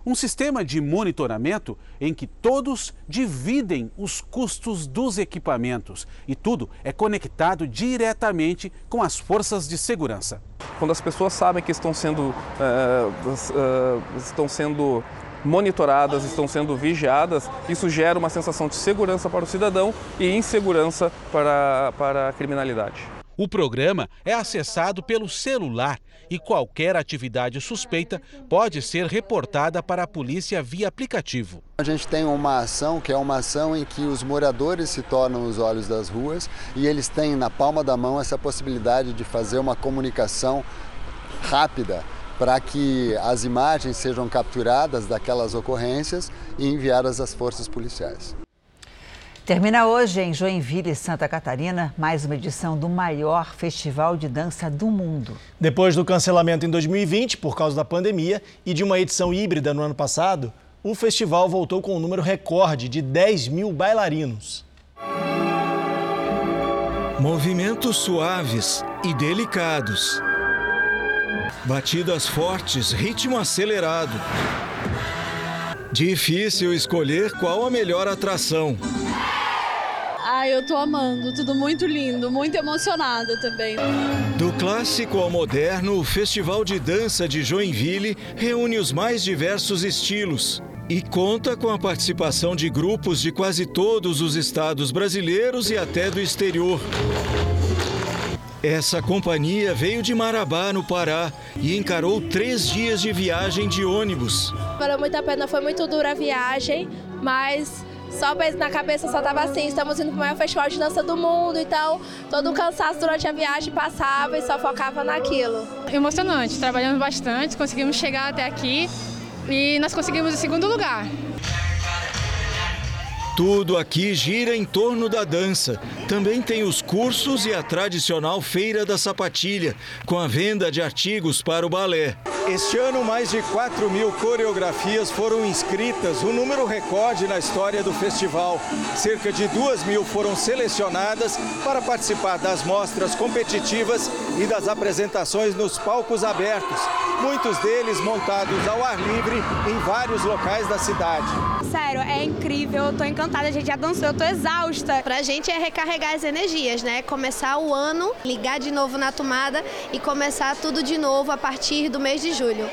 um 0.07 0.15
sistema 0.15 0.65
de 0.65 0.81
monitoramento 0.81 1.77
em 2.01 2.15
que 2.15 2.29
todos 2.29 2.95
dividem 3.09 3.91
os 3.99 4.21
custos 4.21 4.87
dos 4.87 5.19
equipamentos 5.19 6.07
e 6.29 6.37
tudo 6.37 6.71
é 6.85 6.93
conectado 6.93 7.67
diretamente 7.67 8.73
com 8.89 9.03
as 9.03 9.19
forças 9.19 9.69
de 9.69 9.77
segurança. 9.77 10.41
Quando 10.79 10.93
as 10.93 11.01
pessoas 11.01 11.33
sabem 11.33 11.63
que 11.63 11.73
estão 11.73 11.93
sendo, 11.93 12.29
uh, 12.31 12.33
uh, 12.33 14.03
estão 14.17 14.49
sendo 14.49 15.03
monitoradas, 15.45 16.25
estão 16.25 16.47
sendo 16.47 16.77
vigiadas, 16.77 17.51
isso 17.69 17.89
gera 17.89 18.19
uma 18.19 18.29
sensação 18.29 18.69
de 18.69 18.77
segurança 18.77 19.29
para 19.29 19.45
o 19.45 19.47
cidadão 19.47 19.93
e 20.19 20.31
insegurança 20.31 21.11
para, 21.33 21.93
para 21.97 22.29
a 22.29 22.33
criminalidade. 22.33 23.16
O 23.39 23.47
programa 23.47 24.09
é 24.25 24.33
acessado 24.33 25.03
pelo 25.03 25.29
celular 25.29 25.99
e 26.31 26.39
qualquer 26.39 26.97
atividade 26.97 27.61
suspeita 27.61 28.21
pode 28.49 28.81
ser 28.81 29.05
reportada 29.07 29.83
para 29.83 30.05
a 30.05 30.07
polícia 30.07 30.63
via 30.63 30.89
aplicativo. 30.89 31.63
A 31.77 31.83
gente 31.83 32.09
tem 32.09 32.25
uma 32.25 32.61
ação 32.61 32.99
que 32.99 33.13
é 33.13 33.17
uma 33.17 33.37
ação 33.37 33.77
em 33.77 33.85
que 33.85 34.01
os 34.01 34.23
moradores 34.23 34.89
se 34.89 35.03
tornam 35.03 35.47
os 35.47 35.59
olhos 35.59 35.87
das 35.87 36.09
ruas 36.09 36.49
e 36.75 36.87
eles 36.87 37.09
têm 37.09 37.37
na 37.37 37.51
palma 37.51 37.85
da 37.85 37.95
mão 37.95 38.19
essa 38.19 38.39
possibilidade 38.39 39.13
de 39.13 39.23
fazer 39.23 39.59
uma 39.59 39.77
comunicação 39.77 40.65
rápida 41.43 42.03
para 42.39 42.59
que 42.59 43.15
as 43.19 43.45
imagens 43.45 43.99
sejam 43.99 44.31
capturadas 44.31 45.05
daquelas 45.05 45.55
ocorrências 45.55 46.33
e 46.59 46.67
enviadas 46.67 47.21
às 47.21 47.35
forças 47.35 47.69
policiais. 47.69 48.35
Termina 49.47 49.87
hoje 49.87 50.21
em 50.21 50.35
Joinville, 50.35 50.93
Santa 50.97 51.29
Catarina, 51.29 51.95
mais 51.97 52.25
uma 52.25 52.35
edição 52.35 52.77
do 52.77 52.89
maior 52.89 53.55
festival 53.55 54.17
de 54.17 54.29
dança 54.29 54.69
do 54.69 54.87
mundo. 54.87 55.39
Depois 55.61 55.95
do 55.95 56.05
cancelamento 56.05 56.67
em 56.67 56.69
2020 56.69 57.37
por 57.37 57.55
causa 57.55 57.77
da 57.77 57.85
pandemia 57.85 58.43
e 58.67 58.75
de 58.75 58.83
uma 58.83 58.99
edição 58.99 59.33
híbrida 59.33 59.73
no 59.73 59.83
ano 59.83 59.95
passado, 59.95 60.53
o 60.83 60.97
festival 60.97 61.49
voltou 61.49 61.81
com 61.81 61.97
um 61.97 62.01
número 62.01 62.23
recorde 62.23 62.89
de 62.89 63.01
10 63.01 63.47
mil 63.47 63.73
bailarinos. 63.73 64.65
Movimentos 67.21 67.99
suaves 67.99 68.85
e 69.05 69.15
delicados. 69.15 70.21
Batidas 71.65 72.27
fortes, 72.27 72.91
ritmo 72.91 73.39
acelerado. 73.39 74.21
Difícil 75.93 76.75
escolher 76.75 77.31
qual 77.39 77.65
a 77.65 77.71
melhor 77.71 78.09
atração. 78.09 78.77
Ah, 80.39 80.47
eu 80.47 80.63
tô 80.63 80.77
amando, 80.77 81.33
tudo 81.33 81.55
muito 81.55 81.87
lindo, 81.87 82.31
muito 82.31 82.55
emocionada 82.57 83.41
também. 83.41 83.75
Do 84.37 84.53
clássico 84.59 85.17
ao 85.17 85.31
moderno, 85.31 85.99
o 85.99 86.05
Festival 86.05 86.63
de 86.63 86.79
Dança 86.79 87.27
de 87.27 87.43
Joinville 87.43 88.15
reúne 88.37 88.77
os 88.77 88.93
mais 88.93 89.25
diversos 89.25 89.83
estilos 89.83 90.63
e 90.91 91.01
conta 91.01 91.57
com 91.57 91.71
a 91.71 91.79
participação 91.79 92.55
de 92.55 92.69
grupos 92.69 93.23
de 93.23 93.33
quase 93.33 93.65
todos 93.65 94.21
os 94.21 94.37
estados 94.37 94.91
brasileiros 94.91 95.71
e 95.71 95.79
até 95.79 96.11
do 96.11 96.21
exterior. 96.21 96.79
Essa 98.63 99.01
companhia 99.01 99.73
veio 99.73 100.03
de 100.03 100.15
Marabá, 100.15 100.71
no 100.71 100.85
Pará, 100.85 101.33
e 101.57 101.75
encarou 101.75 102.21
três 102.21 102.69
dias 102.69 103.01
de 103.01 103.11
viagem 103.11 103.71
de 103.71 103.87
ônibus. 103.87 104.53
Valeu 104.79 104.99
muito 104.99 105.15
a 105.15 105.23
pena, 105.23 105.49
foi 105.49 105.63
muito 105.63 105.87
dura 105.87 106.11
a 106.11 106.15
viagem, 106.15 106.91
mas 107.23 107.86
só 108.11 108.35
na 108.57 108.71
cabeça 108.71 109.09
só 109.09 109.21
tava 109.21 109.43
assim, 109.43 109.67
estamos 109.67 109.99
indo 110.01 110.09
para 110.09 110.17
o 110.17 110.19
maior 110.19 110.37
festival 110.37 110.69
de 110.69 110.79
dança 110.79 111.03
do 111.03 111.17
mundo, 111.17 111.59
então 111.59 112.01
todo 112.31 112.51
o 112.51 112.53
cansaço 112.53 113.01
durante 113.01 113.27
a 113.27 113.33
viagem 113.33 113.73
passava 113.73 114.39
e 114.39 114.43
só 114.43 114.59
focava 114.59 115.05
naquilo. 115.05 115.67
Emocionante, 115.93 116.59
trabalhamos 116.59 116.99
bastante, 116.99 117.57
conseguimos 117.57 117.97
chegar 117.97 118.29
até 118.29 118.45
aqui 118.47 118.89
e 119.49 119.79
nós 119.79 119.95
conseguimos 119.95 120.35
o 120.35 120.37
segundo 120.37 120.67
lugar. 120.67 121.07
Tudo 123.37 123.77
aqui 123.77 124.15
gira 124.15 124.57
em 124.57 124.65
torno 124.65 125.11
da 125.11 125.23
dança. 125.23 125.79
Também 126.09 126.41
tem 126.41 126.63
os 126.63 126.81
cursos 126.81 127.45
e 127.45 127.53
a 127.53 127.63
tradicional 127.63 128.41
Feira 128.41 128.87
da 128.87 128.97
Sapatilha, 128.97 129.77
com 130.07 130.19
a 130.19 130.27
venda 130.27 130.73
de 130.73 130.81
artigos 130.81 131.43
para 131.43 131.67
o 131.67 131.69
balé. 131.69 132.17
Este 132.49 132.79
ano, 132.79 133.05
mais 133.05 133.33
de 133.33 133.43
4 133.43 133.91
mil 133.91 134.13
coreografias 134.13 135.11
foram 135.11 135.45
inscritas, 135.45 136.23
um 136.23 136.33
número 136.33 136.65
recorde 136.65 137.27
na 137.27 137.39
história 137.39 137.83
do 137.83 137.93
festival. 137.93 138.59
Cerca 138.95 139.33
de 139.33 139.49
2 139.49 139.85
mil 139.85 140.05
foram 140.05 140.35
selecionadas 140.37 141.37
para 141.65 141.83
participar 141.83 142.39
das 142.39 142.65
mostras 142.65 143.17
competitivas 143.17 144.09
e 144.41 144.47
das 144.47 144.69
apresentações 144.69 145.57
nos 145.57 145.77
palcos 145.77 146.23
abertos, 146.23 146.81
muitos 147.21 147.59
deles 147.59 148.01
montados 148.01 148.67
ao 148.69 148.83
ar 148.83 148.97
livre 148.97 149.37
em 149.69 149.79
vários 149.81 150.23
locais 150.25 150.69
da 150.69 150.79
cidade. 150.79 151.27
Sério, 151.69 152.01
é 152.01 152.23
incrível, 152.23 152.85
eu 152.85 152.93
tô 152.93 153.03
encantada, 153.03 153.26
a 153.35 153.51
gente 153.51 153.67
já 153.67 153.77
dançou, 153.77 154.09
eu 154.09 154.15
tô 154.15 154.25
exausta. 154.25 155.03
Pra 155.03 155.23
gente 155.23 155.51
é 155.51 155.59
recarregar 155.59 156.15
as 156.15 156.23
energias, 156.23 156.83
né? 156.83 157.03
Começar 157.03 157.59
o 157.59 157.75
ano, 157.75 158.13
ligar 158.25 158.61
de 158.61 158.71
novo 158.71 158.97
na 158.97 159.11
tomada 159.11 159.65
e 159.93 159.99
começar 159.99 160.55
tudo 160.57 160.83
de 160.83 160.97
novo 160.97 161.33
a 161.33 161.37
partir 161.37 161.89
do 161.89 161.99
mês 161.99 162.23
de 162.23 162.33
julho. 162.33 162.69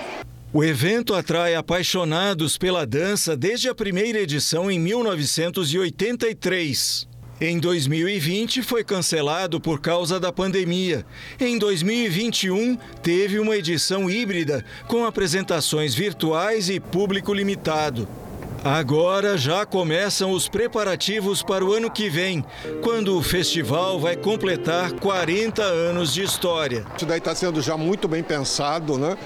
O 0.52 0.64
evento 0.64 1.16
atrai 1.16 1.56
apaixonados 1.56 2.58
pela 2.58 2.86
dança 2.86 3.36
desde 3.36 3.68
a 3.68 3.76
primeira 3.76 4.20
edição 4.20 4.70
em 4.70 4.80
1983. 4.80 7.08
Em 7.42 7.60
2020 7.60 8.62
foi 8.62 8.84
cancelado 8.84 9.60
por 9.60 9.82
causa 9.82 10.20
da 10.20 10.32
pandemia. 10.32 11.04
Em 11.40 11.58
2021 11.58 12.78
teve 13.02 13.40
uma 13.40 13.58
edição 13.58 14.08
híbrida 14.10 14.64
com 14.88 15.06
apresentações 15.06 15.96
virtuais 15.96 16.70
e 16.70 16.80
público 16.80 17.34
limitado. 17.34 18.08
Agora 18.64 19.38
já 19.38 19.66
começam 19.66 20.32
os 20.32 20.48
preparativos 20.48 21.44
para 21.44 21.66
o 21.66 21.74
ano 21.74 21.92
que 21.92 22.10
vem, 22.10 22.46
quando 22.82 23.18
o 23.18 23.22
festival 23.22 24.00
vai 24.00 24.16
completar 24.16 24.94
40 24.94 25.62
anos 25.62 26.14
de 26.14 26.24
história. 26.24 26.86
Isso 26.96 27.06
daí 27.06 27.18
está 27.18 27.36
sendo 27.36 27.62
já 27.62 27.76
muito 27.76 28.08
bem 28.08 28.24
pensado, 28.24 28.98
né? 28.98 29.18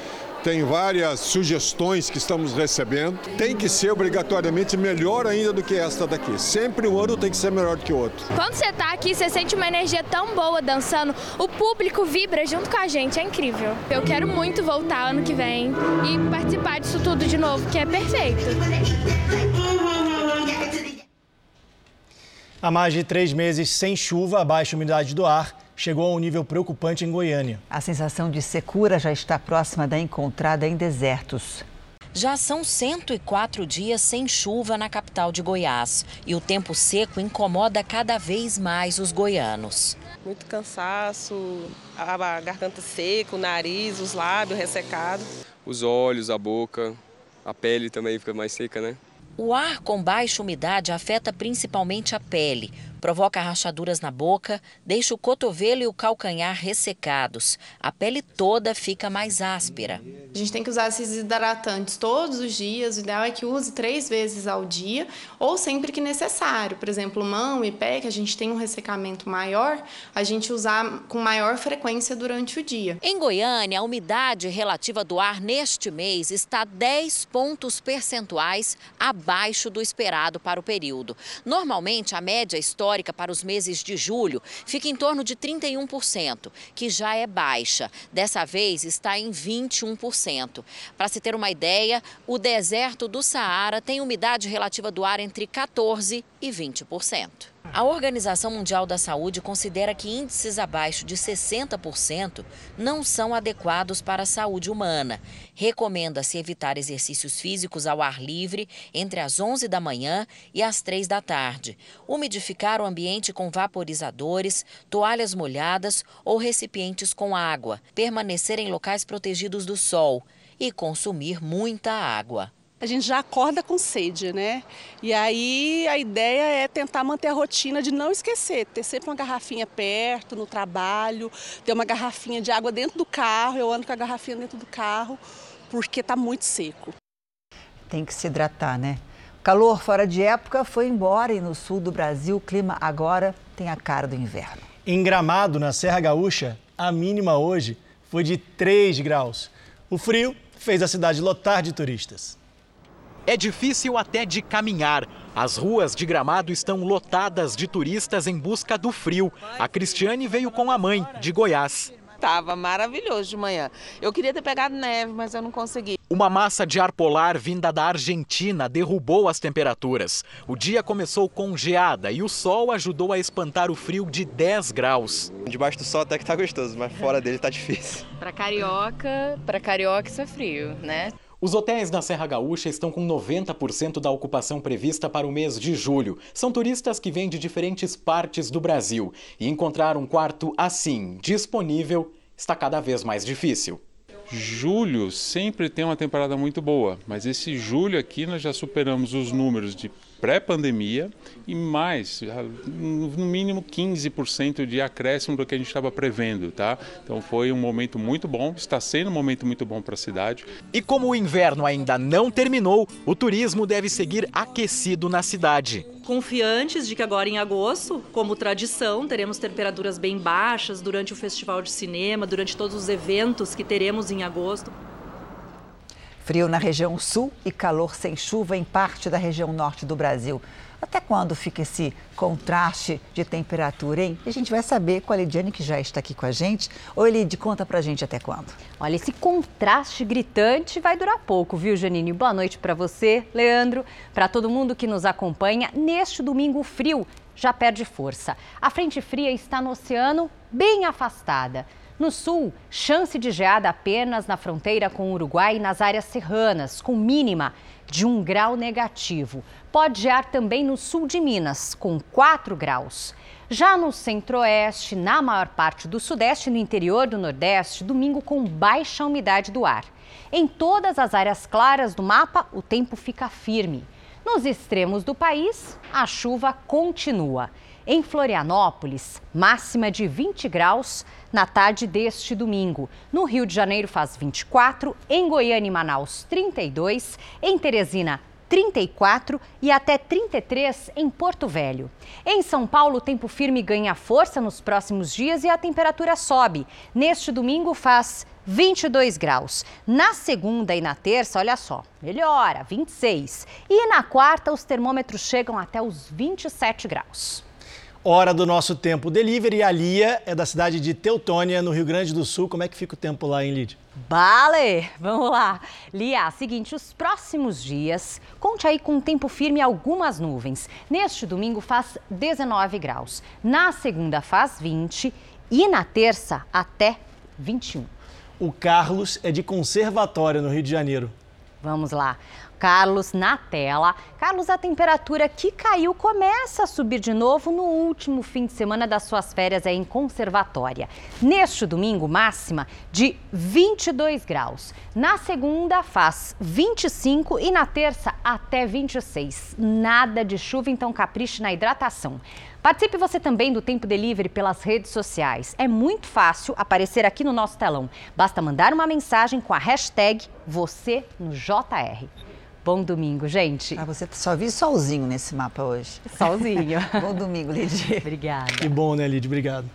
Tem 0.47 0.63
várias 0.63 1.19
sugestões 1.19 2.09
que 2.09 2.17
estamos 2.17 2.53
recebendo. 2.53 3.19
Tem 3.37 3.53
que 3.53 3.67
ser 3.67 3.91
obrigatoriamente 3.91 4.77
melhor 4.77 5.27
ainda 5.27 5.51
do 5.51 5.61
que 5.61 5.75
esta 5.75 6.07
daqui. 6.07 6.39
Sempre 6.39 6.87
um 6.87 6.97
ano 6.97 7.17
tem 7.17 7.29
que 7.29 7.35
ser 7.35 7.51
melhor 7.51 7.75
do 7.75 7.83
que 7.83 7.91
o 7.91 7.97
outro. 7.97 8.25
Quando 8.33 8.53
você 8.53 8.67
está 8.67 8.93
aqui, 8.93 9.13
você 9.13 9.29
sente 9.29 9.55
uma 9.55 9.67
energia 9.67 10.01
tão 10.05 10.33
boa 10.33 10.61
dançando, 10.61 11.13
o 11.37 11.49
público 11.49 12.05
vibra 12.05 12.45
junto 12.45 12.69
com 12.69 12.77
a 12.77 12.87
gente, 12.87 13.19
é 13.19 13.23
incrível. 13.23 13.75
Eu 13.89 14.01
quero 14.03 14.25
muito 14.25 14.63
voltar 14.63 15.09
ano 15.09 15.21
que 15.21 15.33
vem 15.33 15.73
e 16.05 16.29
participar 16.31 16.79
disso 16.79 17.01
tudo 17.03 17.25
de 17.25 17.37
novo, 17.37 17.69
que 17.69 17.79
é 17.79 17.85
perfeito. 17.85 18.39
Há 22.61 22.71
mais 22.71 22.93
de 22.93 23.03
três 23.03 23.33
meses 23.33 23.69
sem 23.69 23.97
chuva, 23.97 24.39
a 24.39 24.45
baixa 24.45 24.77
umidade 24.77 25.13
do 25.13 25.25
ar 25.25 25.56
chegou 25.77 26.11
a 26.11 26.15
um 26.15 26.19
nível 26.19 26.43
preocupante 26.43 27.05
em 27.05 27.11
Goiânia. 27.11 27.61
A 27.69 27.79
sensação 27.79 28.31
de 28.31 28.41
secura 28.41 28.97
já 28.97 29.11
está 29.11 29.37
próxima 29.37 29.87
da 29.87 29.97
encontrada 29.97 30.67
em 30.67 30.75
desertos. 30.75 31.63
Já 32.13 32.35
são 32.35 32.63
104 32.63 33.63
dias 33.67 34.01
sem 34.01 34.27
chuva 34.27 34.75
na 34.75 34.89
capital 34.89 35.31
de 35.31 35.43
Goiás 35.43 36.03
e 36.25 36.33
o 36.33 36.41
tempo 36.41 36.73
seco 36.73 37.19
incomoda 37.19 37.83
cada 37.83 38.17
vez 38.17 38.57
mais 38.57 38.97
os 38.97 39.11
goianos. 39.11 39.95
Muito 40.25 40.47
cansaço, 40.47 41.69
a 41.95 42.17
garganta 42.41 42.81
seca, 42.81 43.35
o 43.35 43.39
nariz, 43.39 43.99
os 43.99 44.13
lábios 44.13 44.57
ressecados. 44.57 45.45
Os 45.63 45.83
olhos, 45.83 46.31
a 46.31 46.39
boca, 46.39 46.95
a 47.45 47.53
pele 47.53 47.91
também 47.91 48.17
fica 48.17 48.33
mais 48.33 48.51
seca, 48.51 48.81
né? 48.81 48.97
O 49.37 49.53
ar 49.53 49.81
com 49.81 50.01
baixa 50.01 50.41
umidade 50.41 50.91
afeta 50.91 51.31
principalmente 51.31 52.15
a 52.15 52.19
pele, 52.19 52.73
provoca 52.97 53.41
rachaduras 53.41 54.01
na 54.01 54.11
boca, 54.11 54.61
deixa 54.85 55.13
o 55.13 55.17
cotovelo 55.17 55.83
e 55.83 55.87
o 55.87 55.93
calcanhar 55.93 56.55
ressecados. 56.55 57.57
A 57.79 57.91
pele 57.91 58.21
toda 58.21 58.73
fica 58.73 59.09
mais 59.09 59.41
áspera. 59.41 60.01
A 60.33 60.37
gente 60.37 60.51
tem 60.51 60.63
que 60.63 60.69
usar 60.69 60.87
esses 60.87 61.15
hidratantes 61.15 61.97
todos 61.97 62.39
os 62.39 62.53
dias. 62.53 62.97
O 62.97 63.01
ideal 63.01 63.23
é 63.23 63.31
que 63.31 63.45
use 63.45 63.71
três 63.71 64.09
vezes 64.09 64.47
ao 64.47 64.65
dia 64.65 65.07
ou 65.39 65.57
sempre 65.57 65.91
que 65.91 66.01
necessário. 66.01 66.77
Por 66.77 66.89
exemplo, 66.89 67.23
mão 67.23 67.63
e 67.63 67.71
pé, 67.71 68.01
que 68.01 68.07
a 68.07 68.11
gente 68.11 68.35
tem 68.35 68.51
um 68.51 68.57
ressecamento 68.57 69.29
maior, 69.29 69.81
a 70.13 70.23
gente 70.23 70.51
usar 70.51 71.03
com 71.07 71.19
maior 71.19 71.57
frequência 71.57 72.15
durante 72.15 72.59
o 72.59 72.63
dia. 72.63 72.97
Em 73.01 73.19
Goiânia, 73.19 73.79
a 73.79 73.83
umidade 73.83 74.47
relativa 74.47 75.03
do 75.03 75.19
ar 75.19 75.39
neste 75.39 75.91
mês 75.91 76.31
está 76.31 76.65
10 76.65 77.25
pontos 77.25 77.79
percentuais 77.79 78.77
abaixo 78.99 79.69
do 79.69 79.81
esperado 79.81 80.39
para 80.39 80.59
o 80.59 80.63
período. 80.63 81.15
Normalmente, 81.45 82.15
a 82.15 82.21
média 82.21 82.57
histórica 82.57 82.86
histórica 82.87 83.11
para 83.11 83.31
os 83.31 83.43
meses 83.43 83.83
de 83.83 83.97
julho 83.97 84.41
fica 84.65 84.87
em 84.87 84.95
torno 84.95 85.21
de 85.21 85.35
31%, 85.35 86.49
que 86.73 86.89
já 86.89 87.15
é 87.15 87.27
baixa. 87.27 87.91
Dessa 88.13 88.45
vez 88.45 88.85
está 88.85 89.19
em 89.19 89.29
21%. 89.29 90.63
Para 90.97 91.09
se 91.09 91.19
ter 91.19 91.35
uma 91.35 91.51
ideia, 91.51 92.01
o 92.25 92.37
deserto 92.37 93.09
do 93.09 93.21
Saara 93.21 93.81
tem 93.81 93.99
umidade 93.99 94.47
relativa 94.47 94.89
do 94.89 95.03
ar 95.03 95.19
entre 95.19 95.45
14% 95.45 96.23
e 96.41 96.49
20%. 96.49 97.56
A 97.73 97.83
Organização 97.83 98.49
Mundial 98.49 98.85
da 98.85 98.97
Saúde 98.97 99.41
considera 99.41 99.93
que 99.93 100.09
índices 100.09 100.57
abaixo 100.57 101.05
de 101.05 101.15
60% 101.15 102.43
não 102.77 103.03
são 103.03 103.35
adequados 103.35 104.01
para 104.01 104.23
a 104.23 104.25
saúde 104.25 104.71
humana. 104.71 105.21
Recomenda-se 105.53 106.37
evitar 106.37 106.77
exercícios 106.77 107.39
físicos 107.39 107.85
ao 107.85 108.01
ar 108.01 108.21
livre 108.21 108.67
entre 108.93 109.19
as 109.19 109.39
11 109.39 109.67
da 109.67 109.79
manhã 109.79 110.25
e 110.53 110.63
as 110.63 110.81
3 110.81 111.07
da 111.07 111.21
tarde. 111.21 111.77
Umidificar 112.07 112.81
o 112.81 112.85
ambiente 112.85 113.31
com 113.31 113.51
vaporizadores, 113.51 114.65
toalhas 114.89 115.35
molhadas 115.35 116.03
ou 116.25 116.37
recipientes 116.37 117.13
com 117.13 117.35
água. 117.35 117.79
Permanecer 117.93 118.57
em 118.59 118.71
locais 118.71 119.03
protegidos 119.05 119.65
do 119.65 119.77
sol 119.77 120.23
e 120.59 120.71
consumir 120.71 121.43
muita 121.43 121.91
água 121.91 122.51
a 122.79 122.85
gente 122.85 123.05
já 123.05 123.19
acorda 123.19 123.63
com 123.63 123.77
sede, 123.77 124.31
né? 124.31 124.63
E 125.01 125.13
aí 125.13 125.87
a 125.87 125.97
ideia 125.97 126.63
é 126.63 126.67
tentar 126.67 127.03
manter 127.03 127.27
a 127.27 127.33
rotina 127.33 127.81
de 127.81 127.91
não 127.91 128.11
esquecer, 128.11 128.65
ter 128.67 128.83
sempre 128.83 129.09
uma 129.09 129.15
garrafinha 129.15 129.65
perto, 129.65 130.35
no 130.35 130.45
trabalho, 130.45 131.31
ter 131.65 131.73
uma 131.73 131.85
garrafinha 131.85 132.41
de 132.41 132.51
água 132.51 132.71
dentro 132.71 132.97
do 132.97 133.05
carro, 133.05 133.57
eu 133.57 133.71
ando 133.71 133.85
com 133.85 133.93
a 133.93 133.95
garrafinha 133.95 134.37
dentro 134.37 134.57
do 134.57 134.65
carro, 134.65 135.17
porque 135.69 136.01
está 136.01 136.15
muito 136.15 136.45
seco. 136.45 136.93
Tem 137.89 138.05
que 138.05 138.13
se 138.13 138.27
hidratar, 138.27 138.77
né? 138.77 138.99
calor 139.47 139.81
fora 139.81 140.05
de 140.05 140.21
época 140.21 140.65
foi 140.65 140.89
embora 140.89 141.31
e 141.33 141.39
no 141.39 141.55
sul 141.55 141.79
do 141.79 141.89
Brasil 141.89 142.35
o 142.35 142.41
clima 142.41 142.77
agora 142.81 143.33
tem 143.55 143.69
a 143.69 143.77
cara 143.77 144.05
do 144.05 144.13
inverno. 144.13 144.61
Em 144.85 145.01
Gramado, 145.01 145.57
na 145.57 145.71
Serra 145.71 146.01
Gaúcha, 146.01 146.59
a 146.77 146.91
mínima 146.91 147.37
hoje 147.37 147.77
foi 148.09 148.23
de 148.23 148.35
3 148.35 148.99
graus. 148.99 149.49
O 149.89 149.97
frio 149.97 150.35
fez 150.59 150.81
a 150.81 150.87
cidade 150.87 151.21
lotar 151.21 151.61
de 151.61 151.71
turistas. 151.71 152.37
É 153.27 153.35
difícil 153.35 153.97
até 153.97 154.25
de 154.25 154.41
caminhar. 154.41 155.05
As 155.35 155.57
ruas 155.57 155.93
de 155.93 156.05
Gramado 156.05 156.49
estão 156.49 156.77
lotadas 156.85 157.57
de 157.57 157.67
turistas 157.67 158.25
em 158.25 158.39
busca 158.39 158.77
do 158.77 158.89
frio. 158.89 159.29
A 159.59 159.67
Cristiane 159.67 160.29
veio 160.29 160.49
com 160.49 160.71
a 160.71 160.77
mãe, 160.77 161.05
de 161.19 161.33
Goiás. 161.33 161.91
Tava 162.21 162.55
maravilhoso 162.55 163.29
de 163.29 163.35
manhã. 163.35 163.69
Eu 164.01 164.13
queria 164.13 164.33
ter 164.33 164.41
pegado 164.41 164.73
neve, 164.73 165.11
mas 165.11 165.33
eu 165.33 165.41
não 165.41 165.51
consegui. 165.51 165.97
Uma 166.09 166.29
massa 166.29 166.65
de 166.65 166.79
ar 166.79 166.93
polar 166.93 167.37
vinda 167.37 167.69
da 167.69 167.83
Argentina 167.87 168.69
derrubou 168.69 169.27
as 169.27 169.41
temperaturas. 169.41 170.23
O 170.47 170.55
dia 170.55 170.81
começou 170.81 171.27
com 171.27 171.55
geada 171.57 172.09
e 172.09 172.23
o 172.23 172.29
sol 172.29 172.71
ajudou 172.71 173.11
a 173.11 173.19
espantar 173.19 173.69
o 173.69 173.75
frio 173.75 174.05
de 174.09 174.23
10 174.23 174.71
graus. 174.71 175.33
Debaixo 175.45 175.77
do 175.77 175.83
sol 175.83 176.01
até 176.01 176.17
que 176.17 176.23
tá 176.23 176.33
gostoso, 176.33 176.77
mas 176.77 176.93
fora 176.93 177.19
dele 177.19 177.37
tá 177.37 177.49
difícil. 177.49 178.05
Para 178.17 178.31
carioca, 178.31 179.37
para 179.45 179.59
carioca 179.59 180.09
isso 180.09 180.21
é 180.21 180.25
frio, 180.25 180.75
né? 180.81 181.11
Os 181.39 181.53
hotéis 181.53 181.91
na 181.91 182.01
Serra 182.01 182.25
Gaúcha 182.25 182.67
estão 182.67 182.91
com 182.91 183.05
90% 183.05 183.99
da 183.99 184.09
ocupação 184.09 184.59
prevista 184.59 185.07
para 185.07 185.27
o 185.27 185.31
mês 185.31 185.59
de 185.59 185.75
julho. 185.75 186.17
São 186.33 186.51
turistas 186.51 186.99
que 186.99 187.11
vêm 187.11 187.29
de 187.29 187.37
diferentes 187.37 187.95
partes 187.95 188.49
do 188.49 188.59
Brasil 188.59 189.13
e 189.39 189.47
encontrar 189.47 189.97
um 189.97 190.07
quarto 190.07 190.51
assim, 190.57 191.19
disponível, 191.21 192.11
está 192.35 192.55
cada 192.55 192.79
vez 192.79 193.03
mais 193.03 193.23
difícil. 193.23 193.79
Julho 194.31 195.11
sempre 195.11 195.69
tem 195.69 195.85
uma 195.85 195.95
temporada 195.95 196.35
muito 196.35 196.59
boa, 196.59 196.97
mas 197.05 197.27
esse 197.27 197.55
julho 197.55 197.99
aqui 197.99 198.25
nós 198.25 198.41
já 198.41 198.51
superamos 198.51 199.13
os 199.13 199.31
números 199.31 199.75
de 199.75 199.91
pré-pandemia 200.19 201.09
e 201.47 201.55
mais, 201.55 202.21
no 202.65 203.25
mínimo 203.25 203.63
15% 203.63 204.65
de 204.65 204.81
acréscimo 204.81 205.37
do 205.37 205.45
que 205.45 205.55
a 205.55 205.57
gente 205.57 205.67
estava 205.67 205.91
prevendo, 205.91 206.51
tá? 206.51 206.77
Então 207.03 207.21
foi 207.21 207.51
um 207.51 207.57
momento 207.57 207.97
muito 207.97 208.27
bom, 208.27 208.53
está 208.55 208.79
sendo 208.79 209.09
um 209.09 209.13
momento 209.13 209.45
muito 209.45 209.65
bom 209.65 209.81
para 209.81 209.93
a 209.93 209.97
cidade. 209.97 210.45
E 210.73 210.81
como 210.81 211.07
o 211.07 211.15
inverno 211.15 211.65
ainda 211.65 211.97
não 211.97 212.29
terminou, 212.29 212.87
o 213.05 213.15
turismo 213.15 213.65
deve 213.65 213.89
seguir 213.89 214.27
aquecido 214.33 215.07
na 215.09 215.23
cidade. 215.23 215.85
Confiantes 216.05 216.87
de 216.87 216.95
que 216.95 217.03
agora 217.03 217.27
em 217.27 217.37
agosto, 217.37 218.01
como 218.13 218.35
tradição, 218.35 219.07
teremos 219.07 219.37
temperaturas 219.37 219.97
bem 219.97 220.17
baixas 220.17 220.81
durante 220.81 221.11
o 221.11 221.15
festival 221.15 221.61
de 221.61 221.69
cinema, 221.69 222.25
durante 222.25 222.55
todos 222.55 222.75
os 222.75 222.87
eventos 222.87 223.53
que 223.53 223.63
teremos 223.63 224.09
em 224.09 224.23
agosto. 224.23 224.71
Frio 226.27 226.49
na 226.49 226.57
região 226.57 226.99
sul 226.99 227.31
e 227.45 227.53
calor 227.53 227.95
sem 227.95 228.13
chuva 228.13 228.57
em 228.57 228.63
parte 228.65 229.09
da 229.09 229.17
região 229.17 229.53
norte 229.53 229.85
do 229.85 229.95
Brasil. 229.95 230.41
Até 230.81 230.99
quando 230.99 231.33
fica 231.33 231.61
esse 231.61 231.93
contraste 232.17 232.99
de 233.13 233.23
temperatura, 233.23 234.01
hein? 234.01 234.19
A 234.25 234.29
gente 234.31 234.51
vai 234.51 234.61
saber 234.61 235.03
com 235.03 235.13
a 235.13 235.15
Lidiane, 235.15 235.53
que 235.53 235.63
já 235.63 235.79
está 235.79 236.01
aqui 236.01 236.13
com 236.13 236.25
a 236.25 236.31
gente. 236.33 236.69
Oi, 236.97 237.11
Lid, 237.11 237.37
conta 237.37 237.65
pra 237.65 237.79
gente 237.79 238.03
até 238.03 238.19
quando. 238.19 238.53
Olha, 238.77 238.97
esse 238.97 239.13
contraste 239.13 240.03
gritante 240.03 240.81
vai 240.81 240.97
durar 240.97 241.17
pouco, 241.19 241.55
viu, 241.55 241.77
Janine? 241.77 242.11
Boa 242.11 242.33
noite 242.33 242.57
para 242.57 242.73
você, 242.73 243.25
Leandro, 243.33 243.85
para 244.13 244.27
todo 244.27 244.49
mundo 244.49 244.75
que 244.75 244.85
nos 244.85 245.05
acompanha. 245.05 245.71
Neste 245.73 246.21
domingo 246.21 246.61
frio 246.61 247.07
já 247.37 247.53
perde 247.53 247.85
força. 247.85 248.35
A 248.61 248.69
frente 248.69 248.99
fria 248.99 249.31
está 249.31 249.61
no 249.61 249.69
oceano, 249.69 250.29
bem 250.51 250.83
afastada. 250.83 251.65
No 251.99 252.11
sul, 252.11 252.53
chance 252.69 253.17
de 253.17 253.31
geada 253.31 253.69
apenas 253.69 254.27
na 254.27 254.37
fronteira 254.37 254.87
com 254.87 255.09
o 255.09 255.13
Uruguai 255.13 255.55
e 255.55 255.59
nas 255.59 255.81
áreas 255.81 256.05
serranas, 256.05 256.79
com 256.79 256.95
mínima 256.95 257.55
de 257.87 258.05
1 258.05 258.23
grau 258.23 258.55
negativo. 258.55 259.43
Pode 259.71 260.01
gear 260.01 260.25
também 260.25 260.63
no 260.63 260.77
sul 260.77 261.07
de 261.07 261.19
Minas, 261.19 261.73
com 261.73 261.99
4 262.11 262.55
graus. 262.55 263.15
Já 263.49 263.75
no 263.75 263.91
centro-oeste, 263.91 264.95
na 264.95 265.23
maior 265.23 265.47
parte 265.47 265.87
do 265.87 265.99
sudeste 265.99 266.49
e 266.49 266.53
no 266.53 266.57
interior 266.57 267.07
do 267.07 267.17
nordeste, 267.17 267.83
domingo 267.83 268.21
com 268.21 268.45
baixa 268.45 269.03
umidade 269.03 269.51
do 269.51 269.65
ar. 269.65 269.85
Em 270.31 270.47
todas 270.47 270.99
as 270.99 271.15
áreas 271.15 271.47
claras 271.47 271.95
do 271.95 272.03
mapa, 272.03 272.45
o 272.53 272.61
tempo 272.61 272.95
fica 272.95 273.27
firme. 273.27 273.83
Nos 274.23 274.45
extremos 274.45 275.03
do 275.03 275.15
país, 275.15 275.79
a 275.91 276.05
chuva 276.05 276.53
continua. 276.67 277.49
Em 277.89 278.03
Florianópolis, 278.03 279.21
máxima 279.33 279.89
de 279.89 280.09
20 280.09 280.49
graus 280.49 281.05
na 281.31 281.45
tarde 281.45 281.87
deste 281.87 282.35
domingo. 282.35 282.89
No 283.13 283.23
Rio 283.23 283.45
de 283.45 283.55
Janeiro 283.55 283.87
faz 283.87 284.17
24, 284.17 284.93
em 285.09 285.29
Goiânia 285.29 285.69
e 285.69 285.71
Manaus 285.71 286.23
32, 286.23 287.17
em 287.41 287.57
Teresina 287.57 288.19
34 288.49 289.39
e 289.61 289.71
até 289.71 289.97
33 289.97 290.91
em 290.97 291.09
Porto 291.09 291.47
Velho. 291.47 291.89
Em 292.25 292.41
São 292.41 292.67
Paulo, 292.67 292.97
o 292.97 293.01
tempo 293.01 293.29
firme 293.29 293.61
ganha 293.61 293.95
força 293.95 294.41
nos 294.41 294.59
próximos 294.59 295.13
dias 295.13 295.45
e 295.45 295.49
a 295.49 295.57
temperatura 295.57 296.17
sobe. 296.17 296.67
Neste 296.93 297.31
domingo 297.31 297.73
faz 297.73 298.27
22 298.45 299.15
graus. 299.15 299.63
Na 299.87 300.13
segunda 300.13 300.75
e 300.75 300.81
na 300.81 300.93
terça, 300.93 301.39
olha 301.39 301.55
só, 301.55 301.83
melhora, 302.01 302.63
26. 302.63 303.47
E 303.69 303.87
na 303.87 304.03
quarta, 304.03 304.51
os 304.51 304.65
termômetros 304.65 305.21
chegam 305.21 305.57
até 305.57 305.81
os 305.81 306.11
27 306.11 306.85
graus. 306.85 307.46
Hora 308.09 308.33
do 308.33 308.45
nosso 308.45 308.73
tempo 308.73 309.11
delivery. 309.11 309.61
A 309.61 309.69
Lia 309.69 310.23
é 310.25 310.33
da 310.33 310.45
cidade 310.45 310.79
de 310.79 310.93
Teutônia, 310.93 311.61
no 311.61 311.71
Rio 311.71 311.83
Grande 311.83 312.13
do 312.13 312.23
Sul. 312.23 312.47
Como 312.47 312.63
é 312.63 312.67
que 312.69 312.77
fica 312.77 312.93
o 312.93 312.97
tempo 312.97 313.27
lá, 313.27 313.43
hein, 313.43 313.53
Lid? 313.53 313.77
Vale! 314.07 314.89
Vamos 314.97 315.29
lá. 315.29 315.59
Lia, 315.93 316.31
seguinte, 316.31 316.73
os 316.73 316.93
próximos 316.93 317.61
dias, 317.61 318.21
conte 318.39 318.65
aí 318.65 318.79
com 318.79 319.01
tempo 319.01 319.27
firme 319.27 319.59
algumas 319.59 320.21
nuvens. 320.21 320.69
Neste 320.89 321.25
domingo 321.25 321.59
faz 321.59 321.97
19 322.09 322.79
graus, 322.79 323.21
na 323.43 323.73
segunda 323.73 324.21
faz 324.21 324.57
20 324.57 325.13
e 325.51 325.67
na 325.67 325.83
terça 325.83 326.45
até 326.53 326.95
21. 327.37 327.83
O 328.39 328.53
Carlos 328.53 329.19
é 329.21 329.33
de 329.33 329.43
Conservatório, 329.43 330.41
no 330.41 330.47
Rio 330.47 330.63
de 330.63 330.71
Janeiro. 330.71 331.11
Vamos 331.61 331.91
lá. 331.91 332.17
Carlos 332.59 333.13
na 333.13 333.37
tela. 333.37 333.95
Carlos, 334.19 334.49
a 334.49 334.57
temperatura 334.57 335.29
que 335.29 335.51
caiu 335.51 335.93
começa 335.93 336.63
a 336.63 336.67
subir 336.67 336.99
de 336.99 337.13
novo 337.13 337.51
no 337.51 337.63
último 337.63 338.23
fim 338.23 338.45
de 338.45 338.53
semana 338.53 338.87
das 338.87 339.03
suas 339.03 339.33
férias 339.33 339.65
em 339.65 339.83
conservatória. 339.83 340.89
Neste 341.21 341.65
domingo, 341.65 342.07
máxima 342.07 342.67
de 342.91 343.15
22 343.31 344.25
graus. 344.25 344.73
Na 344.95 345.17
segunda, 345.17 345.83
faz 345.83 346.35
25 346.39 347.39
e 347.39 347.51
na 347.51 347.65
terça, 347.65 348.13
até 348.23 348.65
26. 348.65 349.55
Nada 349.57 350.25
de 350.25 350.37
chuva, 350.37 350.69
então 350.69 350.91
capriche 350.91 351.41
na 351.41 351.53
hidratação. 351.53 352.19
Participe 352.61 352.97
você 352.97 353.19
também 353.19 353.53
do 353.53 353.61
Tempo 353.61 353.87
Delivery 353.87 354.27
pelas 354.27 354.61
redes 354.61 354.91
sociais. 354.91 355.55
É 355.57 355.67
muito 355.67 356.05
fácil 356.07 356.53
aparecer 356.57 357.05
aqui 357.05 357.23
no 357.23 357.31
nosso 357.31 357.57
telão. 357.57 357.89
Basta 358.15 358.41
mandar 358.41 358.73
uma 358.73 358.85
mensagem 358.85 359.39
com 359.39 359.53
a 359.53 359.57
hashtag 359.57 360.27
você 360.45 361.05
no 361.17 361.31
JR. 361.31 362.26
Bom 362.67 362.83
domingo, 362.83 363.29
gente. 363.29 363.79
Ah, 363.79 363.85
você 363.85 364.05
só 364.11 364.35
viu 364.35 364.51
solzinho 364.51 365.07
nesse 365.07 365.33
mapa 365.33 365.63
hoje. 365.63 366.01
Solzinho. 366.17 366.81
Bom 366.99 367.15
domingo, 367.15 367.49
Lidia. 367.49 367.97
Obrigada. 367.99 368.51
Que 368.51 368.67
bom, 368.67 368.93
né, 368.93 369.07
Lidia? 369.07 369.29
Obrigado. 369.29 369.69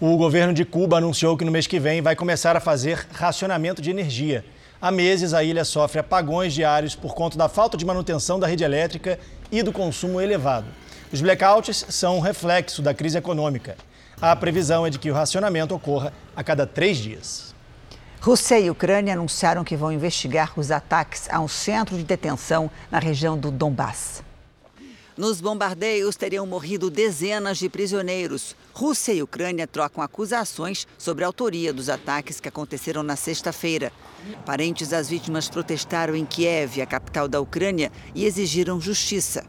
O 0.00 0.16
governo 0.16 0.52
de 0.52 0.64
Cuba 0.64 0.96
anunciou 0.96 1.36
que 1.36 1.44
no 1.44 1.52
mês 1.52 1.68
que 1.68 1.78
vem 1.78 2.02
vai 2.02 2.16
começar 2.16 2.56
a 2.56 2.60
fazer 2.60 3.06
racionamento 3.12 3.80
de 3.80 3.90
energia. 3.90 4.44
Há 4.82 4.90
meses, 4.90 5.32
a 5.32 5.44
ilha 5.44 5.64
sofre 5.64 6.00
apagões 6.00 6.52
diários 6.52 6.96
por 6.96 7.14
conta 7.14 7.38
da 7.38 7.48
falta 7.48 7.76
de 7.76 7.86
manutenção 7.86 8.40
da 8.40 8.48
rede 8.48 8.64
elétrica 8.64 9.16
e 9.48 9.62
do 9.62 9.72
consumo 9.72 10.20
elevado. 10.20 10.66
Os 11.12 11.20
blackouts 11.20 11.86
são 11.90 12.16
um 12.16 12.20
reflexo 12.20 12.82
da 12.82 12.92
crise 12.92 13.18
econômica. 13.18 13.76
A 14.20 14.34
previsão 14.34 14.84
é 14.84 14.90
de 14.90 14.98
que 14.98 15.12
o 15.12 15.14
racionamento 15.14 15.76
ocorra 15.76 16.12
a 16.34 16.42
cada 16.42 16.66
três 16.66 16.96
dias. 16.96 17.47
Rússia 18.20 18.58
e 18.58 18.68
Ucrânia 18.68 19.14
anunciaram 19.14 19.62
que 19.62 19.76
vão 19.76 19.92
investigar 19.92 20.52
os 20.58 20.70
ataques 20.72 21.28
a 21.30 21.38
um 21.38 21.46
centro 21.46 21.96
de 21.96 22.02
detenção 22.02 22.68
na 22.90 22.98
região 22.98 23.38
do 23.38 23.50
Donbass. 23.50 24.24
Nos 25.16 25.40
bombardeios 25.40 26.16
teriam 26.16 26.46
morrido 26.46 26.90
dezenas 26.90 27.58
de 27.58 27.68
prisioneiros. 27.68 28.56
Rússia 28.72 29.12
e 29.12 29.22
Ucrânia 29.22 29.66
trocam 29.66 30.02
acusações 30.02 30.86
sobre 30.96 31.24
a 31.24 31.26
autoria 31.28 31.72
dos 31.72 31.88
ataques 31.88 32.38
que 32.40 32.48
aconteceram 32.48 33.02
na 33.02 33.16
sexta-feira. 33.16 33.92
Parentes 34.44 34.88
das 34.88 35.08
vítimas 35.08 35.48
protestaram 35.48 36.14
em 36.14 36.24
Kiev, 36.24 36.80
a 36.82 36.86
capital 36.86 37.28
da 37.28 37.40
Ucrânia, 37.40 37.90
e 38.14 38.24
exigiram 38.24 38.80
justiça. 38.80 39.44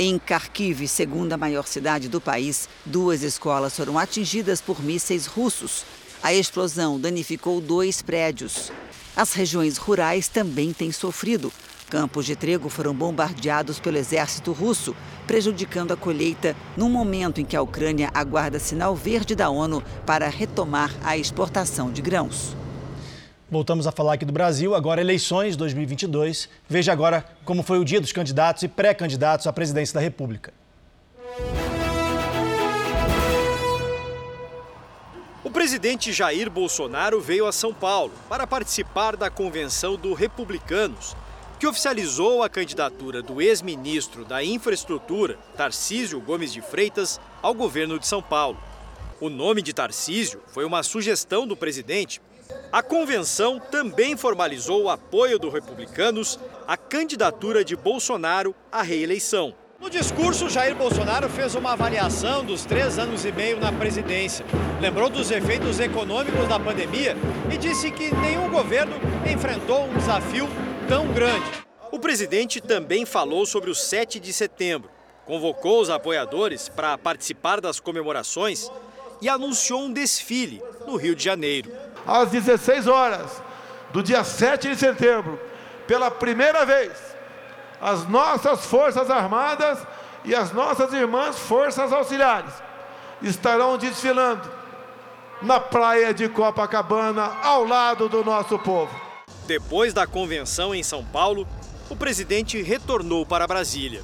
Em 0.00 0.16
Kharkiv, 0.18 0.86
segunda 0.86 1.36
maior 1.36 1.66
cidade 1.66 2.08
do 2.08 2.20
país, 2.20 2.68
duas 2.86 3.22
escolas 3.22 3.76
foram 3.76 3.98
atingidas 3.98 4.60
por 4.60 4.80
mísseis 4.80 5.26
russos. 5.26 5.84
A 6.22 6.34
explosão 6.34 6.98
danificou 6.98 7.60
dois 7.60 8.02
prédios. 8.02 8.72
As 9.16 9.32
regiões 9.32 9.78
rurais 9.78 10.28
também 10.28 10.72
têm 10.72 10.90
sofrido. 10.90 11.52
Campos 11.88 12.26
de 12.26 12.36
trigo 12.36 12.68
foram 12.68 12.92
bombardeados 12.92 13.80
pelo 13.80 13.96
exército 13.96 14.52
russo, 14.52 14.94
prejudicando 15.26 15.92
a 15.92 15.96
colheita 15.96 16.54
num 16.76 16.90
momento 16.90 17.40
em 17.40 17.44
que 17.44 17.56
a 17.56 17.62
Ucrânia 17.62 18.10
aguarda 18.12 18.58
sinal 18.58 18.94
verde 18.94 19.34
da 19.34 19.48
ONU 19.48 19.82
para 20.04 20.28
retomar 20.28 20.94
a 21.02 21.16
exportação 21.16 21.90
de 21.90 22.02
grãos. 22.02 22.54
Voltamos 23.50 23.86
a 23.86 23.92
falar 23.92 24.14
aqui 24.14 24.26
do 24.26 24.32
Brasil, 24.32 24.74
agora 24.74 25.00
eleições 25.00 25.56
2022. 25.56 26.50
Veja 26.68 26.92
agora 26.92 27.24
como 27.44 27.62
foi 27.62 27.78
o 27.78 27.84
dia 27.84 28.00
dos 28.00 28.12
candidatos 28.12 28.62
e 28.64 28.68
pré-candidatos 28.68 29.46
à 29.46 29.52
presidência 29.52 29.94
da 29.94 30.00
República. 30.00 30.52
O 35.44 35.50
presidente 35.50 36.12
Jair 36.12 36.50
Bolsonaro 36.50 37.20
veio 37.20 37.46
a 37.46 37.52
São 37.52 37.72
Paulo 37.72 38.12
para 38.28 38.44
participar 38.44 39.16
da 39.16 39.30
convenção 39.30 39.96
do 39.96 40.12
Republicanos, 40.12 41.14
que 41.60 41.66
oficializou 41.66 42.42
a 42.42 42.48
candidatura 42.48 43.22
do 43.22 43.40
ex-ministro 43.40 44.24
da 44.24 44.42
Infraestrutura, 44.42 45.38
Tarcísio 45.56 46.20
Gomes 46.20 46.52
de 46.52 46.60
Freitas, 46.60 47.20
ao 47.40 47.54
governo 47.54 48.00
de 48.00 48.06
São 48.06 48.20
Paulo. 48.20 48.58
O 49.20 49.28
nome 49.30 49.62
de 49.62 49.72
Tarcísio 49.72 50.42
foi 50.48 50.64
uma 50.64 50.82
sugestão 50.82 51.46
do 51.46 51.56
presidente. 51.56 52.20
A 52.72 52.82
convenção 52.82 53.60
também 53.60 54.16
formalizou 54.16 54.82
o 54.82 54.90
apoio 54.90 55.38
do 55.38 55.50
Republicanos 55.50 56.38
à 56.66 56.76
candidatura 56.76 57.64
de 57.64 57.76
Bolsonaro 57.76 58.54
à 58.72 58.82
reeleição. 58.82 59.54
No 59.80 59.88
discurso, 59.88 60.50
Jair 60.50 60.74
Bolsonaro 60.74 61.28
fez 61.28 61.54
uma 61.54 61.72
avaliação 61.72 62.44
dos 62.44 62.64
três 62.64 62.98
anos 62.98 63.24
e 63.24 63.30
meio 63.30 63.60
na 63.60 63.70
presidência. 63.70 64.44
Lembrou 64.80 65.08
dos 65.08 65.30
efeitos 65.30 65.78
econômicos 65.78 66.48
da 66.48 66.58
pandemia 66.58 67.16
e 67.48 67.56
disse 67.56 67.92
que 67.92 68.12
nenhum 68.16 68.50
governo 68.50 68.96
enfrentou 69.24 69.84
um 69.84 69.94
desafio 69.96 70.48
tão 70.88 71.06
grande. 71.12 71.46
O 71.92 71.98
presidente 72.00 72.60
também 72.60 73.06
falou 73.06 73.46
sobre 73.46 73.70
o 73.70 73.74
7 73.74 74.18
de 74.18 74.32
setembro, 74.32 74.90
convocou 75.24 75.80
os 75.80 75.90
apoiadores 75.90 76.68
para 76.68 76.98
participar 76.98 77.60
das 77.60 77.78
comemorações 77.78 78.68
e 79.22 79.28
anunciou 79.28 79.82
um 79.82 79.92
desfile 79.92 80.60
no 80.88 80.96
Rio 80.96 81.14
de 81.14 81.22
Janeiro. 81.22 81.70
Às 82.04 82.30
16 82.30 82.88
horas 82.88 83.40
do 83.92 84.02
dia 84.02 84.24
7 84.24 84.70
de 84.70 84.76
setembro, 84.76 85.40
pela 85.86 86.10
primeira 86.10 86.66
vez, 86.66 87.07
as 87.80 88.08
nossas 88.08 88.66
Forças 88.66 89.10
Armadas 89.10 89.78
e 90.24 90.34
as 90.34 90.52
nossas 90.52 90.92
irmãs 90.92 91.38
Forças 91.38 91.92
Auxiliares 91.92 92.52
estarão 93.22 93.76
desfilando 93.76 94.58
na 95.40 95.60
praia 95.60 96.12
de 96.12 96.28
Copacabana, 96.28 97.36
ao 97.42 97.64
lado 97.64 98.08
do 98.08 98.24
nosso 98.24 98.58
povo. 98.58 98.94
Depois 99.46 99.94
da 99.94 100.06
convenção 100.06 100.74
em 100.74 100.82
São 100.82 101.04
Paulo, 101.04 101.46
o 101.88 101.96
presidente 101.96 102.60
retornou 102.60 103.24
para 103.24 103.46
Brasília. 103.46 104.02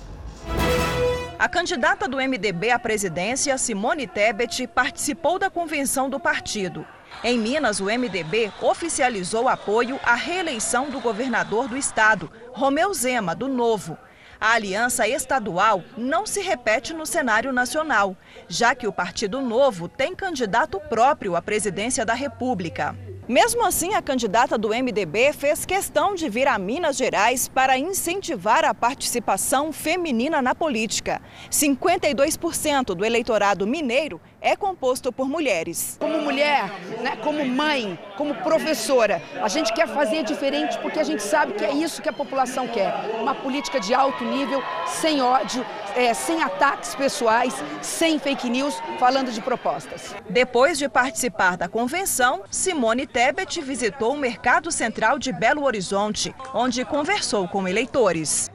A 1.38 1.48
candidata 1.48 2.08
do 2.08 2.16
MDB 2.16 2.70
à 2.70 2.78
presidência, 2.78 3.58
Simone 3.58 4.06
Tebet, 4.06 4.66
participou 4.68 5.38
da 5.38 5.50
convenção 5.50 6.08
do 6.08 6.20
partido. 6.20 6.86
Em 7.22 7.38
Minas, 7.38 7.80
o 7.80 7.84
MDB 7.84 8.52
oficializou 8.60 9.48
apoio 9.48 9.98
à 10.04 10.14
reeleição 10.14 10.88
do 10.88 11.00
governador 11.00 11.68
do 11.68 11.76
estado, 11.76 12.30
Romeu 12.56 12.94
Zema, 12.94 13.34
do 13.34 13.48
Novo. 13.48 13.98
A 14.40 14.52
aliança 14.52 15.08
estadual 15.08 15.82
não 15.98 16.24
se 16.24 16.40
repete 16.40 16.94
no 16.94 17.04
cenário 17.04 17.52
nacional, 17.52 18.16
já 18.46 18.76
que 18.76 18.86
o 18.86 18.92
Partido 18.92 19.40
Novo 19.40 19.88
tem 19.88 20.14
candidato 20.14 20.78
próprio 20.78 21.34
à 21.34 21.42
presidência 21.42 22.06
da 22.06 22.14
República. 22.14 22.96
Mesmo 23.26 23.66
assim, 23.66 23.94
a 23.94 24.02
candidata 24.02 24.56
do 24.56 24.68
MDB 24.68 25.32
fez 25.32 25.64
questão 25.64 26.14
de 26.14 26.28
vir 26.28 26.46
a 26.46 26.56
Minas 26.56 26.96
Gerais 26.96 27.48
para 27.48 27.76
incentivar 27.76 28.64
a 28.64 28.72
participação 28.72 29.72
feminina 29.72 30.40
na 30.40 30.54
política. 30.54 31.20
52% 31.50 32.94
do 32.94 33.04
eleitorado 33.04 33.66
mineiro 33.66 34.20
é 34.44 34.54
composto 34.54 35.10
por 35.10 35.26
mulheres. 35.26 35.96
Como 35.98 36.20
mulher, 36.20 36.70
né, 37.00 37.16
como 37.22 37.44
mãe, 37.46 37.98
como 38.16 38.34
professora, 38.36 39.20
a 39.42 39.48
gente 39.48 39.72
quer 39.72 39.88
fazer 39.88 40.22
diferente 40.22 40.78
porque 40.78 41.00
a 41.00 41.02
gente 41.02 41.22
sabe 41.22 41.54
que 41.54 41.64
é 41.64 41.72
isso 41.72 42.02
que 42.02 42.08
a 42.10 42.12
população 42.12 42.68
quer. 42.68 42.94
Uma 43.18 43.34
política 43.34 43.80
de 43.80 43.94
alto 43.94 44.22
nível, 44.22 44.62
sem 44.86 45.22
ódio, 45.22 45.64
é, 45.96 46.12
sem 46.12 46.42
ataques 46.42 46.94
pessoais, 46.94 47.54
sem 47.80 48.18
fake 48.18 48.50
news, 48.50 48.74
falando 48.98 49.32
de 49.32 49.40
propostas. 49.40 50.14
Depois 50.28 50.76
de 50.76 50.88
participar 50.88 51.56
da 51.56 51.66
convenção, 51.66 52.42
Simone 52.50 53.06
Tebet 53.06 53.62
visitou 53.62 54.12
o 54.12 54.18
Mercado 54.18 54.70
Central 54.70 55.18
de 55.18 55.32
Belo 55.32 55.64
Horizonte, 55.64 56.34
onde 56.52 56.84
conversou 56.84 57.48
com 57.48 57.66
eleitores. 57.66 58.50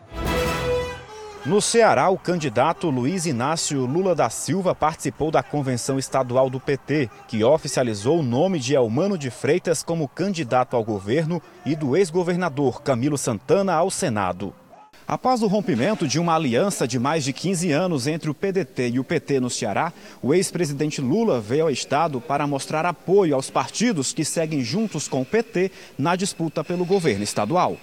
No 1.45 1.61
Ceará, 1.61 2.09
o 2.09 2.17
candidato 2.17 2.89
Luiz 2.89 3.25
Inácio 3.25 3.85
Lula 3.85 4.13
da 4.13 4.29
Silva 4.29 4.75
participou 4.75 5.31
da 5.31 5.41
convenção 5.41 5.97
estadual 5.97 6.49
do 6.49 6.59
PT, 6.59 7.09
que 7.29 7.45
oficializou 7.45 8.19
o 8.19 8.23
nome 8.23 8.59
de 8.59 8.75
Elmano 8.75 9.17
de 9.17 9.29
Freitas 9.29 9.81
como 9.81 10.09
candidato 10.09 10.75
ao 10.75 10.83
governo 10.83 11.41
e 11.65 11.77
do 11.77 11.95
ex-governador 11.95 12.81
Camilo 12.81 13.17
Santana 13.17 13.73
ao 13.73 13.89
Senado. 13.89 14.53
Após 15.07 15.41
o 15.41 15.47
rompimento 15.47 16.05
de 16.05 16.19
uma 16.19 16.35
aliança 16.35 16.85
de 16.85 16.99
mais 16.99 17.23
de 17.23 17.31
15 17.31 17.71
anos 17.71 18.05
entre 18.05 18.29
o 18.29 18.33
PDT 18.33 18.89
e 18.89 18.99
o 18.99 19.03
PT 19.03 19.39
no 19.39 19.49
Ceará, 19.49 19.93
o 20.21 20.33
ex-presidente 20.33 20.99
Lula 20.99 21.39
veio 21.39 21.63
ao 21.63 21.71
estado 21.71 22.19
para 22.19 22.45
mostrar 22.45 22.85
apoio 22.85 23.33
aos 23.33 23.49
partidos 23.49 24.11
que 24.11 24.25
seguem 24.25 24.61
juntos 24.61 25.07
com 25.07 25.21
o 25.21 25.25
PT 25.25 25.71
na 25.97 26.17
disputa 26.17 26.65
pelo 26.65 26.85
governo 26.85 27.23
estadual. 27.23 27.77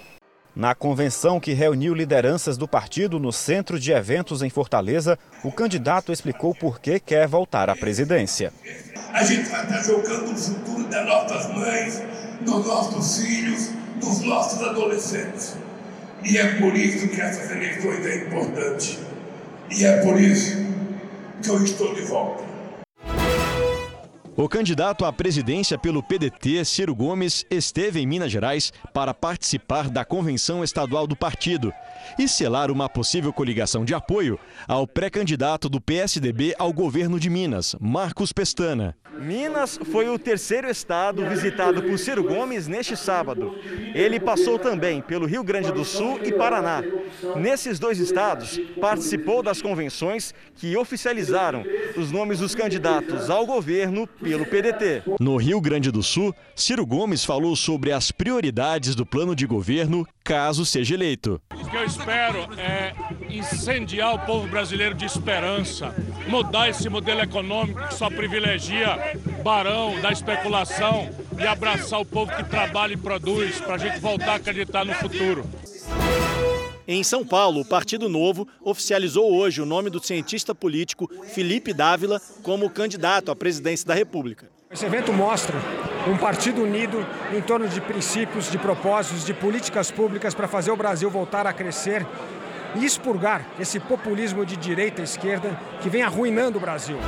Na 0.56 0.74
convenção 0.74 1.38
que 1.38 1.52
reuniu 1.52 1.92
lideranças 1.92 2.56
do 2.56 2.66
partido 2.66 3.18
no 3.18 3.30
centro 3.30 3.78
de 3.78 3.92
eventos 3.92 4.40
em 4.40 4.48
Fortaleza, 4.48 5.18
o 5.44 5.52
candidato 5.52 6.10
explicou 6.10 6.54
por 6.54 6.80
que 6.80 6.98
quer 6.98 7.28
voltar 7.28 7.68
à 7.68 7.76
presidência. 7.76 8.50
A 9.12 9.22
gente 9.22 9.50
vai 9.50 9.64
estar 9.64 9.82
jogando 9.82 10.32
o 10.32 10.34
futuro 10.34 10.88
das 10.88 11.04
nossas 11.04 11.54
mães, 11.54 12.02
dos 12.40 12.66
nossos 12.66 13.22
filhos, 13.22 13.70
dos 14.00 14.22
nossos 14.22 14.62
adolescentes. 14.66 15.56
E 16.24 16.38
é 16.38 16.54
por 16.58 16.74
isso 16.74 17.06
que 17.08 17.20
essas 17.20 17.50
eleições 17.50 18.06
é 18.06 18.24
importante. 18.24 18.98
E 19.70 19.84
é 19.84 19.98
por 19.98 20.18
isso 20.18 20.56
que 21.42 21.50
eu 21.50 21.62
estou 21.62 21.94
de 21.94 22.00
volta. 22.00 22.45
O 24.38 24.50
candidato 24.50 25.06
à 25.06 25.10
presidência 25.10 25.78
pelo 25.78 26.02
PDT, 26.02 26.62
Ciro 26.66 26.94
Gomes, 26.94 27.46
esteve 27.50 28.00
em 28.00 28.06
Minas 28.06 28.30
Gerais 28.30 28.70
para 28.92 29.14
participar 29.14 29.88
da 29.88 30.04
convenção 30.04 30.62
estadual 30.62 31.06
do 31.06 31.16
partido 31.16 31.72
e 32.18 32.28
selar 32.28 32.70
uma 32.70 32.86
possível 32.86 33.32
coligação 33.32 33.82
de 33.82 33.94
apoio 33.94 34.38
ao 34.68 34.86
pré-candidato 34.86 35.70
do 35.70 35.80
PSDB 35.80 36.54
ao 36.58 36.70
governo 36.70 37.18
de 37.18 37.30
Minas, 37.30 37.74
Marcos 37.80 38.30
Pestana. 38.30 38.94
Minas 39.18 39.78
foi 39.90 40.08
o 40.10 40.18
terceiro 40.18 40.68
estado 40.68 41.26
visitado 41.26 41.82
por 41.82 41.98
Ciro 41.98 42.22
Gomes 42.22 42.68
neste 42.68 42.94
sábado. 42.94 43.58
Ele 43.94 44.20
passou 44.20 44.58
também 44.58 45.00
pelo 45.00 45.26
Rio 45.26 45.42
Grande 45.42 45.72
do 45.72 45.84
Sul 45.84 46.20
e 46.22 46.32
Paraná. 46.32 46.82
Nesses 47.34 47.78
dois 47.78 47.98
estados, 47.98 48.60
participou 48.78 49.42
das 49.42 49.62
convenções 49.62 50.34
que 50.54 50.76
oficializaram 50.76 51.64
os 51.96 52.12
nomes 52.12 52.40
dos 52.40 52.54
candidatos 52.54 53.30
ao 53.30 53.46
governo 53.46 54.06
pelo 54.26 54.44
PDT. 54.44 55.02
No 55.20 55.36
Rio 55.36 55.60
Grande 55.60 55.90
do 55.92 56.02
Sul, 56.02 56.34
Ciro 56.54 56.84
Gomes 56.84 57.24
falou 57.24 57.54
sobre 57.54 57.92
as 57.92 58.10
prioridades 58.10 58.96
do 58.96 59.06
plano 59.06 59.36
de 59.36 59.46
governo 59.46 60.04
caso 60.24 60.66
seja 60.66 60.94
eleito. 60.94 61.40
O 61.54 61.70
que 61.70 61.76
eu 61.76 61.84
espero 61.84 62.48
é 62.58 62.92
incendiar 63.30 64.14
o 64.14 64.18
povo 64.18 64.48
brasileiro 64.48 64.94
de 64.94 65.04
esperança, 65.04 65.94
mudar 66.26 66.68
esse 66.68 66.88
modelo 66.88 67.20
econômico 67.20 67.86
que 67.86 67.94
só 67.94 68.10
privilegia 68.10 68.98
barão 69.44 70.00
da 70.00 70.10
especulação 70.10 71.08
e 71.38 71.46
abraçar 71.46 72.00
o 72.00 72.04
povo 72.04 72.34
que 72.34 72.42
trabalha 72.42 72.94
e 72.94 72.96
produz 72.96 73.60
para 73.60 73.76
a 73.76 73.78
gente 73.78 74.00
voltar 74.00 74.32
a 74.32 74.36
acreditar 74.36 74.84
no 74.84 74.94
futuro. 74.94 75.44
Em 76.88 77.02
São 77.02 77.26
Paulo, 77.26 77.62
o 77.62 77.64
Partido 77.64 78.08
Novo 78.08 78.46
oficializou 78.62 79.34
hoje 79.34 79.60
o 79.60 79.66
nome 79.66 79.90
do 79.90 80.00
cientista 80.00 80.54
político 80.54 81.10
Felipe 81.34 81.74
Dávila 81.74 82.20
como 82.44 82.70
candidato 82.70 83.32
à 83.32 83.34
presidência 83.34 83.84
da 83.88 83.94
República. 83.94 84.48
Esse 84.70 84.86
evento 84.86 85.12
mostra 85.12 85.56
um 86.06 86.16
partido 86.16 86.62
unido 86.62 87.04
em 87.36 87.42
torno 87.42 87.68
de 87.68 87.80
princípios, 87.80 88.48
de 88.52 88.58
propósitos, 88.58 89.24
de 89.24 89.34
políticas 89.34 89.90
públicas 89.90 90.32
para 90.32 90.46
fazer 90.46 90.70
o 90.70 90.76
Brasil 90.76 91.10
voltar 91.10 91.44
a 91.44 91.52
crescer 91.52 92.06
e 92.76 92.84
expurgar 92.84 93.44
esse 93.58 93.80
populismo 93.80 94.46
de 94.46 94.56
direita 94.56 95.00
e 95.00 95.04
esquerda 95.04 95.58
que 95.82 95.88
vem 95.88 96.02
arruinando 96.02 96.58
o 96.58 96.60
Brasil. 96.60 96.98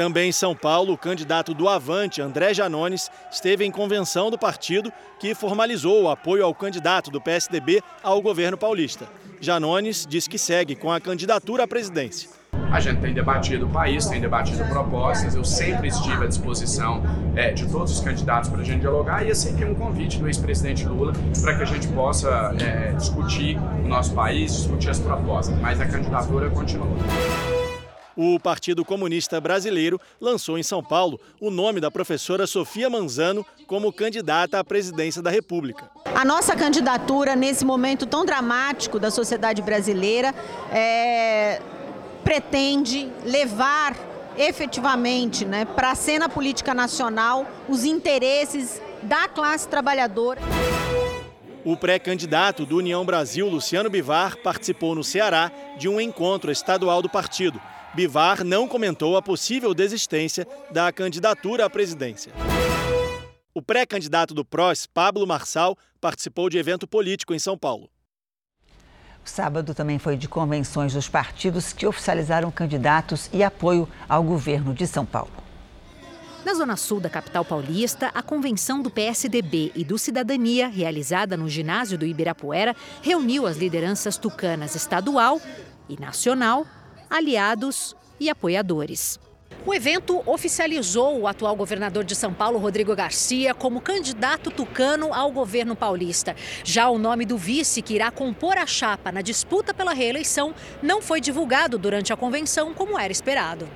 Também 0.00 0.30
em 0.30 0.32
São 0.32 0.56
Paulo, 0.56 0.94
o 0.94 0.96
candidato 0.96 1.52
do 1.52 1.68
Avante, 1.68 2.22
André 2.22 2.54
Janones, 2.54 3.10
esteve 3.30 3.66
em 3.66 3.70
convenção 3.70 4.30
do 4.30 4.38
partido 4.38 4.90
que 5.18 5.34
formalizou 5.34 6.04
o 6.04 6.08
apoio 6.08 6.42
ao 6.42 6.54
candidato 6.54 7.10
do 7.10 7.20
PSDB 7.20 7.82
ao 8.02 8.22
governo 8.22 8.56
paulista. 8.56 9.06
Janones 9.42 10.06
diz 10.08 10.26
que 10.26 10.38
segue 10.38 10.74
com 10.74 10.90
a 10.90 10.98
candidatura 10.98 11.64
à 11.64 11.68
presidência. 11.68 12.30
A 12.72 12.80
gente 12.80 13.02
tem 13.02 13.12
debatido 13.12 13.66
o 13.66 13.68
país, 13.68 14.06
tem 14.06 14.22
debatido 14.22 14.64
propostas. 14.70 15.34
Eu 15.34 15.44
sempre 15.44 15.88
estive 15.88 16.24
à 16.24 16.26
disposição 16.26 17.02
é, 17.36 17.52
de 17.52 17.68
todos 17.68 17.92
os 17.92 18.00
candidatos 18.00 18.48
para 18.48 18.62
a 18.62 18.64
gente 18.64 18.80
dialogar 18.80 19.22
e 19.26 19.30
aceitei 19.30 19.68
um 19.68 19.74
convite 19.74 20.18
do 20.18 20.26
ex-presidente 20.26 20.86
Lula 20.86 21.12
para 21.42 21.58
que 21.58 21.62
a 21.62 21.66
gente 21.66 21.86
possa 21.88 22.54
é, 22.58 22.92
discutir 22.92 23.58
o 23.84 23.86
nosso 23.86 24.14
país, 24.14 24.50
discutir 24.56 24.88
as 24.88 24.98
propostas. 24.98 25.54
Mas 25.58 25.78
a 25.78 25.84
candidatura 25.84 26.48
continua. 26.48 26.88
O 28.22 28.38
Partido 28.38 28.84
Comunista 28.84 29.40
Brasileiro 29.40 29.98
lançou 30.20 30.58
em 30.58 30.62
São 30.62 30.84
Paulo 30.84 31.18
o 31.40 31.50
nome 31.50 31.80
da 31.80 31.90
professora 31.90 32.46
Sofia 32.46 32.90
Manzano 32.90 33.46
como 33.66 33.90
candidata 33.90 34.58
à 34.58 34.62
presidência 34.62 35.22
da 35.22 35.30
República. 35.30 35.90
A 36.14 36.22
nossa 36.22 36.54
candidatura, 36.54 37.34
nesse 37.34 37.64
momento 37.64 38.04
tão 38.04 38.26
dramático 38.26 38.98
da 38.98 39.10
sociedade 39.10 39.62
brasileira, 39.62 40.34
é, 40.70 41.62
pretende 42.22 43.10
levar 43.24 43.96
efetivamente 44.36 45.46
né, 45.46 45.64
para 45.64 45.92
a 45.92 45.94
cena 45.94 46.28
política 46.28 46.74
nacional 46.74 47.46
os 47.70 47.86
interesses 47.86 48.82
da 49.02 49.28
classe 49.28 49.66
trabalhadora. 49.66 50.42
O 51.64 51.74
pré-candidato 51.74 52.66
do 52.66 52.76
União 52.76 53.02
Brasil, 53.02 53.48
Luciano 53.48 53.88
Bivar, 53.88 54.36
participou 54.42 54.94
no 54.94 55.02
Ceará 55.02 55.50
de 55.78 55.88
um 55.88 55.98
encontro 55.98 56.52
estadual 56.52 57.00
do 57.00 57.08
partido. 57.08 57.58
Bivar 57.92 58.44
não 58.44 58.68
comentou 58.68 59.16
a 59.16 59.22
possível 59.22 59.74
desistência 59.74 60.46
da 60.70 60.92
candidatura 60.92 61.64
à 61.64 61.70
presidência. 61.70 62.32
O 63.52 63.60
pré-candidato 63.60 64.32
do 64.32 64.44
PROS, 64.44 64.86
Pablo 64.86 65.26
Marçal, 65.26 65.76
participou 66.00 66.48
de 66.48 66.56
evento 66.56 66.86
político 66.86 67.34
em 67.34 67.38
São 67.38 67.58
Paulo. 67.58 67.90
O 69.24 69.28
sábado 69.28 69.74
também 69.74 69.98
foi 69.98 70.16
de 70.16 70.28
convenções 70.28 70.94
dos 70.94 71.08
partidos 71.08 71.72
que 71.72 71.84
oficializaram 71.84 72.50
candidatos 72.52 73.28
e 73.32 73.42
apoio 73.42 73.88
ao 74.08 74.22
governo 74.22 74.72
de 74.72 74.86
São 74.86 75.04
Paulo. 75.04 75.32
Na 76.44 76.54
zona 76.54 76.76
sul 76.76 77.00
da 77.00 77.10
capital 77.10 77.44
paulista, 77.44 78.10
a 78.14 78.22
convenção 78.22 78.80
do 78.80 78.88
PSDB 78.88 79.72
e 79.74 79.84
do 79.84 79.98
Cidadania, 79.98 80.68
realizada 80.68 81.36
no 81.36 81.48
ginásio 81.48 81.98
do 81.98 82.06
Ibirapuera, 82.06 82.74
reuniu 83.02 83.46
as 83.46 83.56
lideranças 83.56 84.16
tucanas 84.16 84.74
estadual 84.76 85.40
e 85.88 86.00
nacional 86.00 86.66
aliados 87.10 87.96
e 88.20 88.30
apoiadores. 88.30 89.18
O 89.66 89.74
evento 89.74 90.22
oficializou 90.24 91.20
o 91.20 91.26
atual 91.26 91.54
governador 91.54 92.02
de 92.02 92.14
São 92.14 92.32
Paulo, 92.32 92.58
Rodrigo 92.58 92.96
Garcia, 92.96 93.52
como 93.52 93.80
candidato 93.80 94.50
tucano 94.50 95.12
ao 95.12 95.30
governo 95.30 95.76
paulista. 95.76 96.34
Já 96.64 96.88
o 96.88 96.98
nome 96.98 97.26
do 97.26 97.36
vice 97.36 97.82
que 97.82 97.94
irá 97.94 98.10
compor 98.10 98.56
a 98.56 98.66
chapa 98.66 99.12
na 99.12 99.20
disputa 99.20 99.74
pela 99.74 99.92
reeleição 99.92 100.54
não 100.82 101.02
foi 101.02 101.20
divulgado 101.20 101.76
durante 101.76 102.10
a 102.10 102.16
convenção, 102.16 102.72
como 102.72 102.98
era 102.98 103.12
esperado. 103.12 103.68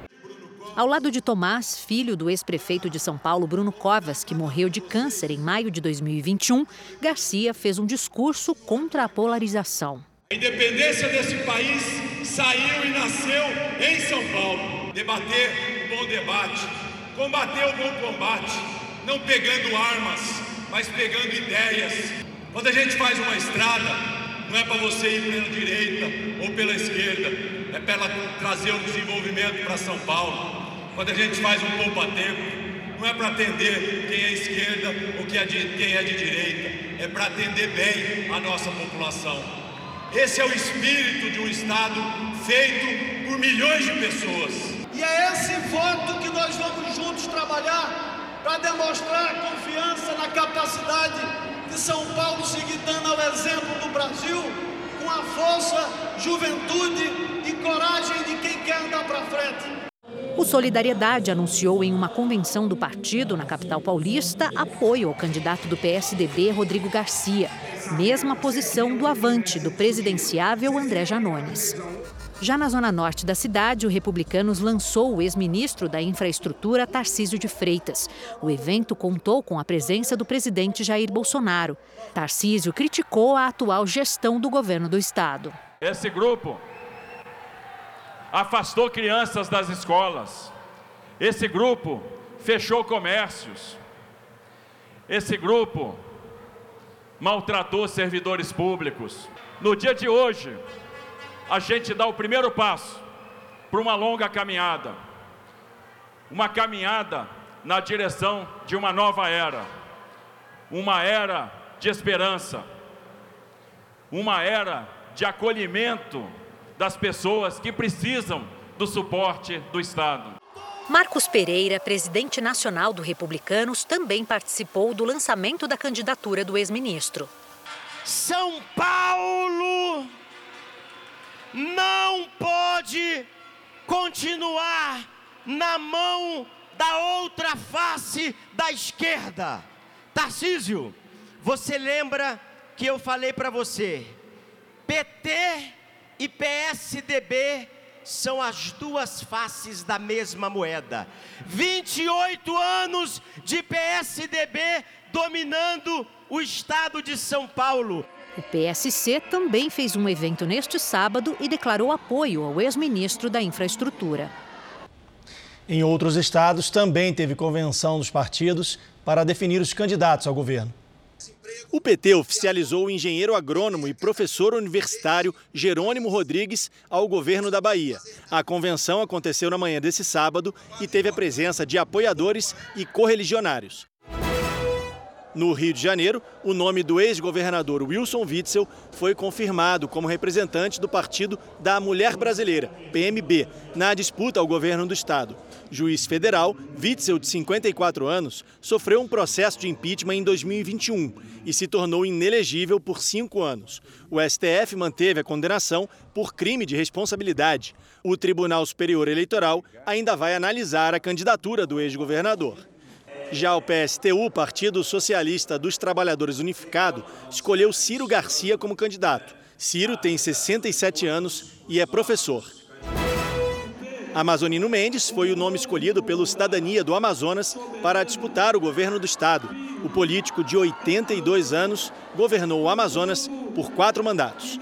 Ao 0.75 0.87
lado 0.87 1.11
de 1.11 1.21
Tomás, 1.21 1.79
filho 1.79 2.17
do 2.17 2.31
ex-prefeito 2.31 2.89
de 2.89 2.99
São 2.99 3.19
Paulo, 3.19 3.47
Bruno 3.47 3.71
Covas, 3.71 4.25
que 4.25 4.35
morreu 4.35 4.69
de 4.69 4.81
câncer 4.81 5.31
em 5.31 5.39
maio 5.39 5.71
de 5.71 5.81
2021, 5.81 6.65
Garcia 7.01 7.53
fez 7.53 7.79
um 7.79 7.87
discurso 7.87 8.55
contra 8.55 9.05
a 9.05 9.09
polarização. 9.09 10.03
A 10.33 10.35
independência 10.35 11.09
desse 11.11 11.37
país 11.45 12.04
saiu 12.35 12.85
e 12.85 12.89
nasceu 12.89 13.45
em 13.81 14.01
São 14.01 14.23
Paulo. 14.29 14.93
Debater 14.93 15.87
o 15.87 15.97
bom 15.97 16.07
debate, 16.07 16.67
combater 17.17 17.65
o 17.67 17.73
bom 17.75 17.93
combate, 18.07 18.53
não 19.07 19.21
pegando 19.21 19.77
armas, 19.77 20.21
mas 20.69 20.89
pegando 20.89 21.33
ideias. 21.33 22.13
Quando 22.53 22.67
a 22.67 22.73
gente 22.73 22.97
faz 22.97 23.19
uma 23.21 23.37
estrada, 23.37 23.89
não 24.51 24.59
é 24.59 24.65
para 24.65 24.77
você 24.79 25.17
ir 25.17 25.23
pela 25.23 25.49
direita 25.49 26.45
ou 26.45 26.51
pela 26.51 26.75
esquerda, 26.75 27.29
é 27.73 27.81
para 27.81 28.09
trazer 28.41 28.73
o 28.73 28.79
desenvolvimento 28.81 29.65
para 29.65 29.77
São 29.77 29.99
Paulo. 30.01 30.73
Quando 30.97 31.11
a 31.11 31.15
gente 31.15 31.41
faz 31.41 31.63
um 31.63 31.71
poupa-tempo, 31.83 32.99
não 32.99 33.07
é 33.07 33.15
para 33.15 33.29
atender 33.29 34.07
quem 34.09 34.25
é 34.25 34.33
esquerda 34.33 34.95
ou 35.19 35.27
quem 35.27 35.39
é 35.39 36.03
de 36.03 36.17
direita, 36.17 37.05
é 37.05 37.09
para 37.09 37.27
atender 37.27 37.69
bem 37.69 38.35
a 38.35 38.41
nossa 38.41 38.71
população. 38.73 39.64
Esse 40.15 40.41
é 40.41 40.45
o 40.45 40.55
espírito 40.55 41.33
de 41.33 41.41
um 41.41 41.49
Estado 41.49 42.01
feito 42.47 43.27
por 43.27 43.37
milhões 43.37 43.85
de 43.85 43.91
pessoas. 43.95 44.55
E 44.95 45.03
é 45.03 45.33
esse 45.33 45.55
voto 45.71 46.21
que 46.21 46.29
nós 46.29 46.55
vamos 46.55 46.95
juntos 46.95 47.27
trabalhar 47.27 48.41
para 48.45 48.59
demonstrar 48.59 49.35
confiança 49.43 50.15
na 50.17 50.29
capacidade 50.29 51.21
de 51.69 51.81
São 51.81 52.07
Paulo 52.15 52.47
seguir 52.47 52.79
dando 52.87 53.09
ao 53.09 53.33
exemplo 53.33 53.75
do 53.83 53.89
Brasil, 53.89 54.41
com 55.03 55.11
a 55.11 55.25
força, 55.25 55.85
juventude 56.21 57.11
e 57.45 57.53
coragem 57.55 58.23
de 58.23 58.37
quem 58.37 58.63
quer 58.63 58.83
andar 58.83 59.05
para 59.05 59.21
frente. 59.23 59.85
O 60.37 60.45
Solidariedade 60.45 61.33
anunciou 61.33 61.83
em 61.83 61.93
uma 61.93 62.09
convenção 62.09 62.69
do 62.69 62.77
partido 62.77 63.37
na 63.37 63.45
capital 63.45 63.81
paulista 63.81 64.49
apoio 64.55 65.09
ao 65.09 65.15
candidato 65.15 65.67
do 65.67 65.77
PSDB, 65.77 66.53
Rodrigo 66.53 66.89
Garcia. 66.89 67.51
Mesma 67.93 68.35
posição 68.35 68.97
do 68.97 69.07
avante 69.07 69.61
do 69.61 69.71
presidenciável 69.71 70.79
André 70.79 71.05
Janones. 71.05 71.77
Já 72.41 72.59
na 72.59 72.69
zona 72.69 72.91
norte 72.91 73.25
da 73.25 73.35
cidade, 73.35 73.87
o 73.87 73.91
Republicanos 73.91 74.59
lançou 74.59 75.15
o 75.15 75.23
ex-ministro 75.23 75.89
da 75.89 76.01
Infraestrutura, 76.01 76.87
Tarcísio 76.87 77.39
de 77.39 77.47
Freitas. 77.47 78.09
O 78.43 78.51
evento 78.51 78.97
contou 78.97 79.43
com 79.43 79.59
a 79.59 79.65
presença 79.65 80.17
do 80.17 80.25
presidente 80.25 80.83
Jair 80.83 81.13
Bolsonaro. 81.13 81.77
Tarcísio 82.13 82.73
criticou 82.73 83.37
a 83.37 83.49
atual 83.49 83.87
gestão 83.87 84.41
do 84.41 84.51
governo 84.51 84.89
do 84.89 84.99
estado. 84.99 85.53
Esse 85.81 86.09
grupo 86.09 86.59
afastou 88.33 88.91
crianças 88.91 89.49
das 89.49 89.69
escolas. 89.69 90.51
Esse 91.21 91.47
grupo 91.47 92.03
fechou 92.41 92.83
comércios. 92.83 93.77
Esse 95.09 95.37
grupo 95.37 95.95
maltratou 97.21 97.87
servidores 97.89 98.53
públicos. 98.53 99.29
No 99.61 99.75
dia 99.75 99.95
de 99.95 100.09
hoje, 100.09 100.57
a 101.49 101.59
gente 101.59 101.95
dá 101.95 102.07
o 102.07 102.15
primeiro 102.15 102.51
passo 102.51 103.03
para 103.71 103.81
uma 103.81 103.95
longa 103.95 104.29
caminhada. 104.29 104.95
Uma 106.31 106.49
caminhada 106.49 107.29
na 107.65 107.81
direção 107.81 108.49
de 108.67 108.77
uma 108.77 108.93
nova 108.93 109.29
era. 109.29 109.65
Uma 110.71 111.03
era 111.03 111.53
de 111.79 111.89
esperança. 111.89 112.65
Uma 114.11 114.43
era 114.43 114.89
de 115.15 115.25
acolhimento 115.25 116.27
das 116.77 116.97
pessoas 116.97 117.59
que 117.59 117.73
precisam 117.73 118.45
do 118.77 118.87
suporte 118.87 119.59
do 119.73 119.81
Estado. 119.81 120.34
Marcos 120.89 121.27
Pereira, 121.27 121.81
presidente 121.81 122.43
nacional 122.43 122.93
do 122.93 123.01
Republicanos, 123.01 123.85
também 123.85 124.23
participou 124.23 124.93
do 124.93 125.03
lançamento 125.03 125.67
da 125.67 125.79
candidatura 125.79 126.45
do 126.45 126.59
ex-ministro. 126.59 127.27
São 128.05 128.63
Paulo 128.77 130.07
não 131.55 132.29
pode 132.39 133.27
continuar 133.87 135.09
na 135.47 135.79
mão 135.79 136.47
da 136.77 136.99
outra 136.99 137.57
face 137.57 138.37
da 138.53 138.71
esquerda. 138.71 139.65
Tarcísio, 140.13 140.95
você 141.41 141.79
lembra 141.79 142.39
que 142.77 142.85
eu 142.85 142.99
falei 142.99 143.33
para 143.33 143.49
você? 143.49 144.07
PT 144.87 145.73
e 146.19 146.29
PSDB 146.29 147.74
são 148.05 148.41
as 148.41 148.73
duas 148.73 149.23
faces 149.23 149.83
da 149.83 149.99
mesma 149.99 150.49
moeda. 150.49 151.07
28 151.47 152.57
anos 152.57 153.21
de 153.45 153.63
PSDB 153.63 154.85
dominando 155.13 156.07
o 156.29 156.41
estado 156.41 157.03
de 157.03 157.17
São 157.17 157.47
Paulo. 157.47 158.05
O 158.37 158.43
PSC 158.43 159.21
também 159.21 159.71
fez 159.71 159.95
um 159.95 160.09
evento 160.09 160.45
neste 160.45 160.79
sábado 160.79 161.37
e 161.41 161.49
declarou 161.49 161.93
apoio 161.93 162.43
ao 162.43 162.61
ex-ministro 162.61 163.31
da 163.31 163.41
Infraestrutura. 163.41 164.31
Em 165.69 165.83
outros 165.83 166.17
estados 166.17 166.69
também 166.69 167.15
teve 167.15 167.35
convenção 167.35 167.99
dos 167.99 168.11
partidos 168.11 168.79
para 169.05 169.25
definir 169.25 169.61
os 169.61 169.73
candidatos 169.73 170.27
ao 170.27 170.35
governo. 170.35 170.73
O 171.71 171.81
PT 171.81 172.15
oficializou 172.15 172.87
o 172.87 172.91
engenheiro 172.91 173.35
agrônomo 173.35 173.89
e 173.89 173.95
professor 173.95 174.55
universitário 174.55 175.35
Jerônimo 175.53 176.09
Rodrigues 176.09 176.71
ao 176.89 177.09
governo 177.09 177.51
da 177.51 177.61
Bahia. 177.61 177.99
A 178.31 178.43
convenção 178.43 179.03
aconteceu 179.03 179.51
na 179.51 179.59
manhã 179.59 179.81
desse 179.81 180.05
sábado 180.05 180.55
e 180.81 180.87
teve 180.87 181.09
a 181.09 181.13
presença 181.13 181.67
de 181.67 181.79
apoiadores 181.79 182.55
e 182.77 182.85
correligionários. 182.85 183.87
No 185.35 185.53
Rio 185.53 185.73
de 185.73 185.83
Janeiro, 185.83 186.23
o 186.45 186.55
nome 186.55 186.85
do 186.85 187.01
ex-governador 187.01 187.83
Wilson 187.83 188.25
Witzel 188.25 188.69
foi 188.93 189.17
confirmado 189.17 189.89
como 189.89 190.07
representante 190.07 190.81
do 190.81 190.89
Partido 190.89 191.37
da 191.59 191.81
Mulher 191.81 192.17
Brasileira, 192.17 192.71
PMB, 192.93 193.49
na 193.75 193.95
disputa 193.95 194.39
ao 194.39 194.47
governo 194.47 194.87
do 194.87 194.95
estado. 194.95 195.37
Juiz 195.71 196.07
federal, 196.07 196.57
Witzel, 196.81 197.19
de 197.19 197.27
54 197.27 198.07
anos, 198.07 198.45
sofreu 198.61 199.01
um 199.01 199.09
processo 199.09 199.59
de 199.59 199.69
impeachment 199.69 200.17
em 200.17 200.23
2021 200.23 201.13
e 201.45 201.53
se 201.53 201.67
tornou 201.67 202.07
inelegível 202.07 202.79
por 202.79 203.01
cinco 203.01 203.43
anos. 203.43 203.83
O 204.11 204.21
STF 204.21 204.77
manteve 204.77 205.21
a 205.21 205.25
condenação 205.25 205.89
por 206.13 206.35
crime 206.35 206.65
de 206.65 206.77
responsabilidade. 206.77 207.75
O 208.03 208.17
Tribunal 208.17 208.65
Superior 208.65 209.09
Eleitoral 209.09 209.65
ainda 209.85 210.15
vai 210.15 210.35
analisar 210.35 210.95
a 210.95 211.01
candidatura 211.01 211.67
do 211.67 211.81
ex-governador. 211.81 212.59
Já 213.33 213.57
o 213.57 213.63
PSTU, 213.63 214.31
Partido 214.31 214.85
Socialista 214.85 215.59
dos 215.59 215.79
Trabalhadores 215.79 216.39
Unificado, 216.39 217.05
escolheu 217.31 217.73
Ciro 217.73 218.07
Garcia 218.07 218.57
como 218.57 218.77
candidato. 218.77 219.35
Ciro 219.57 219.97
tem 219.97 220.19
67 220.19 221.07
anos 221.07 221.47
e 221.69 221.81
é 221.81 221.87
professor. 221.87 222.45
Amazonino 224.15 224.69
Mendes 224.69 225.11
foi 225.11 225.33
o 225.33 225.37
nome 225.37 225.57
escolhido 225.57 226.01
pelo 226.01 226.25
Cidadania 226.25 226.85
do 226.85 226.95
Amazonas 226.95 227.59
para 227.83 228.05
disputar 228.05 228.55
o 228.55 228.61
governo 228.61 229.01
do 229.01 229.05
estado. 229.05 229.49
O 229.85 229.89
político 229.89 230.45
de 230.45 230.57
82 230.57 231.53
anos 231.53 231.93
governou 232.15 232.63
o 232.63 232.69
Amazonas 232.69 233.29
por 233.57 233.73
quatro 233.73 234.05
mandatos. 234.05 234.61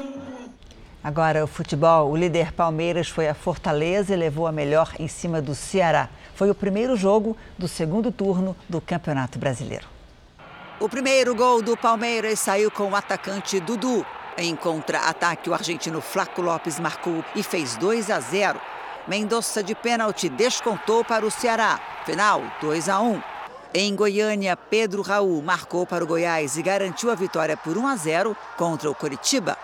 Agora 1.04 1.44
o 1.44 1.46
futebol. 1.46 2.10
O 2.10 2.16
líder 2.16 2.52
Palmeiras 2.52 3.08
foi 3.08 3.28
a 3.28 3.34
Fortaleza 3.34 4.14
e 4.14 4.16
levou 4.16 4.46
a 4.46 4.52
melhor 4.52 4.94
em 4.98 5.06
cima 5.06 5.42
do 5.42 5.54
Ceará. 5.54 6.08
Foi 6.34 6.48
o 6.48 6.54
primeiro 6.54 6.96
jogo 6.96 7.36
do 7.58 7.68
segundo 7.68 8.10
turno 8.10 8.56
do 8.70 8.80
Campeonato 8.80 9.38
Brasileiro. 9.38 9.86
O 10.80 10.88
primeiro 10.88 11.34
gol 11.34 11.60
do 11.60 11.76
Palmeiras 11.76 12.40
saiu 12.40 12.70
com 12.70 12.84
o 12.84 12.96
atacante 12.96 13.60
Dudu. 13.60 14.06
Em 14.38 14.56
contra-ataque, 14.56 15.50
o 15.50 15.54
argentino 15.54 16.00
Flaco 16.00 16.40
Lopes 16.40 16.80
marcou 16.80 17.22
e 17.36 17.42
fez 17.42 17.76
2 17.76 18.10
a 18.10 18.18
0. 18.18 18.58
Mendonça 19.06 19.62
de 19.62 19.74
pênalti 19.74 20.28
descontou 20.28 21.04
para 21.04 21.26
o 21.26 21.30
Ceará. 21.30 21.80
Final 22.06 22.42
2 22.60 22.88
a 22.88 23.00
1. 23.00 23.20
Em 23.74 23.96
Goiânia, 23.96 24.56
Pedro 24.56 25.02
Raul 25.02 25.42
marcou 25.42 25.84
para 25.84 26.04
o 26.04 26.06
Goiás 26.06 26.56
e 26.56 26.62
garantiu 26.62 27.10
a 27.10 27.14
vitória 27.14 27.56
por 27.56 27.76
1 27.76 27.86
a 27.86 27.96
0 27.96 28.36
contra 28.56 28.88
o 28.88 28.94
Coritiba. 28.94 29.56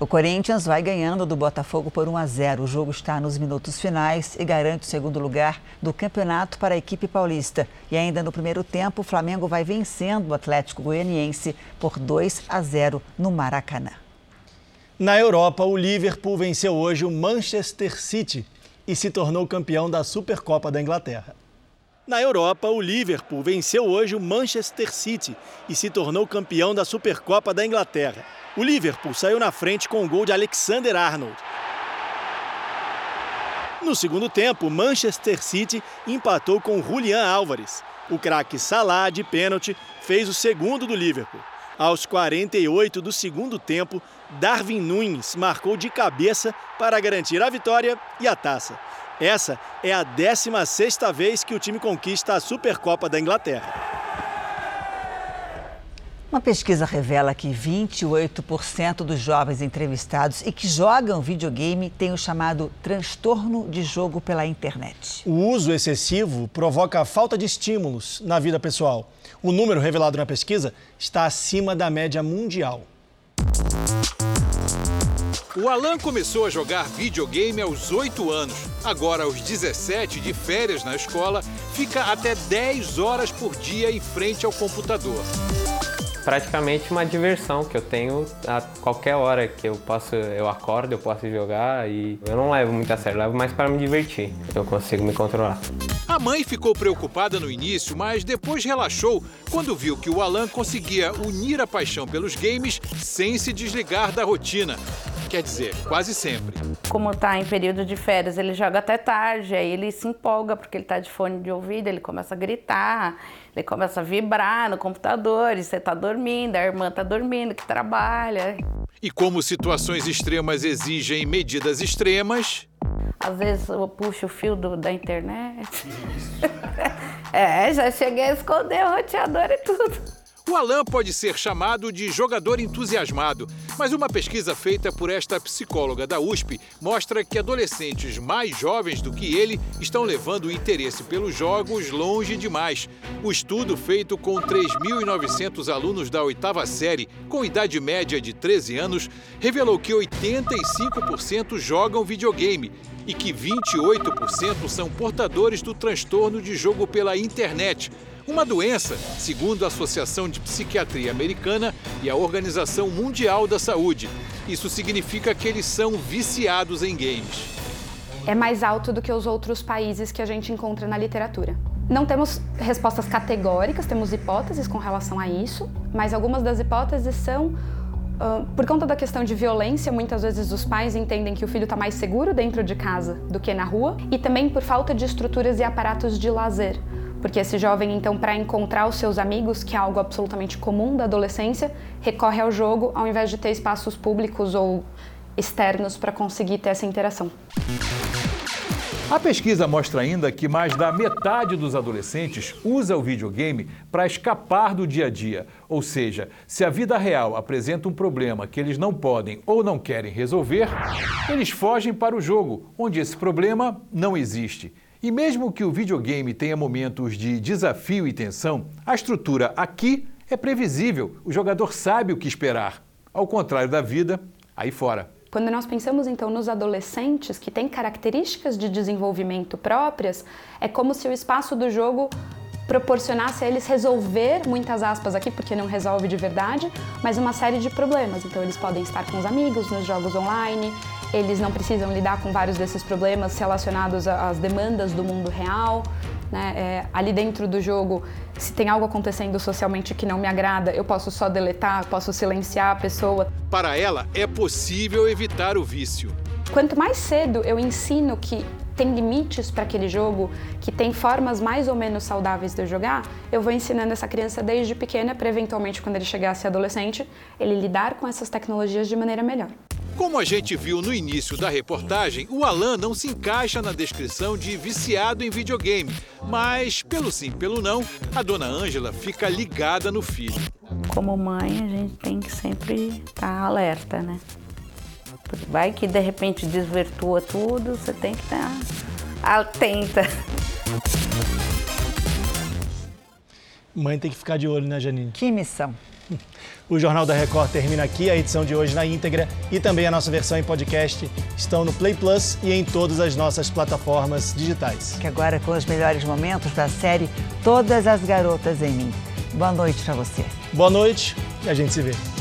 O 0.00 0.06
Corinthians 0.06 0.64
vai 0.64 0.80
ganhando 0.80 1.26
do 1.26 1.34
Botafogo 1.34 1.90
por 1.90 2.08
1 2.08 2.16
a 2.16 2.24
0. 2.24 2.62
O 2.62 2.66
jogo 2.68 2.92
está 2.92 3.20
nos 3.20 3.36
minutos 3.36 3.80
finais 3.80 4.36
e 4.38 4.44
garante 4.44 4.86
o 4.86 4.90
segundo 4.90 5.18
lugar 5.18 5.60
do 5.82 5.92
campeonato 5.92 6.56
para 6.56 6.76
a 6.76 6.78
equipe 6.78 7.08
paulista. 7.08 7.68
E 7.90 7.96
ainda 7.96 8.22
no 8.22 8.32
primeiro 8.32 8.64
tempo, 8.64 9.02
o 9.02 9.04
Flamengo 9.04 9.48
vai 9.48 9.64
vencendo 9.64 10.28
o 10.28 10.34
Atlético 10.34 10.82
Goianiense 10.82 11.54
por 11.80 11.98
2 11.98 12.44
a 12.48 12.62
0 12.62 13.02
no 13.18 13.30
Maracanã. 13.32 14.07
Na 14.98 15.16
Europa, 15.16 15.62
o 15.62 15.76
Liverpool 15.76 16.36
venceu 16.36 16.74
hoje 16.74 17.04
o 17.04 17.10
Manchester 17.10 17.96
City 18.00 18.44
e 18.84 18.96
se 18.96 19.10
tornou 19.10 19.46
campeão 19.46 19.88
da 19.88 20.02
Supercopa 20.02 20.72
da 20.72 20.80
Inglaterra. 20.80 21.36
Na 22.04 22.20
Europa, 22.20 22.68
o 22.68 22.80
Liverpool 22.80 23.40
venceu 23.40 23.84
hoje 23.84 24.16
o 24.16 24.20
Manchester 24.20 24.92
City 24.92 25.36
e 25.68 25.76
se 25.76 25.88
tornou 25.88 26.26
campeão 26.26 26.74
da 26.74 26.84
Supercopa 26.84 27.54
da 27.54 27.64
Inglaterra. 27.64 28.26
O 28.56 28.64
Liverpool 28.64 29.14
saiu 29.14 29.38
na 29.38 29.52
frente 29.52 29.88
com 29.88 30.04
o 30.04 30.08
gol 30.08 30.26
de 30.26 30.32
Alexander 30.32 30.96
Arnold. 30.96 31.36
No 33.80 33.94
segundo 33.94 34.28
tempo, 34.28 34.68
Manchester 34.68 35.40
City 35.40 35.80
empatou 36.08 36.60
com 36.60 36.82
Julian 36.82 37.24
Álvares. 37.24 37.84
O 38.10 38.18
craque 38.18 38.58
Salah, 38.58 39.10
de 39.10 39.22
pênalti, 39.22 39.76
fez 40.00 40.28
o 40.28 40.34
segundo 40.34 40.88
do 40.88 40.96
Liverpool. 40.96 41.40
Aos 41.78 42.04
48 42.04 43.00
do 43.00 43.12
segundo 43.12 43.56
tempo, 43.56 44.02
Darwin 44.30 44.80
Nunes 44.80 45.34
marcou 45.34 45.76
de 45.76 45.88
cabeça 45.88 46.54
para 46.78 47.00
garantir 47.00 47.42
a 47.42 47.48
vitória 47.48 47.98
e 48.20 48.28
a 48.28 48.36
taça. 48.36 48.78
Essa 49.20 49.58
é 49.82 49.92
a 49.92 50.04
16ª 50.04 51.12
vez 51.12 51.42
que 51.42 51.54
o 51.54 51.58
time 51.58 51.80
conquista 51.80 52.34
a 52.34 52.40
Supercopa 52.40 53.08
da 53.08 53.18
Inglaterra. 53.18 53.88
Uma 56.30 56.42
pesquisa 56.42 56.84
revela 56.84 57.34
que 57.34 57.48
28% 57.48 58.96
dos 58.96 59.18
jovens 59.18 59.62
entrevistados 59.62 60.42
e 60.42 60.52
que 60.52 60.68
jogam 60.68 61.22
videogame 61.22 61.88
têm 61.88 62.12
o 62.12 62.18
chamado 62.18 62.70
transtorno 62.82 63.66
de 63.70 63.82
jogo 63.82 64.20
pela 64.20 64.44
internet. 64.44 65.22
O 65.24 65.48
uso 65.48 65.72
excessivo 65.72 66.46
provoca 66.48 67.02
falta 67.06 67.38
de 67.38 67.46
estímulos 67.46 68.20
na 68.26 68.38
vida 68.38 68.60
pessoal. 68.60 69.10
O 69.42 69.50
número 69.50 69.80
revelado 69.80 70.18
na 70.18 70.26
pesquisa 70.26 70.74
está 70.98 71.24
acima 71.24 71.74
da 71.74 71.88
média 71.88 72.22
mundial. 72.22 72.82
O 75.56 75.68
Alan 75.68 75.98
começou 75.98 76.46
a 76.46 76.50
jogar 76.50 76.84
videogame 76.84 77.60
aos 77.60 77.90
8 77.90 78.30
anos. 78.30 78.54
Agora, 78.84 79.24
aos 79.24 79.40
17, 79.40 80.20
de 80.20 80.32
férias 80.32 80.84
na 80.84 80.94
escola, 80.94 81.42
fica 81.72 82.02
até 82.04 82.34
10 82.34 82.98
horas 82.98 83.32
por 83.32 83.56
dia 83.56 83.90
em 83.90 83.98
frente 83.98 84.46
ao 84.46 84.52
computador 84.52 85.20
praticamente 86.28 86.90
uma 86.90 87.06
diversão 87.06 87.64
que 87.64 87.74
eu 87.74 87.80
tenho 87.80 88.26
a 88.46 88.60
qualquer 88.82 89.14
hora 89.14 89.48
que 89.48 89.66
eu 89.66 89.76
posso, 89.76 90.14
eu 90.14 90.46
acordo, 90.46 90.92
eu 90.92 90.98
posso 90.98 91.26
jogar 91.30 91.88
e 91.88 92.20
eu 92.28 92.36
não 92.36 92.50
levo 92.50 92.70
muito 92.70 92.92
a 92.92 92.98
sério, 92.98 93.18
levo 93.18 93.34
mais 93.34 93.50
para 93.50 93.66
me 93.66 93.78
divertir. 93.78 94.30
Eu 94.54 94.62
consigo 94.62 95.02
me 95.02 95.14
controlar. 95.14 95.58
A 96.18 96.20
mãe 96.20 96.42
ficou 96.42 96.74
preocupada 96.74 97.38
no 97.38 97.48
início, 97.48 97.96
mas 97.96 98.24
depois 98.24 98.64
relaxou 98.64 99.22
quando 99.52 99.76
viu 99.76 99.96
que 99.96 100.10
o 100.10 100.20
Alan 100.20 100.48
conseguia 100.48 101.12
unir 101.12 101.60
a 101.60 101.66
paixão 101.66 102.08
pelos 102.08 102.34
games 102.34 102.80
sem 102.96 103.38
se 103.38 103.52
desligar 103.52 104.10
da 104.10 104.24
rotina. 104.24 104.76
Quer 105.28 105.42
dizer, 105.42 105.74
quase 105.86 106.14
sempre. 106.14 106.56
Como 106.88 107.10
está 107.10 107.38
em 107.38 107.44
período 107.44 107.84
de 107.84 107.96
férias, 107.96 108.38
ele 108.38 108.54
joga 108.54 108.78
até 108.78 108.96
tarde, 108.96 109.54
aí 109.54 109.70
ele 109.70 109.92
se 109.92 110.08
empolga 110.08 110.56
porque 110.56 110.78
ele 110.78 110.84
está 110.84 110.98
de 110.98 111.10
fone 111.10 111.42
de 111.42 111.50
ouvido, 111.50 111.86
ele 111.86 112.00
começa 112.00 112.34
a 112.34 112.38
gritar. 112.38 113.16
Ele 113.54 113.62
começa 113.62 114.00
a 114.00 114.02
vibrar 114.02 114.70
no 114.70 114.78
computador, 114.78 115.58
e 115.58 115.64
você 115.64 115.78
tá 115.78 115.92
dormindo, 115.92 116.56
a 116.56 116.62
irmã 116.62 116.90
tá 116.90 117.02
dormindo, 117.02 117.54
que 117.54 117.66
trabalha. 117.66 118.56
E 119.02 119.10
como 119.10 119.42
situações 119.42 120.06
extremas 120.06 120.64
exigem 120.64 121.26
medidas 121.26 121.82
extremas. 121.82 122.66
Às 123.20 123.36
vezes 123.36 123.68
eu 123.68 123.86
puxo 123.86 124.26
o 124.26 124.28
fio 124.28 124.56
do, 124.56 124.76
da 124.76 124.90
internet. 124.90 125.68
é, 127.34 127.74
já 127.74 127.90
cheguei 127.90 128.30
a 128.30 128.32
esconder 128.32 128.82
o 128.86 128.96
roteador 128.96 129.50
e 129.50 129.58
tudo. 129.58 130.17
O 130.50 130.56
Alan 130.56 130.82
pode 130.82 131.12
ser 131.12 131.36
chamado 131.36 131.92
de 131.92 132.10
jogador 132.10 132.58
entusiasmado, 132.58 133.46
mas 133.78 133.92
uma 133.92 134.08
pesquisa 134.08 134.54
feita 134.54 134.90
por 134.90 135.10
esta 135.10 135.38
psicóloga 135.38 136.06
da 136.06 136.18
USP 136.18 136.58
mostra 136.80 137.22
que 137.22 137.38
adolescentes 137.38 138.16
mais 138.16 138.58
jovens 138.58 139.02
do 139.02 139.12
que 139.12 139.36
ele 139.36 139.60
estão 139.78 140.04
levando 140.04 140.46
o 140.46 140.50
interesse 140.50 141.02
pelos 141.02 141.36
jogos 141.36 141.90
longe 141.90 142.34
demais. 142.34 142.88
O 143.22 143.30
estudo 143.30 143.76
feito 143.76 144.16
com 144.16 144.36
3.900 144.36 145.70
alunos 145.70 146.08
da 146.08 146.24
oitava 146.24 146.64
série, 146.64 147.10
com 147.28 147.44
idade 147.44 147.78
média 147.78 148.18
de 148.18 148.32
13 148.32 148.78
anos, 148.78 149.10
revelou 149.38 149.78
que 149.78 149.92
85% 149.92 151.58
jogam 151.58 152.02
videogame 152.02 152.72
e 153.06 153.12
que 153.12 153.34
28% 153.34 154.66
são 154.66 154.88
portadores 154.88 155.60
do 155.60 155.74
transtorno 155.74 156.40
de 156.40 156.56
jogo 156.56 156.86
pela 156.86 157.18
internet 157.18 157.90
uma 158.28 158.44
doença, 158.44 158.94
segundo 159.18 159.64
a 159.64 159.68
Associação 159.68 160.28
de 160.28 160.38
Psiquiatria 160.38 161.10
Americana 161.10 161.74
e 162.02 162.10
a 162.10 162.14
Organização 162.14 162.88
Mundial 162.88 163.46
da 163.46 163.58
Saúde. 163.58 164.08
Isso 164.46 164.68
significa 164.68 165.34
que 165.34 165.48
eles 165.48 165.64
são 165.64 165.92
viciados 165.92 166.82
em 166.82 166.94
games. 166.94 167.56
É 168.26 168.34
mais 168.34 168.62
alto 168.62 168.92
do 168.92 169.00
que 169.00 169.10
os 169.10 169.26
outros 169.26 169.62
países 169.62 170.12
que 170.12 170.20
a 170.20 170.26
gente 170.26 170.52
encontra 170.52 170.86
na 170.86 170.98
literatura. 170.98 171.56
Não 171.88 172.04
temos 172.04 172.38
respostas 172.58 173.08
categóricas, 173.08 173.86
temos 173.86 174.12
hipóteses 174.12 174.68
com 174.68 174.76
relação 174.76 175.18
a 175.18 175.26
isso, 175.26 175.70
mas 175.94 176.12
algumas 176.12 176.42
das 176.42 176.60
hipóteses 176.60 177.14
são 177.16 177.54
Uh, 178.18 178.44
por 178.56 178.66
conta 178.66 178.84
da 178.84 178.96
questão 178.96 179.22
de 179.22 179.32
violência, 179.32 179.92
muitas 179.92 180.22
vezes 180.22 180.50
os 180.50 180.64
pais 180.64 180.96
entendem 180.96 181.34
que 181.34 181.44
o 181.44 181.46
filho 181.46 181.62
está 181.62 181.76
mais 181.76 181.94
seguro 181.94 182.34
dentro 182.34 182.64
de 182.64 182.74
casa 182.74 183.14
do 183.30 183.38
que 183.38 183.54
na 183.54 183.62
rua, 183.62 183.96
e 184.10 184.18
também 184.18 184.48
por 184.48 184.60
falta 184.60 184.92
de 184.92 185.04
estruturas 185.04 185.60
e 185.60 185.62
aparatos 185.62 186.18
de 186.18 186.28
lazer. 186.28 186.80
Porque 187.20 187.40
esse 187.40 187.58
jovem, 187.58 187.96
então, 187.96 188.16
para 188.16 188.36
encontrar 188.36 188.86
os 188.86 188.96
seus 188.96 189.18
amigos, 189.18 189.64
que 189.64 189.74
é 189.74 189.78
algo 189.78 189.98
absolutamente 189.98 190.56
comum 190.56 190.96
da 190.96 191.04
adolescência, 191.04 191.72
recorre 192.00 192.40
ao 192.40 192.50
jogo 192.50 192.92
ao 192.94 193.06
invés 193.06 193.30
de 193.30 193.36
ter 193.36 193.50
espaços 193.50 193.96
públicos 193.96 194.54
ou 194.54 194.84
externos 195.36 195.96
para 195.96 196.12
conseguir 196.12 196.58
ter 196.58 196.70
essa 196.70 196.86
interação. 196.86 197.30
A 199.10 199.18
pesquisa 199.18 199.66
mostra 199.66 200.02
ainda 200.02 200.30
que 200.30 200.46
mais 200.46 200.76
da 200.76 200.92
metade 200.92 201.56
dos 201.56 201.74
adolescentes 201.74 202.54
usa 202.62 202.94
o 202.94 203.02
videogame 203.02 203.66
para 203.90 204.04
escapar 204.04 204.74
do 204.74 204.86
dia 204.86 205.06
a 205.06 205.10
dia. 205.10 205.46
Ou 205.66 205.80
seja, 205.80 206.28
se 206.46 206.62
a 206.62 206.68
vida 206.68 206.98
real 206.98 207.34
apresenta 207.34 207.88
um 207.88 207.92
problema 207.92 208.46
que 208.46 208.60
eles 208.60 208.76
não 208.76 208.92
podem 208.92 209.40
ou 209.46 209.64
não 209.64 209.78
querem 209.78 210.12
resolver, 210.12 210.68
eles 211.30 211.48
fogem 211.48 211.94
para 211.94 212.14
o 212.14 212.20
jogo, 212.20 212.70
onde 212.76 213.00
esse 213.00 213.16
problema 213.16 213.80
não 213.90 214.14
existe. 214.14 214.74
E 215.00 215.12
mesmo 215.12 215.52
que 215.52 215.62
o 215.62 215.70
videogame 215.70 216.34
tenha 216.34 216.56
momentos 216.56 217.16
de 217.16 217.38
desafio 217.38 218.08
e 218.08 218.12
tensão, 218.12 218.66
a 218.84 218.96
estrutura 218.96 219.52
aqui 219.56 220.08
é 220.28 220.36
previsível, 220.36 221.16
o 221.24 221.32
jogador 221.32 221.72
sabe 221.72 222.12
o 222.12 222.16
que 222.16 222.26
esperar. 222.26 222.82
Ao 223.14 223.24
contrário 223.24 223.70
da 223.70 223.80
vida, 223.80 224.20
aí 224.56 224.72
fora. 224.72 225.08
Quando 225.30 225.52
nós 225.52 225.66
pensamos 225.66 226.08
então 226.08 226.30
nos 226.30 226.48
adolescentes 226.48 227.38
que 227.38 227.48
têm 227.48 227.68
características 227.68 228.58
de 228.58 228.68
desenvolvimento 228.68 229.56
próprias, 229.56 230.24
é 230.60 230.66
como 230.66 230.92
se 230.92 231.06
o 231.06 231.12
espaço 231.12 231.54
do 231.54 231.70
jogo 231.70 232.10
proporcionasse 232.66 233.44
a 233.44 233.48
eles 233.48 233.66
resolver, 233.66 234.46
muitas 234.48 234.82
aspas 234.82 235.14
aqui, 235.14 235.30
porque 235.30 235.54
não 235.54 235.66
resolve 235.66 236.08
de 236.08 236.16
verdade, 236.16 236.70
mas 237.04 237.16
uma 237.16 237.32
série 237.32 237.60
de 237.60 237.70
problemas. 237.70 238.24
Então, 238.24 238.42
eles 238.42 238.56
podem 238.56 238.82
estar 238.82 239.10
com 239.10 239.18
os 239.18 239.24
amigos 239.24 239.70
nos 239.70 239.86
jogos 239.86 240.14
online, 240.14 240.70
eles 241.12 241.40
não 241.40 241.50
precisam 241.50 241.92
lidar 241.92 242.20
com 242.20 242.32
vários 242.32 242.58
desses 242.58 242.82
problemas 242.82 243.38
relacionados 243.38 244.06
às 244.06 244.38
demandas 244.38 244.92
do 244.92 245.02
mundo 245.02 245.30
real. 245.30 245.82
Né? 246.30 246.52
É, 246.56 246.86
ali 246.92 247.12
dentro 247.12 247.48
do 247.48 247.60
jogo, 247.60 248.02
se 248.38 248.52
tem 248.52 248.68
algo 248.68 248.84
acontecendo 248.84 249.40
socialmente 249.40 249.94
que 249.94 250.04
não 250.04 250.18
me 250.18 250.26
agrada, 250.26 250.70
eu 250.72 250.84
posso 250.84 251.10
só 251.10 251.28
deletar, 251.28 251.86
posso 251.86 252.12
silenciar 252.12 252.72
a 252.72 252.76
pessoa. 252.76 253.32
Para 253.50 253.78
ela, 253.78 254.06
é 254.14 254.26
possível 254.26 255.08
evitar 255.08 255.56
o 255.56 255.64
vício. 255.64 256.14
Quanto 256.52 256.78
mais 256.78 256.98
cedo 256.98 257.42
eu 257.44 257.58
ensino 257.58 258.16
que 258.16 258.44
tem 258.76 258.94
limites 258.94 259.50
para 259.50 259.64
aquele 259.64 259.88
jogo, 259.88 260.30
que 260.60 260.70
tem 260.70 260.92
formas 260.92 261.40
mais 261.40 261.66
ou 261.66 261.74
menos 261.74 262.04
saudáveis 262.04 262.54
de 262.54 262.62
eu 262.62 262.66
jogar, 262.66 263.02
eu 263.32 263.42
vou 263.42 263.52
ensinando 263.52 263.92
essa 263.92 264.06
criança 264.06 264.42
desde 264.42 264.74
pequena 264.74 265.14
para 265.14 265.28
eventualmente 265.28 265.82
quando 265.82 265.96
ele 265.96 266.04
chegar 266.04 266.30
a 266.30 266.34
ser 266.34 266.46
adolescente, 266.46 267.08
ele 267.40 267.58
lidar 267.58 267.94
com 267.94 268.06
essas 268.06 268.28
tecnologias 268.28 268.86
de 268.86 268.94
maneira 268.94 269.22
melhor. 269.22 269.48
Como 269.98 270.16
a 270.16 270.24
gente 270.24 270.56
viu 270.56 270.80
no 270.80 270.94
início 270.94 271.36
da 271.36 271.50
reportagem, 271.50 272.28
o 272.30 272.44
Alan 272.44 272.76
não 272.76 272.94
se 272.94 273.08
encaixa 273.08 273.60
na 273.60 273.72
descrição 273.72 274.38
de 274.38 274.56
viciado 274.56 275.24
em 275.24 275.28
videogame, 275.28 275.92
mas 276.22 276.84
pelo 276.84 277.10
sim, 277.10 277.32
pelo 277.32 277.60
não, 277.60 277.84
a 278.14 278.22
dona 278.22 278.46
Ângela 278.46 278.92
fica 278.92 279.28
ligada 279.28 279.90
no 279.90 280.00
filho. 280.00 280.40
Como 280.94 281.16
mãe, 281.16 281.50
a 281.50 281.68
gente 281.68 281.96
tem 281.96 282.20
que 282.20 282.30
sempre 282.30 283.02
estar 283.08 283.26
tá 283.26 283.40
alerta, 283.40 284.00
né? 284.00 284.20
Vai 285.48 285.72
que 285.72 285.88
de 285.88 285.98
repente 285.98 286.46
desvirtua 286.46 287.20
tudo, 287.20 287.72
você 287.72 287.92
tem 287.92 288.14
que 288.14 288.22
estar 288.22 288.56
atenta. 289.20 290.02
Mãe 293.74 293.98
tem 293.98 294.12
que 294.12 294.16
ficar 294.16 294.36
de 294.36 294.46
olho, 294.46 294.68
né, 294.68 294.78
Janine? 294.78 295.10
Que 295.10 295.32
missão. 295.32 295.74
O 296.70 296.78
Jornal 296.78 297.06
da 297.06 297.14
Record 297.14 297.50
termina 297.50 297.82
aqui, 297.82 298.10
a 298.10 298.16
edição 298.16 298.44
de 298.44 298.54
hoje 298.54 298.74
na 298.74 298.84
íntegra 298.84 299.26
e 299.50 299.58
também 299.58 299.86
a 299.86 299.90
nossa 299.90 300.10
versão 300.10 300.36
em 300.36 300.42
podcast 300.42 301.10
estão 301.34 301.64
no 301.64 301.72
Play 301.72 301.94
Plus 301.94 302.36
e 302.42 302.52
em 302.52 302.62
todas 302.62 303.00
as 303.00 303.16
nossas 303.16 303.48
plataformas 303.48 304.34
digitais. 304.36 304.96
Que 305.00 305.06
agora 305.06 305.40
com 305.40 305.52
os 305.52 305.64
melhores 305.64 306.04
momentos 306.04 306.52
da 306.52 306.68
série 306.68 307.08
Todas 307.42 307.86
as 307.86 308.02
Garotas 308.02 308.60
em 308.60 308.72
Mim. 308.72 308.92
Boa 309.32 309.52
noite 309.52 309.82
para 309.82 309.94
você. 309.94 310.22
Boa 310.52 310.68
noite 310.68 311.16
e 311.44 311.48
a 311.48 311.54
gente 311.54 311.72
se 311.72 311.80
vê. 311.80 312.17